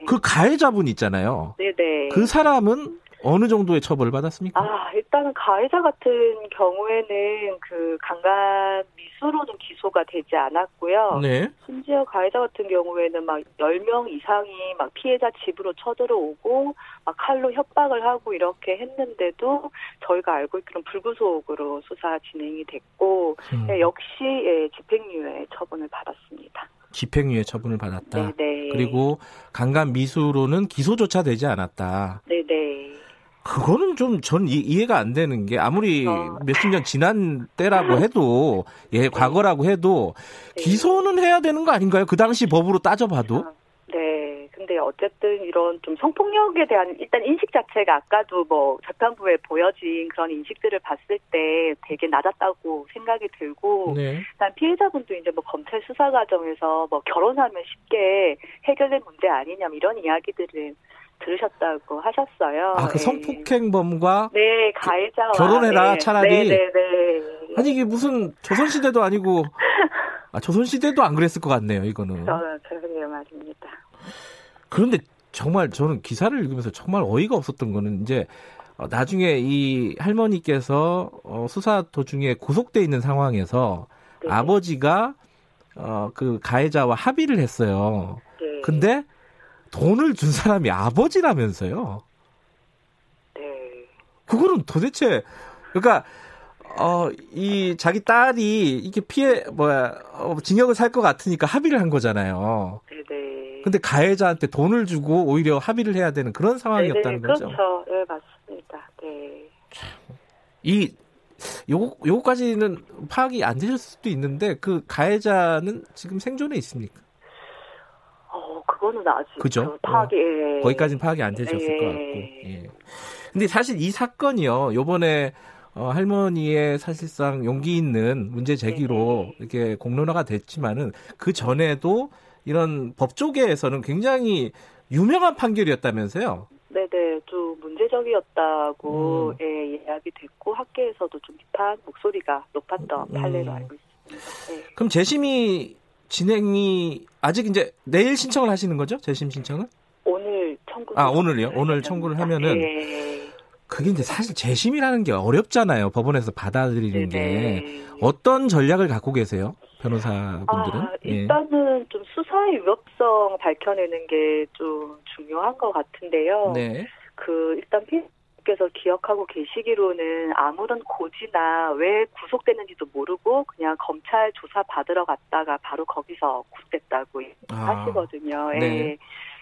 [0.06, 1.54] 그 가해자분 있잖아요.
[1.58, 2.08] 네네.
[2.12, 4.60] 그 사람은 어느 정도의 처벌을 받았습니까?
[4.60, 6.10] 아, 일단은 가해자 같은
[6.50, 11.18] 경우에는 그 강간 미수로는 기소가 되지 않았고요.
[11.22, 11.48] 네.
[11.66, 18.32] 심지어 가해자 같은 경우에는 막 10명 이상이 막 피해자 집으로 쳐들어오고 막 칼로 협박을 하고
[18.32, 19.70] 이렇게 했는데도
[20.06, 23.66] 저희가 알고 있기로는 불구속으로 수사 진행이 됐고 음.
[23.66, 26.68] 네, 역시 예, 집행유예 처분을 받았습니다.
[26.92, 28.18] 집행유예 처분을 받았다.
[28.18, 28.34] 네네.
[28.36, 28.68] 네.
[28.72, 29.18] 그리고
[29.52, 32.22] 강간 미수로는 기소조차 되지 않았다.
[32.26, 32.99] 네네.
[33.42, 36.38] 그거는 좀 전 이해가 안 되는 게 아무리 어.
[36.44, 39.08] 몇십 년 지난 때라고 해도 예 네.
[39.08, 40.14] 과거라고 해도
[40.56, 40.62] 네.
[40.62, 42.04] 기소는 해야 되는 거 아닌가요?
[42.06, 43.36] 그 당시 법으로 따져봐도.
[43.36, 43.52] 어.
[43.92, 44.46] 네.
[44.52, 50.78] 근데 어쨌든 이런 좀 성폭력에 대한 일단 인식 자체가 아까도 뭐 재판부에 보여진 그런 인식들을
[50.80, 54.20] 봤을 때 되게 낮았다고 생각이 들고 네.
[54.32, 60.74] 일단 피해자분도 이제 뭐 검찰 수사 과정에서 뭐 결혼하면 쉽게 해결된 문제 아니냐 이런 이야기들을
[61.24, 62.74] 들으셨다고 하셨어요.
[62.76, 63.04] 아, 그 네.
[63.04, 65.98] 성폭행범과 네, 가해자와 결혼해라 네.
[65.98, 66.48] 차라리.
[66.48, 67.54] 네, 네, 네.
[67.56, 69.44] 아니 이게 무슨 조선시대도 아니고
[70.32, 72.24] 아, 조선시대도 안 그랬을 것 같네요, 이거는.
[72.24, 73.68] 저는 그러게요 말입니다.
[74.68, 74.98] 그런데
[75.32, 78.26] 정말 저는 기사를 읽으면서 정말 어이가 없었던 거는 이제
[78.76, 83.86] 어, 나중에 이 할머니께서 어, 수사 도중에 구속돼 있는 상황에서
[84.22, 84.30] 네.
[84.30, 85.14] 아버지가
[85.76, 88.20] 어, 그 가해자와 합의를 했어요.
[88.40, 88.60] 네.
[88.62, 89.04] 근데
[89.70, 92.02] 돈을 준 사람이 아버지라면서요.
[93.34, 93.42] 네.
[94.26, 95.22] 그거는 도대체
[95.72, 96.04] 그러니까
[96.78, 102.80] 어, 이 자기 딸이 이렇게 피해 뭐야 어, 징역을 살 것 같으니까 합의를 한 거잖아요.
[102.88, 103.62] 네네.
[103.62, 107.46] 근데 가해자한테 돈을 주고 오히려 합의를 해야 되는 그런 상황이었다는 네네, 거죠.
[107.46, 107.84] 그렇죠.
[107.88, 108.90] 네 맞습니다.
[109.02, 109.48] 네.
[110.62, 110.94] 이
[111.68, 117.00] 요거 요거까지는 파악이 안 되실 수도 있는데 그 가해자는 지금 생존해 있습니까?
[118.70, 119.72] 그거는 아직 그죠?
[119.72, 120.60] 그 파악이 어, 예.
[120.62, 121.78] 거기까지는 파악이 안 되셨을 예.
[121.78, 122.00] 것 같고.
[122.00, 122.62] 예.
[123.32, 124.74] 근데 사실 이 사건이요.
[124.74, 125.32] 요번에
[125.74, 129.36] 어, 할머니의 사실상 용기 있는 문제 제기로 네.
[129.38, 132.10] 이렇게 공론화가 됐지만은 그 전에도
[132.44, 134.52] 이런 법조계에서는 굉장히
[134.90, 136.48] 유명한 판결이었다면서요?
[136.68, 139.36] 네네, 좀 문제적이었다고 음.
[139.40, 143.14] 예, 이야기 됐고 학계에서도 좀 비판 목소리가 높았던 음.
[143.14, 143.90] 판례로 알고 있습니다.
[144.48, 144.74] 네.
[144.74, 145.76] 그럼 재심이
[146.10, 148.98] 진행이 아직 이제 내일 신청을 하시는 거죠?
[148.98, 149.66] 재심 신청은?
[150.04, 150.92] 오늘 청구.
[150.96, 151.52] 아 오늘요?
[151.54, 153.30] 오늘 청구를 하면은 네.
[153.66, 155.90] 그게 이제 사실 재심이라는 게 어렵잖아요.
[155.90, 157.60] 법원에서 받아들이는 네네.
[157.60, 159.54] 게 어떤 전략을 갖고 계세요?
[159.80, 160.80] 변호사분들은?
[160.80, 161.10] 아, 예.
[161.10, 161.84] 일단은 예.
[161.88, 166.52] 좀 수사의 위협성 밝혀내는 게 좀 중요한 것 같은데요.
[166.54, 166.86] 네.
[167.14, 168.06] 그 일단 피해자
[168.50, 176.42] 께서 기억하고 계시기로는 아무런 고지나 왜 구속됐는지도 모르고 그냥 검찰 조사 받으러 갔다가 바로 거기서
[176.50, 178.50] 구속됐다고 아, 하시거든요.
[178.54, 178.58] 예.
[178.58, 178.96] 네.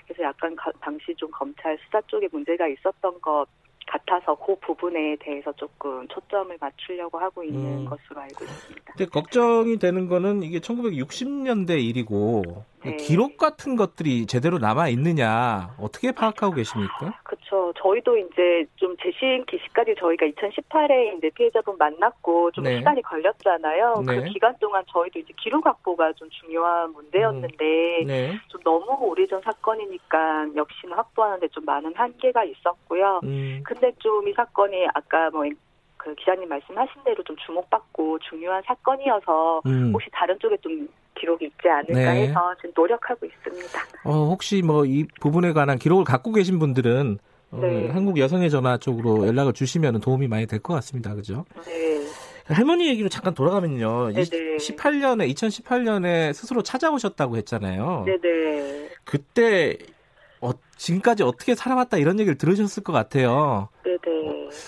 [0.05, 3.47] 그래서 약간 당시 좀 검찰 수사 쪽에 문제가 있었던 것
[3.87, 7.85] 같아서 그 부분에 대해서 조금 초점을 맞추려고 하고 있는 음.
[7.87, 8.93] 것으로 알고 있습니다.
[8.93, 12.97] 근데 걱정이 되는 거는 이게 1960년대 일이고 네.
[12.97, 17.19] 기록 같은 것들이 제대로 남아 있느냐 어떻게 파악하고 계십니까?
[17.25, 17.73] 그렇죠.
[17.77, 22.79] 저희도 이제 좀 재심 기시까지 저희가 2018에 이제 피해자분 만났고 좀 네.
[22.79, 24.03] 시간이 걸렸잖아요.
[24.07, 24.21] 그 네.
[24.21, 28.07] 그 기간 동안 저희도 이제 기록 확보가 좀 중요한 문제였는데 음.
[28.07, 28.39] 네.
[28.49, 33.21] 좀 너무 오래전 사건이니까 역시나 확보하는데 좀 많은 한계가 있었고요.
[33.25, 33.63] 음.
[33.65, 35.45] 근데 좀 이 사건이 아까 뭐
[36.09, 39.91] 그 기자님 말씀하신 대로 좀 주목받고 중요한 사건이어서 음.
[39.93, 42.23] 혹시 다른 쪽에 좀 기록이 있지 않을까 네.
[42.29, 43.81] 해서 지금 노력하고 있습니다.
[44.05, 47.19] 어, 혹시 뭐 이 부분에 관한 기록을 갖고 계신 분들은
[47.51, 47.89] 어, 네.
[47.89, 51.15] 한국 여성의 전화 쪽으로 연락을 주시면 도움이 많이 될 것 같습니다.
[51.15, 51.45] 그죠?
[51.67, 52.07] 네.
[52.47, 54.13] 할머니 얘기로 잠깐 돌아가면요.
[54.13, 54.57] 네네.
[54.57, 58.05] 18년에 2018년에 스스로 찾아오셨다고 했잖아요.
[58.07, 58.89] 네네.
[59.05, 59.77] 그때
[60.41, 63.69] 어, 지금까지 어떻게 살아왔다 이런 얘기를 들으셨을 것 같아요.
[63.85, 63.98] 네네.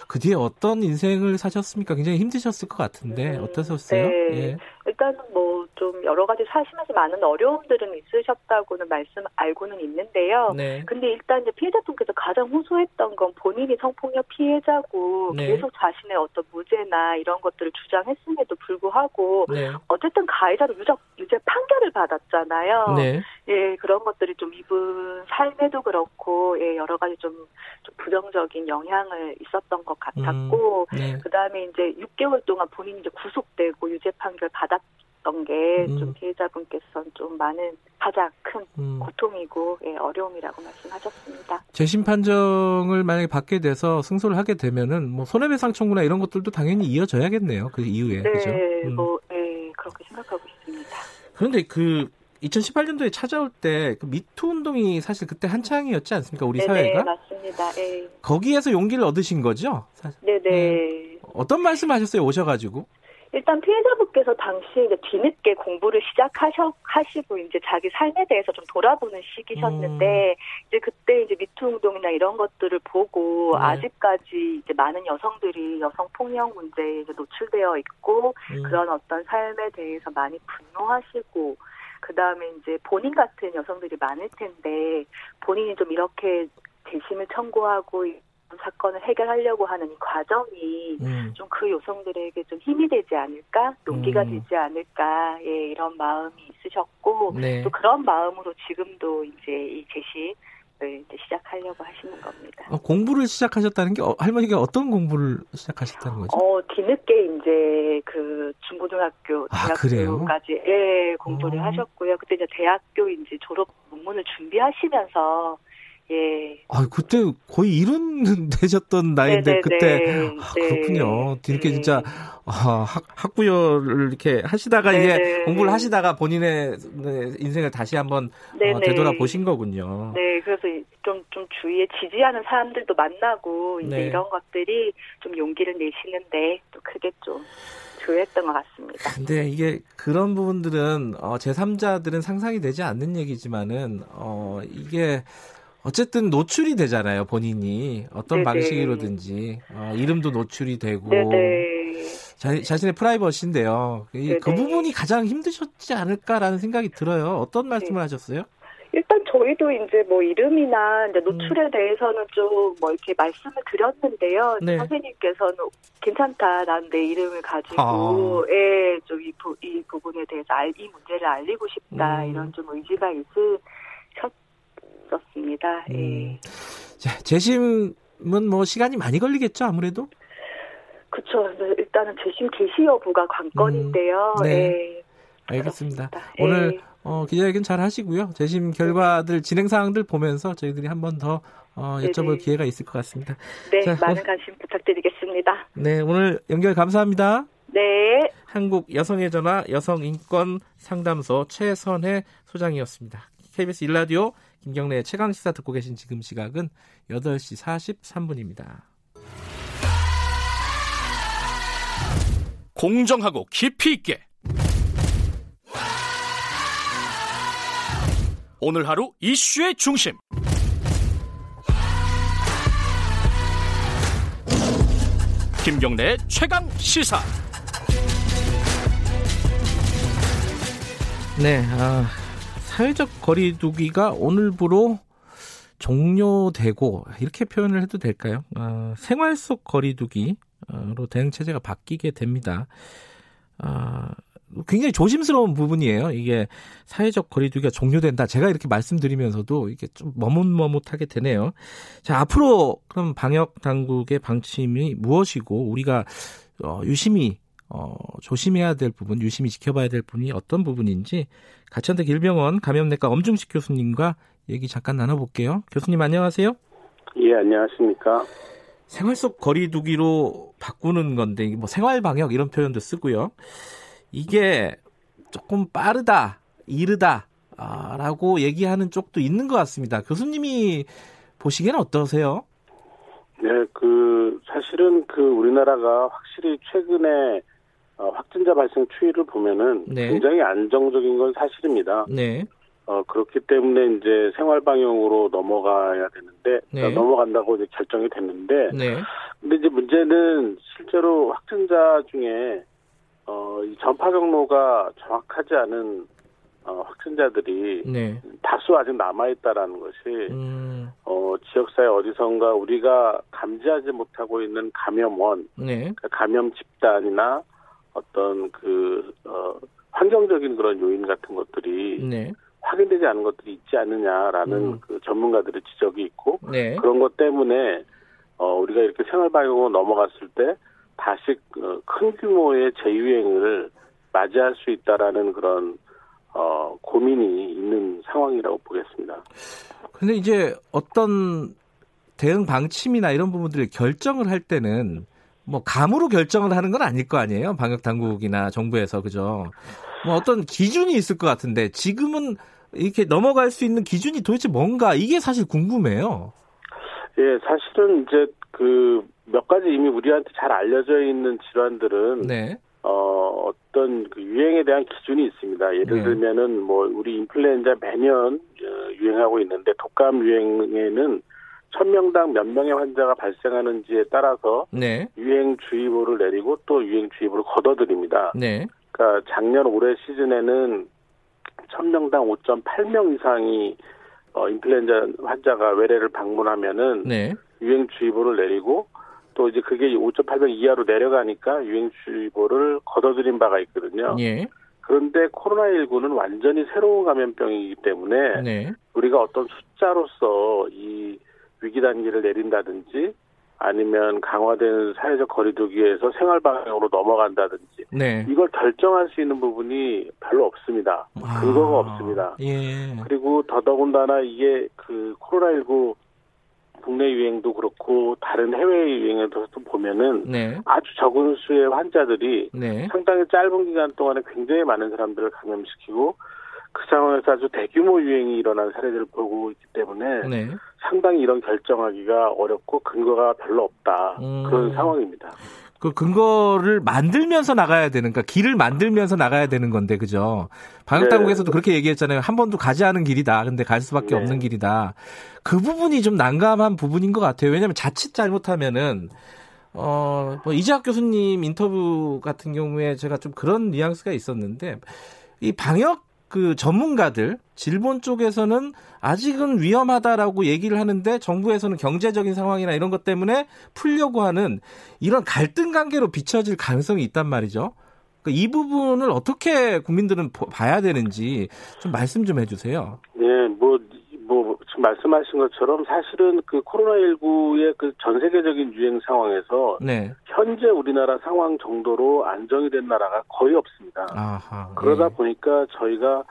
[0.08, 1.94] 그 뒤에 어떤 인생을 사셨습니까?
[1.94, 4.08] 굉장히 힘드셨을 것 같은데 음, 어떠셨어요?
[4.08, 4.36] 네.
[4.36, 4.56] 예.
[4.86, 10.52] 일단은 뭐 좀 여러 가지 사시면서 많은 어려움들은 있으셨다고는 말씀 알고는 있는데요.
[10.54, 10.84] 네.
[10.84, 15.46] 근데 일단 이제 피해자 분께서 가장 호소했던 건 본인이 성폭력 피해자고 네.
[15.46, 19.70] 계속 자신의 어떤 무죄나 이런 것들을 주장했음에도 불구하고 네.
[19.88, 22.94] 어쨌든 가해자로 유죄, 유죄 판결을 받았잖아요.
[22.98, 23.22] 네.
[23.48, 27.34] 예, 그런 것들이 좀 이분 삶에도 그렇고 예, 여러 가지 좀,
[27.84, 31.18] 좀 부정적인 영향을 있었던 것 같았고 음, 네.
[31.22, 34.78] 그다음에 이제 6개월 동안 본인이 이제 구속되고 유죄 판결 받았
[35.22, 36.14] 던 게좀 음.
[36.14, 38.98] 피해자분께서는 좀 많은 가장 큰 음.
[39.00, 41.64] 고통이고 예, 어려움이라고 말씀하셨습니다.
[41.72, 47.68] 재심 판정을 만약에 받게 돼서 승소를 하게 되면은 뭐 손해배상 청구나 이런 것들도 당연히 이어져야겠네요.
[47.72, 48.50] 그 이후에 네, 그죠?
[48.50, 48.96] 음.
[48.96, 50.96] 뭐 예, 그렇게 생각하고 있습니다.
[51.34, 52.08] 그런데 그
[52.42, 56.46] 2018년도에 찾아올 때 그 미투 운동이 사실 그때 한창이었지 않습니까?
[56.46, 57.04] 우리 네네, 사회가?
[57.04, 57.70] 맞습니다.
[57.72, 58.08] 네.
[58.22, 59.86] 거기에서 용기를 얻으신 거죠?
[59.92, 60.18] 사실.
[60.22, 60.70] 네네.
[60.72, 61.18] 음.
[61.34, 62.22] 어떤 말씀 하셨어요?
[62.24, 62.86] 오셔가지고?
[63.32, 70.30] 일단 피해자분께서 당시 이제 뒤늦게 공부를 시작하셔 하시고 이제 자기 삶에 대해서 좀 돌아보는 시기셨는데
[70.30, 70.34] 음.
[70.66, 73.64] 이제 그때 이제 미투 운동이나 이런 것들을 보고 네.
[73.64, 78.62] 아직까지 이제 많은 여성들이 여성 폭력 문제에 이제 노출되어 있고 음.
[78.64, 81.56] 그런 어떤 삶에 대해서 많이 분노하시고
[82.00, 85.04] 그 다음에 이제 본인 같은 여성들이 많을 텐데
[85.40, 86.48] 본인이 좀 이렇게
[86.90, 88.06] 재심을 청구하고
[88.58, 91.32] 사건을 해결하려고 하는 이 과정이 음.
[91.34, 94.30] 좀그 여성들에게 좀 힘이 되지 않을까, 용기가 음.
[94.30, 97.62] 되지 않을까, 예, 이런 마음이 있으셨고, 네.
[97.62, 100.34] 또 그런 마음으로 지금도 이제 이 제시
[100.86, 102.64] 이제 시작하려고 하시는 겁니다.
[102.70, 106.36] 어, 공부를 시작하셨다는 게 어, 할머니가 어떤 공부를 시작하셨다는 거죠?
[106.36, 111.62] 어 뒤늦게 이제 그 중고등학교 아, 대학교까지 예 공부를 어.
[111.64, 112.16] 하셨고요.
[112.16, 115.58] 그때 이제 대학교 이제 졸업 논문을 준비하시면서
[116.10, 116.64] 예.
[116.68, 117.18] 아, 그때
[117.48, 119.60] 거의 이른 되셨던 나이인데 네네네.
[119.60, 120.04] 그때
[120.38, 120.68] 아, 네.
[120.68, 121.38] 그렇군요.
[121.42, 121.74] 뒤늦게 네.
[121.74, 122.02] 진짜
[122.44, 125.04] 아, 학, 학부여를 이렇게 하시다가 네네.
[125.04, 128.30] 이제 공부를 하시다가 본인의 네, 인생을 다시 한번
[128.74, 130.12] 어, 되돌아 보신 거군요.
[130.14, 130.62] 네, 그래서
[131.02, 134.06] 좀, 좀 주위에 지지하는 사람들도 만나고 이제 네.
[134.06, 137.44] 이런 것들이 좀 용기를 내시는데 또 크게 좀
[138.04, 139.12] 조였던 것 같습니다.
[139.14, 145.22] 근데 이게 그런 부분들은 어, 제3자들은 상상이 되지 않는 얘기지만은 어, 이게
[145.82, 148.06] 어쨌든 노출이 되잖아요, 본인이.
[148.12, 148.44] 어떤 네네.
[148.44, 149.60] 방식으로든지.
[149.74, 151.10] 어, 이름도 노출이 되고.
[152.36, 154.06] 자, 자신의 프라이버시인데요.
[154.12, 157.36] 그 부분이 가장 힘드셨지 않을까라는 생각이 들어요.
[157.36, 158.00] 어떤 말씀을 네.
[158.02, 158.44] 하셨어요?
[158.92, 161.70] 일단 저희도 이제 뭐 이름이나 이제 노출에 음.
[161.70, 164.58] 대해서는 좀 뭐 이렇게 말씀을 드렸는데요.
[164.62, 164.78] 네.
[164.78, 165.54] 선생님께서는
[166.00, 168.46] 괜찮다라는 내 이름을 가지고 아.
[168.50, 169.32] 예, 좀이
[169.62, 172.30] 이 부분에 대해서 알, 이 문제를 알리고 싶다 음.
[172.30, 174.32] 이런 좀 의지가 있으셨
[175.14, 175.84] 그렇습니다.
[175.90, 175.94] 음.
[175.94, 176.40] 예.
[176.98, 177.94] 자, 재심은
[178.48, 180.08] 뭐 시간이 많이 걸리겠죠, 아무래도?
[181.10, 181.48] 그렇죠.
[181.78, 184.34] 일단은 재심 개시 여부가 관건인데요.
[184.38, 184.50] 음, 네.
[184.98, 185.02] 예.
[185.46, 186.10] 알겠습니다.
[186.10, 186.32] 그렇습니다.
[186.38, 186.80] 오늘 예.
[187.02, 188.30] 어, 기자회견 잘 하시고요.
[188.34, 191.40] 재심 결과들 진행 사항들 보면서 저희들이 한 번 더
[191.74, 192.36] 어, 여쭤볼 네네.
[192.38, 193.36] 기회가 있을 것 같습니다.
[193.70, 195.68] 네, 자, 많은 관심 부탁드리겠습니다.
[195.74, 197.46] 네, 오늘 연결 감사합니다.
[197.68, 198.20] 네.
[198.44, 203.20] 한국 여성의 전화 여성인권 상담소 최선혜 소장이었습니다.
[203.54, 204.32] KBS 일라디오
[204.62, 206.68] 김경래 최강 시사 듣고 계신 지금 시각은
[207.10, 207.56] 8시
[208.02, 208.82] 43분입니다.
[212.74, 214.20] 공정하고 깊이 있게
[218.60, 220.18] 오늘 하루 이슈의 중심.
[225.64, 227.20] 김경래 최강 시사.
[231.38, 232.06] 네, 아,
[232.80, 235.00] 사회적 거리두기가 오늘부로
[235.78, 238.42] 종료되고 이렇게 표현을 해도 될까요?
[238.54, 240.36] 아, 생활 속 거리두기로
[241.10, 242.68] 대응 체제가 바뀌게 됩니다.
[243.58, 244.14] 아,
[244.66, 246.12] 굉장히 조심스러운 부분이에요.
[246.12, 246.48] 이게
[246.86, 248.26] 사회적 거리두기가 종료된다.
[248.26, 251.52] 제가 이렇게 말씀드리면서도 이게 좀 머뭇머뭇하게 되네요.
[252.02, 256.06] 자, 앞으로 그럼 방역 당국의 방침이 무엇이고 우리가
[256.64, 257.40] 어, 유심히
[257.72, 261.28] 어, 조심해야 될 부분, 유심히 지켜봐야 될 부분이 어떤 부분인지
[261.70, 264.16] 가천대 길병원 감염내과 엄중식 교수님과
[264.48, 265.62] 얘기 잠깐 나눠볼게요.
[265.70, 266.52] 교수님 안녕하세요.
[267.16, 268.24] 예, 안녕하십니까.
[268.86, 273.30] 생활 속 거리두기로 바꾸는 건데 뭐 생활 방역 이런 표현도 쓰고요.
[274.10, 274.76] 이게
[275.30, 280.02] 조금 빠르다, 이르다라고 얘기하는 쪽도 있는 것 같습니다.
[280.02, 280.86] 교수님이
[281.38, 282.44] 보시기에는 어떠세요?
[283.40, 287.42] 네, 그 사실은 그 우리나라가 확실히 최근에
[288.00, 290.08] 어, 확진자 발생 추이를 보면은 네.
[290.08, 292.06] 굉장히 안정적인 건 사실입니다.
[292.08, 292.44] 네.
[292.86, 296.90] 어, 그렇기 때문에 이제 생활 방향으로 넘어가야 되는데 네.
[296.94, 298.96] 넘어간다고 이제 결정이 됐는데 네.
[299.40, 302.64] 근데 이제 문제는 실제로 확진자 중에
[303.26, 306.06] 어, 이 전파 경로가 정확하지 않은
[306.64, 308.20] 어, 확진자들이 네.
[308.42, 310.88] 다수 아직 남아 있다라는 것이 음.
[311.04, 315.92] 어, 지역사회 어디선가 우리가 감지하지 못하고 있는 감염원, 네.
[315.96, 317.42] 그 감염 집단이나
[317.94, 319.58] 어떤 그 어,
[319.92, 322.32] 환경적인 그런 요인 같은 것들이 네.
[322.62, 324.80] 확인되지 않은 것들이 있지 않느냐라는 음.
[324.80, 326.76] 그 전문가들의 지적이 있고 네.
[326.76, 327.84] 그런 것 때문에
[328.36, 330.54] 어, 우리가 이렇게 생활방역으로 넘어갔을 때
[330.96, 333.70] 다시 그큰 규모의 재유행을
[334.12, 335.76] 맞이할 수 있다라는 그런
[336.32, 339.22] 어, 고민이 있는 상황이라고 보겠습니다.
[339.92, 341.54] 근데 이제 어떤
[342.16, 345.06] 대응 방침이나 이런 부분들을 결정을 할 때는
[345.44, 347.56] 뭐 감으로 결정을 하는 건 아닐 거 아니에요?
[347.56, 349.50] 방역 당국이나 정부에서 그죠?
[350.04, 352.36] 뭐 어떤 기준이 있을 것 같은데 지금은
[352.72, 356.32] 이렇게 넘어갈 수 있는 기준이 도대체 뭔가 이게 사실 궁금해요.
[357.18, 359.02] 예, 사실은 이제 그
[359.32, 362.56] 몇 가지 이미 우리한테 잘 알려져 있는 질환들은 네.
[362.82, 365.74] 어, 어떤 그 유행에 대한 기준이 있습니다.
[365.76, 366.02] 예를 네.
[366.02, 371.22] 들면은 뭐 우리 인플루엔자 매년 어, 유행하고 있는데 독감 유행에는
[371.76, 375.06] 천명당 몇 명의 환자가 발생하는지에 따라서 네.
[375.16, 378.32] 유행주의보를 내리고 또 유행주의보를 걷어들입니다.
[378.34, 378.66] 네.
[378.92, 380.86] 그러니까 작년 올해 시즌에는
[381.70, 383.76] 천명당 5.8명 이상이
[384.32, 387.34] 어, 인플루엔자 환자가 외래를 방문하면은 네.
[387.60, 388.86] 유행주의보를 내리고
[389.34, 394.16] 또 이제 그게 5.8명 이하로 내려가니까 유행주의보를 걷어들인 바가 있거든요.
[394.18, 394.46] 예.
[394.80, 398.72] 그런데 코로나19는 완전히 새로운 감염병이기 때문에 네.
[398.94, 401.18] 우리가 어떤 숫자로서 이
[401.62, 403.14] 위기 단계를 내린다든지
[403.58, 408.24] 아니면 강화된 사회적 거리두기에서 생활 방향으로 넘어간다든지 네.
[408.28, 411.06] 이걸 결정할 수 있는 부분이 별로 없습니다.
[411.22, 412.36] 아, 근거가 없습니다.
[412.40, 412.96] 예.
[413.04, 415.94] 그리고 더더군다나 이게 그 코로나19
[416.80, 420.58] 국내 유행도 그렇고 다른 해외 유행에도 보면은 네.
[420.64, 422.88] 아주 적은 수의 환자들이 네.
[422.90, 426.16] 상당히 짧은 기간 동안에 굉장히 많은 사람들을 감염시키고
[426.72, 430.48] 그 상황에서 아주 대규모 유행이 일어난 사례들을 보고 있기 때문에 네.
[430.82, 434.44] 상당히 이런 결정하기가 어렵고 근거가 별로 없다 음.
[434.44, 435.30] 그런 상황입니다.
[435.78, 440.50] 그 근거를 만들면서 나가야 되는, 그러니까 길을 만들면서 나가야 되는 건데, 그죠?
[440.84, 441.52] 방역 당국에서도 네.
[441.52, 442.20] 그렇게 얘기했잖아요.
[442.20, 443.44] 한 번도 가지 않은 길이다.
[443.44, 444.16] 근데 갈 수밖에 네.
[444.16, 444.92] 없는 길이다.
[445.42, 447.50] 그 부분이 좀 난감한 부분인 것 같아요.
[447.50, 449.08] 왜냐하면 자칫 잘못하면은
[449.72, 454.80] 어, 뭐 이재학 교수님 인터뷰 같은 경우에 제가 좀 그런 뉘앙스가 있었는데
[455.40, 463.02] 이 방역 그 전문가들 질본 쪽에서는 아직은 위험하다라고 얘기를 하는데 정부에서는 경제적인 상황이나 이런 것
[463.02, 464.60] 때문에 풀려고 하는
[465.00, 467.74] 이런 갈등 관계로 비춰질 가능성이 있단 말이죠.
[468.22, 471.48] 그러니까 이 부분을 어떻게 국민들은 봐야 되는지
[471.80, 473.00] 좀 말씀 좀 해주세요.
[473.14, 473.78] 네, 뭐,
[474.34, 480.12] 뭐 지금 말씀하신 것처럼 사실은 그 코로나19의 그 전 세계적인 유행 상황에서 네.
[480.26, 484.06] 현재 우리나라 상황 정도로 안정이 된 나라가 거의 없습니다.
[484.12, 485.14] 아하, 그러다 네.
[485.14, 486.24] 보니까 저희가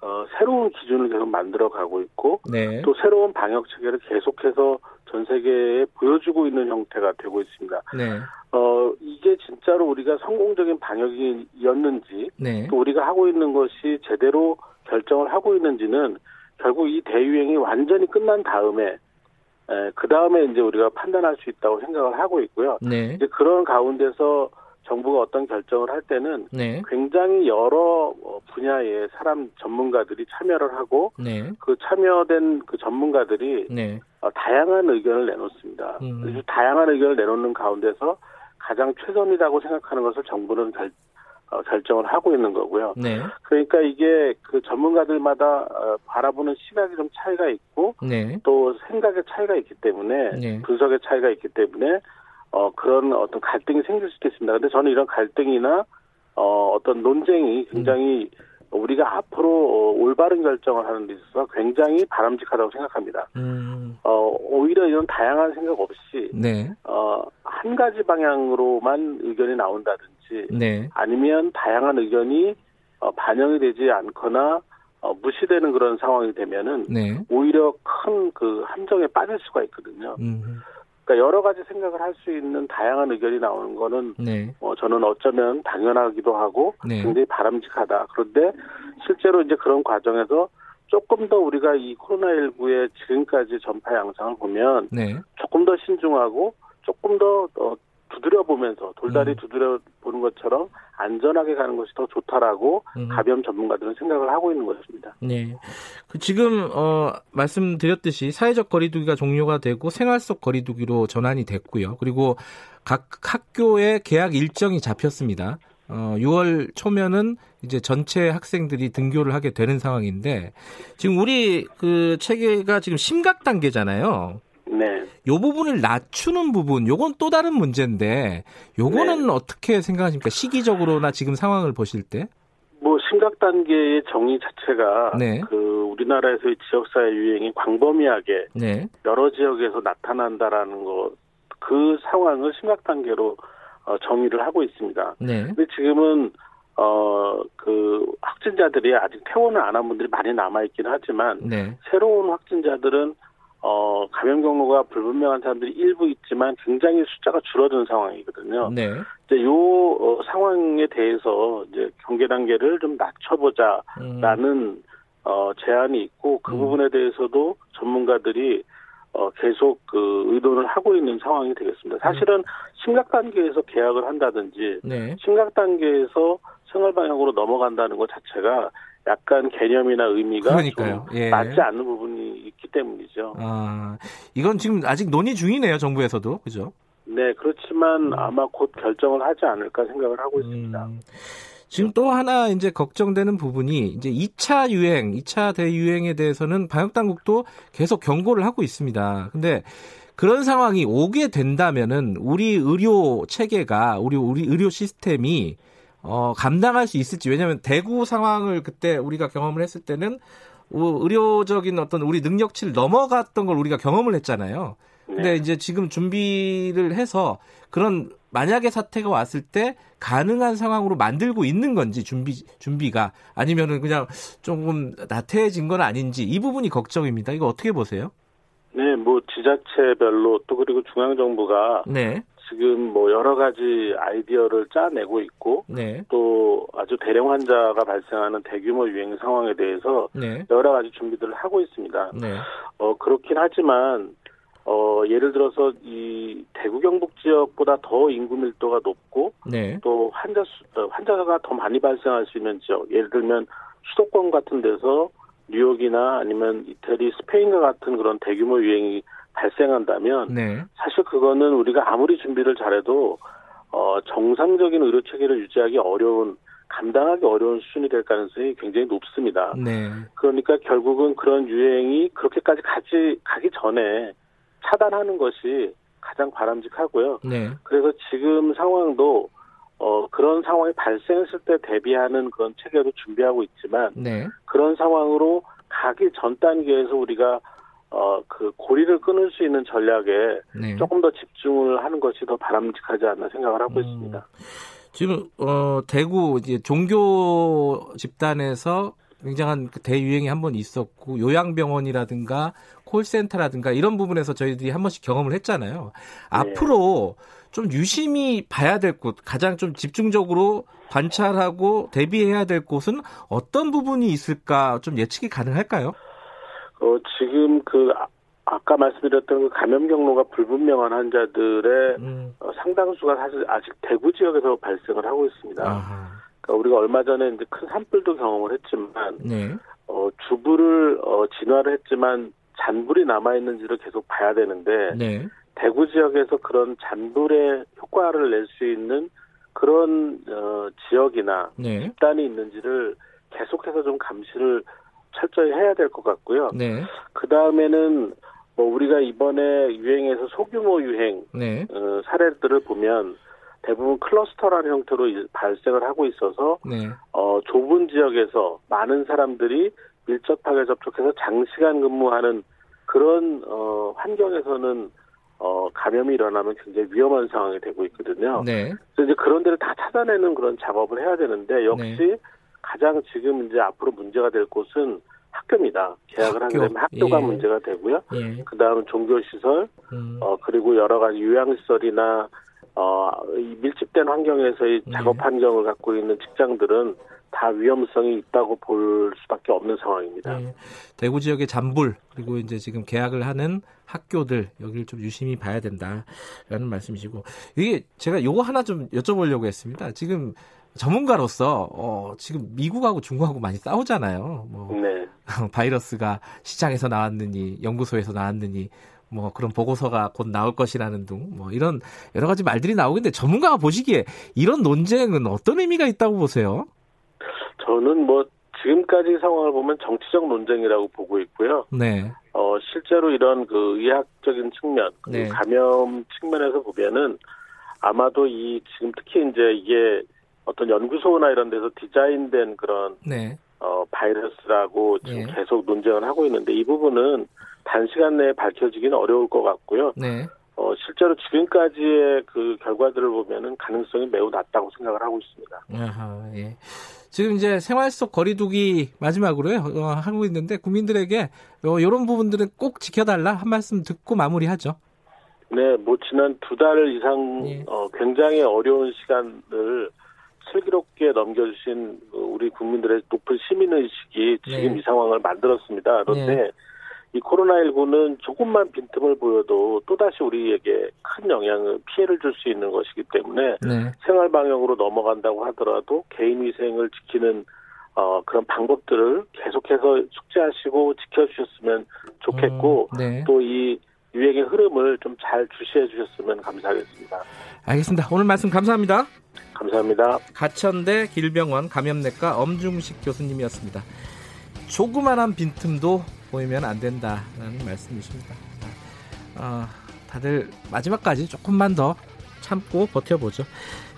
[0.00, 2.82] 어, 새로운 기준을 계속 만들어 가고 있고 네.
[2.82, 4.78] 또 새로운 방역 체계를 계속해서
[5.10, 7.80] 전 세계에 보여주고 있는 형태가 되고 있습니다.
[7.96, 8.18] 네.
[8.50, 12.66] 어, 이게 진짜로 우리가 성공적인 방역이었는지 네.
[12.68, 14.56] 또 우리가 하고 있는 것이 제대로
[14.88, 16.16] 결정을 하고 있는지는
[16.62, 18.96] 결국 이 대유행이 완전히 끝난 다음에
[19.94, 22.78] 그 다음에 이제 우리가 판단할 수 있다고 생각을 하고 있고요.
[22.80, 23.14] 네.
[23.14, 24.50] 이제 그런 가운데서
[24.84, 26.82] 정부가 어떤 결정을 할 때는 네.
[26.88, 31.50] 굉장히 여러 어, 분야의 사람 전문가들이 참여를 하고 네.
[31.60, 34.00] 그 참여된 그 전문가들이 네.
[34.20, 35.98] 어, 다양한 의견을 내놓습니다.
[36.02, 36.42] 음.
[36.46, 38.16] 다양한 의견을 내놓는 가운데서
[38.58, 40.90] 가장 최선이라고 생각하는 것을 정부는 결, 어,
[41.62, 42.94] 결정을 하고 있는 거고요.
[42.96, 43.20] 네.
[43.42, 48.38] 그러니까 이게 그 전문가들마다 어, 바라보는 시각이 좀 차이가 있고 네.
[48.42, 50.62] 또 생각의 차이가 있기 때문에 네.
[50.62, 52.00] 분석의 차이가 있기 때문에
[52.52, 54.52] 어, 그런 어떤 갈등이 생길 수도 있습니다.
[54.52, 55.84] 근데 저는 이런 갈등이나
[56.34, 58.51] 어, 어떤 논쟁이 굉장히 음.
[58.72, 63.28] 우리가 앞으로 어, 올바른 결정을 하는 데 있어서 굉장히 바람직하다고 생각합니다.
[63.36, 63.98] 음.
[64.02, 66.70] 어, 오히려 이런 다양한 생각 없이 네.
[66.84, 70.88] 어, 한 가지 방향으로만 의견이 나온다든지 네.
[70.94, 72.54] 아니면 다양한 의견이
[73.00, 74.60] 어, 반영이 되지 않거나
[75.00, 77.18] 어, 무시되는 그런 상황이 되면은 네.
[77.28, 80.16] 오히려 큰 그 함정에 빠질 수가 있거든요.
[80.18, 80.60] 음.
[81.04, 84.54] 그러니까 여러 가지 생각을 할 수 있는 다양한 의견이 나오는 거는 네.
[84.60, 87.02] 어, 저는 어쩌면 당연하기도 하고 네.
[87.02, 88.06] 굉장히 바람직하다.
[88.12, 88.52] 그런데
[89.06, 90.48] 실제로 이제 그런 과정에서
[90.86, 95.18] 조금 더 우리가 이 코로나19의 지금까지 전파 양상을 보면 네.
[95.36, 97.74] 조금 더 신중하고 조금 더 어,
[98.12, 99.36] 두드려 보면서 돌다리 음.
[99.36, 103.08] 두드려 보는 것처럼 안전하게 가는 것이 더 좋다라고 음.
[103.08, 105.14] 가변 전문가들은 생각을 하고 있는 것입니다.
[105.20, 105.56] 네.
[106.08, 111.96] 그 지금 어 말씀드렸듯이 사회적 거리두기가 종료가 되고 생활 속 거리두기로 전환이 됐고요.
[111.96, 112.36] 그리고
[112.84, 115.58] 각 학교의 개학 일정이 잡혔습니다.
[115.88, 120.52] 어 6월 초면은 이제 전체 학생들이 등교를 하게 되는 상황인데
[120.96, 124.40] 지금 우리 그 체계가 지금 심각 단계잖아요.
[124.78, 125.04] 네.
[125.28, 128.44] 요 부분을 낮추는 부분, 요건 또 다른 문제인데,
[128.78, 129.32] 요거는 네.
[129.32, 130.30] 어떻게 생각하십니까?
[130.30, 132.28] 시기적으로나 지금 상황을 보실 때?
[132.80, 135.40] 뭐 심각 단계의 정의 자체가 네.
[135.48, 135.56] 그
[135.92, 138.88] 우리나라에서의 지역사회 유행이 광범위하게 네.
[139.04, 141.12] 여러 지역에서 나타난다라는 것
[141.64, 143.36] 그 상황을 심각 단계로
[143.86, 145.14] 어, 정의를 하고 있습니다.
[145.20, 145.44] 네.
[145.44, 146.32] 근데 지금은
[146.76, 151.76] 어 그 확진자들이 아직 퇴원을 안 한 분들이 많이 남아 있긴 하지만 네.
[151.90, 153.14] 새로운 확진자들은
[153.62, 158.70] 어, 감염 경로가 불분명한 사람들이 일부 있지만 굉장히 숫자가 줄어든 상황이거든요.
[158.70, 158.90] 네.
[159.26, 164.82] 이제 요 어, 상황에 대해서 이제 경계 단계를 좀 낮춰보자라는 음.
[165.24, 166.58] 어, 제안이 있고 그 음.
[166.58, 168.64] 부분에 대해서도 전문가들이
[169.12, 172.00] 어, 계속 그 의논을 하고 있는 상황이 되겠습니다.
[172.02, 172.44] 사실은 음.
[172.84, 175.14] 심각 단계에서 계약을 한다든지 네.
[175.20, 176.38] 심각 단계에서
[176.72, 178.70] 생활 방향으로 넘어간다는 것 자체가
[179.06, 181.06] 약간 개념이나 의미가 그러니까요.
[181.14, 181.30] 예.
[181.30, 183.34] 맞지 않는 부분이 있기 때문이죠.
[183.38, 183.98] 아,
[184.34, 186.38] 이건 지금 아직 논의 중이네요, 정부에서도.
[186.38, 186.72] 그죠?
[187.04, 188.14] 네, 그렇지만 음.
[188.14, 190.86] 아마 곧 결정을 하지 않을까 생각을 하고 있습니다.
[190.86, 191.00] 음.
[191.68, 198.00] 지금 또 하나 이제 걱정되는 부분이 이제 2차 유행, 2차 대유행에 대해서는 방역 당국도 계속
[198.00, 199.30] 경고를 하고 있습니다.
[199.32, 199.62] 근데
[200.14, 205.56] 그런 상황이 오게 된다면은 우리 의료 체계가 우리 우리 의료 시스템이
[206.02, 210.18] 어, 감당할 수 있을지 왜냐하면 대구 상황을 그때 우리가 경험을 했을 때는
[210.70, 214.76] 의료적인 어떤 우리 능력치를 넘어갔던 걸 우리가 경험을 했잖아요.
[215.06, 215.36] 근데 네.
[215.36, 217.38] 이제 지금 준비를 해서
[217.70, 224.06] 그런 만약에 사태가 왔을 때 가능한 상황으로 만들고 있는 건지 준비 준비가 아니면은 그냥
[224.40, 227.32] 조금 나태해진 건 아닌지 이 부분이 걱정입니다.
[227.32, 228.10] 이거 어떻게 보세요?
[228.72, 232.22] 네, 뭐 지자체별로 또 그리고 중앙 정부가 네.
[232.52, 236.02] 지금 뭐 여러 가지 아이디어를 짜내고 있고 네.
[236.10, 240.44] 또 아주 대량 환자가 발생하는 대규모 유행 상황에 대해서 네.
[240.50, 242.12] 여러 가지 준비들을 하고 있습니다.
[242.20, 242.36] 네.
[242.78, 244.14] 어 그렇긴 하지만
[244.66, 249.78] 어 예를 들어서 이 대구 경북 지역보다 더 인구 밀도가 높고 네.
[249.82, 253.46] 또 환자 수 어, 환자가 더 많이 발생할 수 있는 지역 예를 들면
[253.90, 255.08] 수도권 같은 데서
[255.48, 259.02] 뉴욕이나 아니면 이태리, 스페인과 같은 그런 대규모 유행이
[259.34, 260.64] 발생한다면 네.
[260.76, 263.18] 사실 그거는 우리가 아무리 준비를 잘해도
[263.70, 266.36] 어, 정상적인 의료 체계를 유지하기 어려운
[266.68, 269.52] 감당하기 어려운 수준이 될 가능성이 굉장히 높습니다.
[269.56, 269.90] 네.
[270.14, 274.12] 그러니까 결국은 그런 유행이 그렇게까지 가지 가기 전에
[274.64, 277.20] 차단하는 것이 가장 바람직하고요.
[277.24, 277.50] 네.
[277.62, 279.28] 그래서 지금 상황도
[279.78, 284.26] 어, 그런 상황이 발생했을 때 대비하는 그런 체계도 준비하고 있지만 네.
[284.44, 287.40] 그런 상황으로 가기 전 단계에서 우리가
[287.92, 290.10] 어, 그 고리를 끊을 수 있는 전략에
[290.58, 290.76] 네.
[290.76, 293.80] 조금 더 집중을 하는 것이 더 바람직하지 않나 생각을 하고 음.
[293.80, 294.26] 있습니다.
[294.92, 302.52] 지금 어 대구 이제 종교 집단에서 굉장한 그 대유행이 한 번 있었고 요양병원이라든가
[302.84, 305.92] 콜센터라든가 이런 부분에서 저희들이 한 번씩 경험을 했잖아요.
[305.94, 306.00] 네.
[306.30, 307.16] 앞으로
[307.52, 314.78] 좀 유심히 봐야 될 곳, 가장 좀 집중적으로 관찰하고 대비해야 될 곳은 어떤 부분이 있을까
[314.82, 315.92] 좀 예측이 가능할까요?
[316.82, 317.92] 어, 지금 그
[318.44, 322.34] 아, 까 말씀드렸던 그 감염 경로가 불분명한 환자들의 음.
[322.40, 325.62] 어, 상당수가 사실 아직 대구 지역에서 발생을 하고 있습니다.
[326.40, 329.56] 그러니까 우리가 얼마 전에 이제 큰 산불도 경험을 했지만 네.
[329.86, 335.28] 어, 주부를 어, 진화를 했지만 잔불이 남아 있는지를 계속 봐야 되는데 네.
[335.54, 339.08] 대구 지역에서 그런 잔불의 효과를 낼 수 있는
[339.52, 341.84] 그런 어, 지역이나 네.
[341.84, 342.96] 집단이 있는지를
[343.30, 344.64] 계속해서 좀 감시를
[345.14, 346.50] 철저히 해야 될 것 같고요.
[346.54, 346.82] 네.
[347.12, 348.14] 그 다음에는
[348.56, 351.66] 뭐 우리가 이번에 유행해서 소규모 유행 네.
[351.70, 353.16] 어, 사례들을 보면
[353.62, 356.88] 대부분 클러스터라는 형태로 발생을 하고 있어서 네.
[357.12, 359.70] 어, 좁은 지역에서 많은 사람들이
[360.06, 362.42] 밀접하게 접촉해서 장시간 근무하는
[362.86, 364.90] 그런 어, 환경에서는
[365.38, 368.42] 어, 감염이 일어나면 굉장히 위험한 상황이 되고 있거든요.
[368.44, 368.72] 네.
[368.94, 372.16] 그래서 이제 그런 데를 다 찾아내는 그런 작업을 해야 되는데 역시 네.
[372.72, 375.00] 가장 지금 이제 앞으로 문제가 될 곳은
[375.30, 375.94] 학교입니다.
[376.06, 376.60] 계약을 학교.
[376.60, 377.24] 되면 학교가 예.
[377.24, 378.00] 문제가 되고요.
[378.14, 378.42] 예.
[378.44, 380.18] 그 다음은 종교시설, 음.
[380.20, 382.28] 어, 그리고 여러 가지 요양시설이나,
[382.74, 384.90] 어, 이 밀집된 환경에서의 예.
[384.90, 386.96] 작업 환경을 갖고 있는 직장들은
[387.30, 390.40] 다 위험성이 있다고 볼 수밖에 없는 상황입니다.
[390.42, 390.54] 예.
[390.96, 397.22] 대구 지역의 잔불, 그리고 이제 지금 계약을 하는 학교들, 여기를 좀 유심히 봐야 된다라는 말씀이시고,
[397.56, 399.92] 이게 제가 요거 하나 좀 여쭤보려고 했습니다.
[399.92, 400.32] 지금
[400.74, 404.46] 전문가로서 어, 지금 미국하고 중국하고 많이 싸우잖아요.
[404.50, 405.06] 뭐 네.
[405.52, 408.68] 바이러스가 시장에서 나왔느니 연구소에서 나왔느니
[409.10, 411.80] 뭐 그런 보고서가 곧 나올 것이라는 등 뭐 이런
[412.14, 414.04] 여러 가지 말들이 나오는데 전문가가 보시기에
[414.34, 416.66] 이런 논쟁은 어떤 의미가 있다고 보세요?
[417.64, 418.24] 저는 뭐
[418.62, 421.66] 지금까지 상황을 보면 정치적 논쟁이라고 보고 있고요.
[421.70, 422.10] 네.
[422.32, 425.28] 어 실제로 이런 그 의학적인 측면, 네.
[425.28, 427.18] 감염 측면에서 보면은
[427.80, 430.02] 아마도 이 지금 특히 이제 이게
[430.44, 433.38] 어떤 연구소나 이런 데서 디자인된 그런 네.
[433.60, 435.34] 어, 바이러스라고 지금 네.
[435.34, 437.26] 계속 논쟁을 하고 있는데 이 부분은
[437.64, 439.92] 단시간 내에 밝혀지기는 어려울 것 같고요.
[439.96, 440.26] 네.
[440.56, 445.60] 어, 실제로 지금까지의 그 결과들을 보면은 가능성이 매우 낮다고 생각을 하고 있습니다.
[445.74, 446.56] 아하, 예.
[447.10, 451.30] 지금 이제 생활 속 거리두기 마지막으로요 어, 하고 있는데 국민들에게
[451.66, 454.74] 어, 이런 부분들은 꼭 지켜달라 한 말씀 듣고 마무리하죠.
[455.50, 457.64] 네, 뭐 지난 두 달 이상 예.
[457.66, 459.90] 어, 굉장히 어려운 시간을
[460.52, 464.78] 슬기롭게 넘겨주신 그 우리 국민들의 높은 시민의식이 지금 네.
[464.78, 466.04] 이 상황을 만들었습니다.
[466.04, 466.50] 그런데 네.
[467.14, 473.56] 이 코로나19는 조금만 빈틈을 보여도 또다시 우리에게 큰 영향을, 피해를 줄 수 있는 것이기 때문에
[473.60, 473.92] 네.
[474.06, 477.44] 생활 방역으로 넘어간다고 하더라도 개인 위생을 지키는
[477.94, 481.84] 어, 그런 방법들을 계속해서 숙지하시고 지켜주셨으면
[482.20, 483.24] 좋겠고 음, 네.
[483.26, 483.78] 또이
[484.14, 487.22] 유행의 흐름을 좀 잘 주시해 주셨으면 감사하겠습니다.
[487.64, 488.08] 알겠습니다.
[488.10, 489.06] 오늘 말씀 감사합니다.
[489.54, 490.18] 감사합니다.
[490.34, 493.82] 가천대 길병원 감염내과 엄중식 교수님이었습니다.
[494.68, 498.34] 조그만한 빈틈도 보이면 안 된다라는 말씀이십니다.
[499.36, 499.66] 어,
[500.08, 501.94] 다들 마지막까지 조금만 더
[502.40, 503.44] 참고 버텨보죠.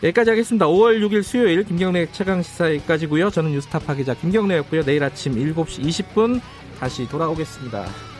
[0.02, 0.66] 여기까지 하겠습니다.
[0.66, 3.30] 5월 6일 수요일 김경래 최강 시사 여기까지고요.
[3.30, 4.82] 저는 뉴스타파 기자 김경래였고요.
[4.82, 6.40] 내일 아침 7시 20분
[6.78, 8.13] 다시 돌아오겠습니다.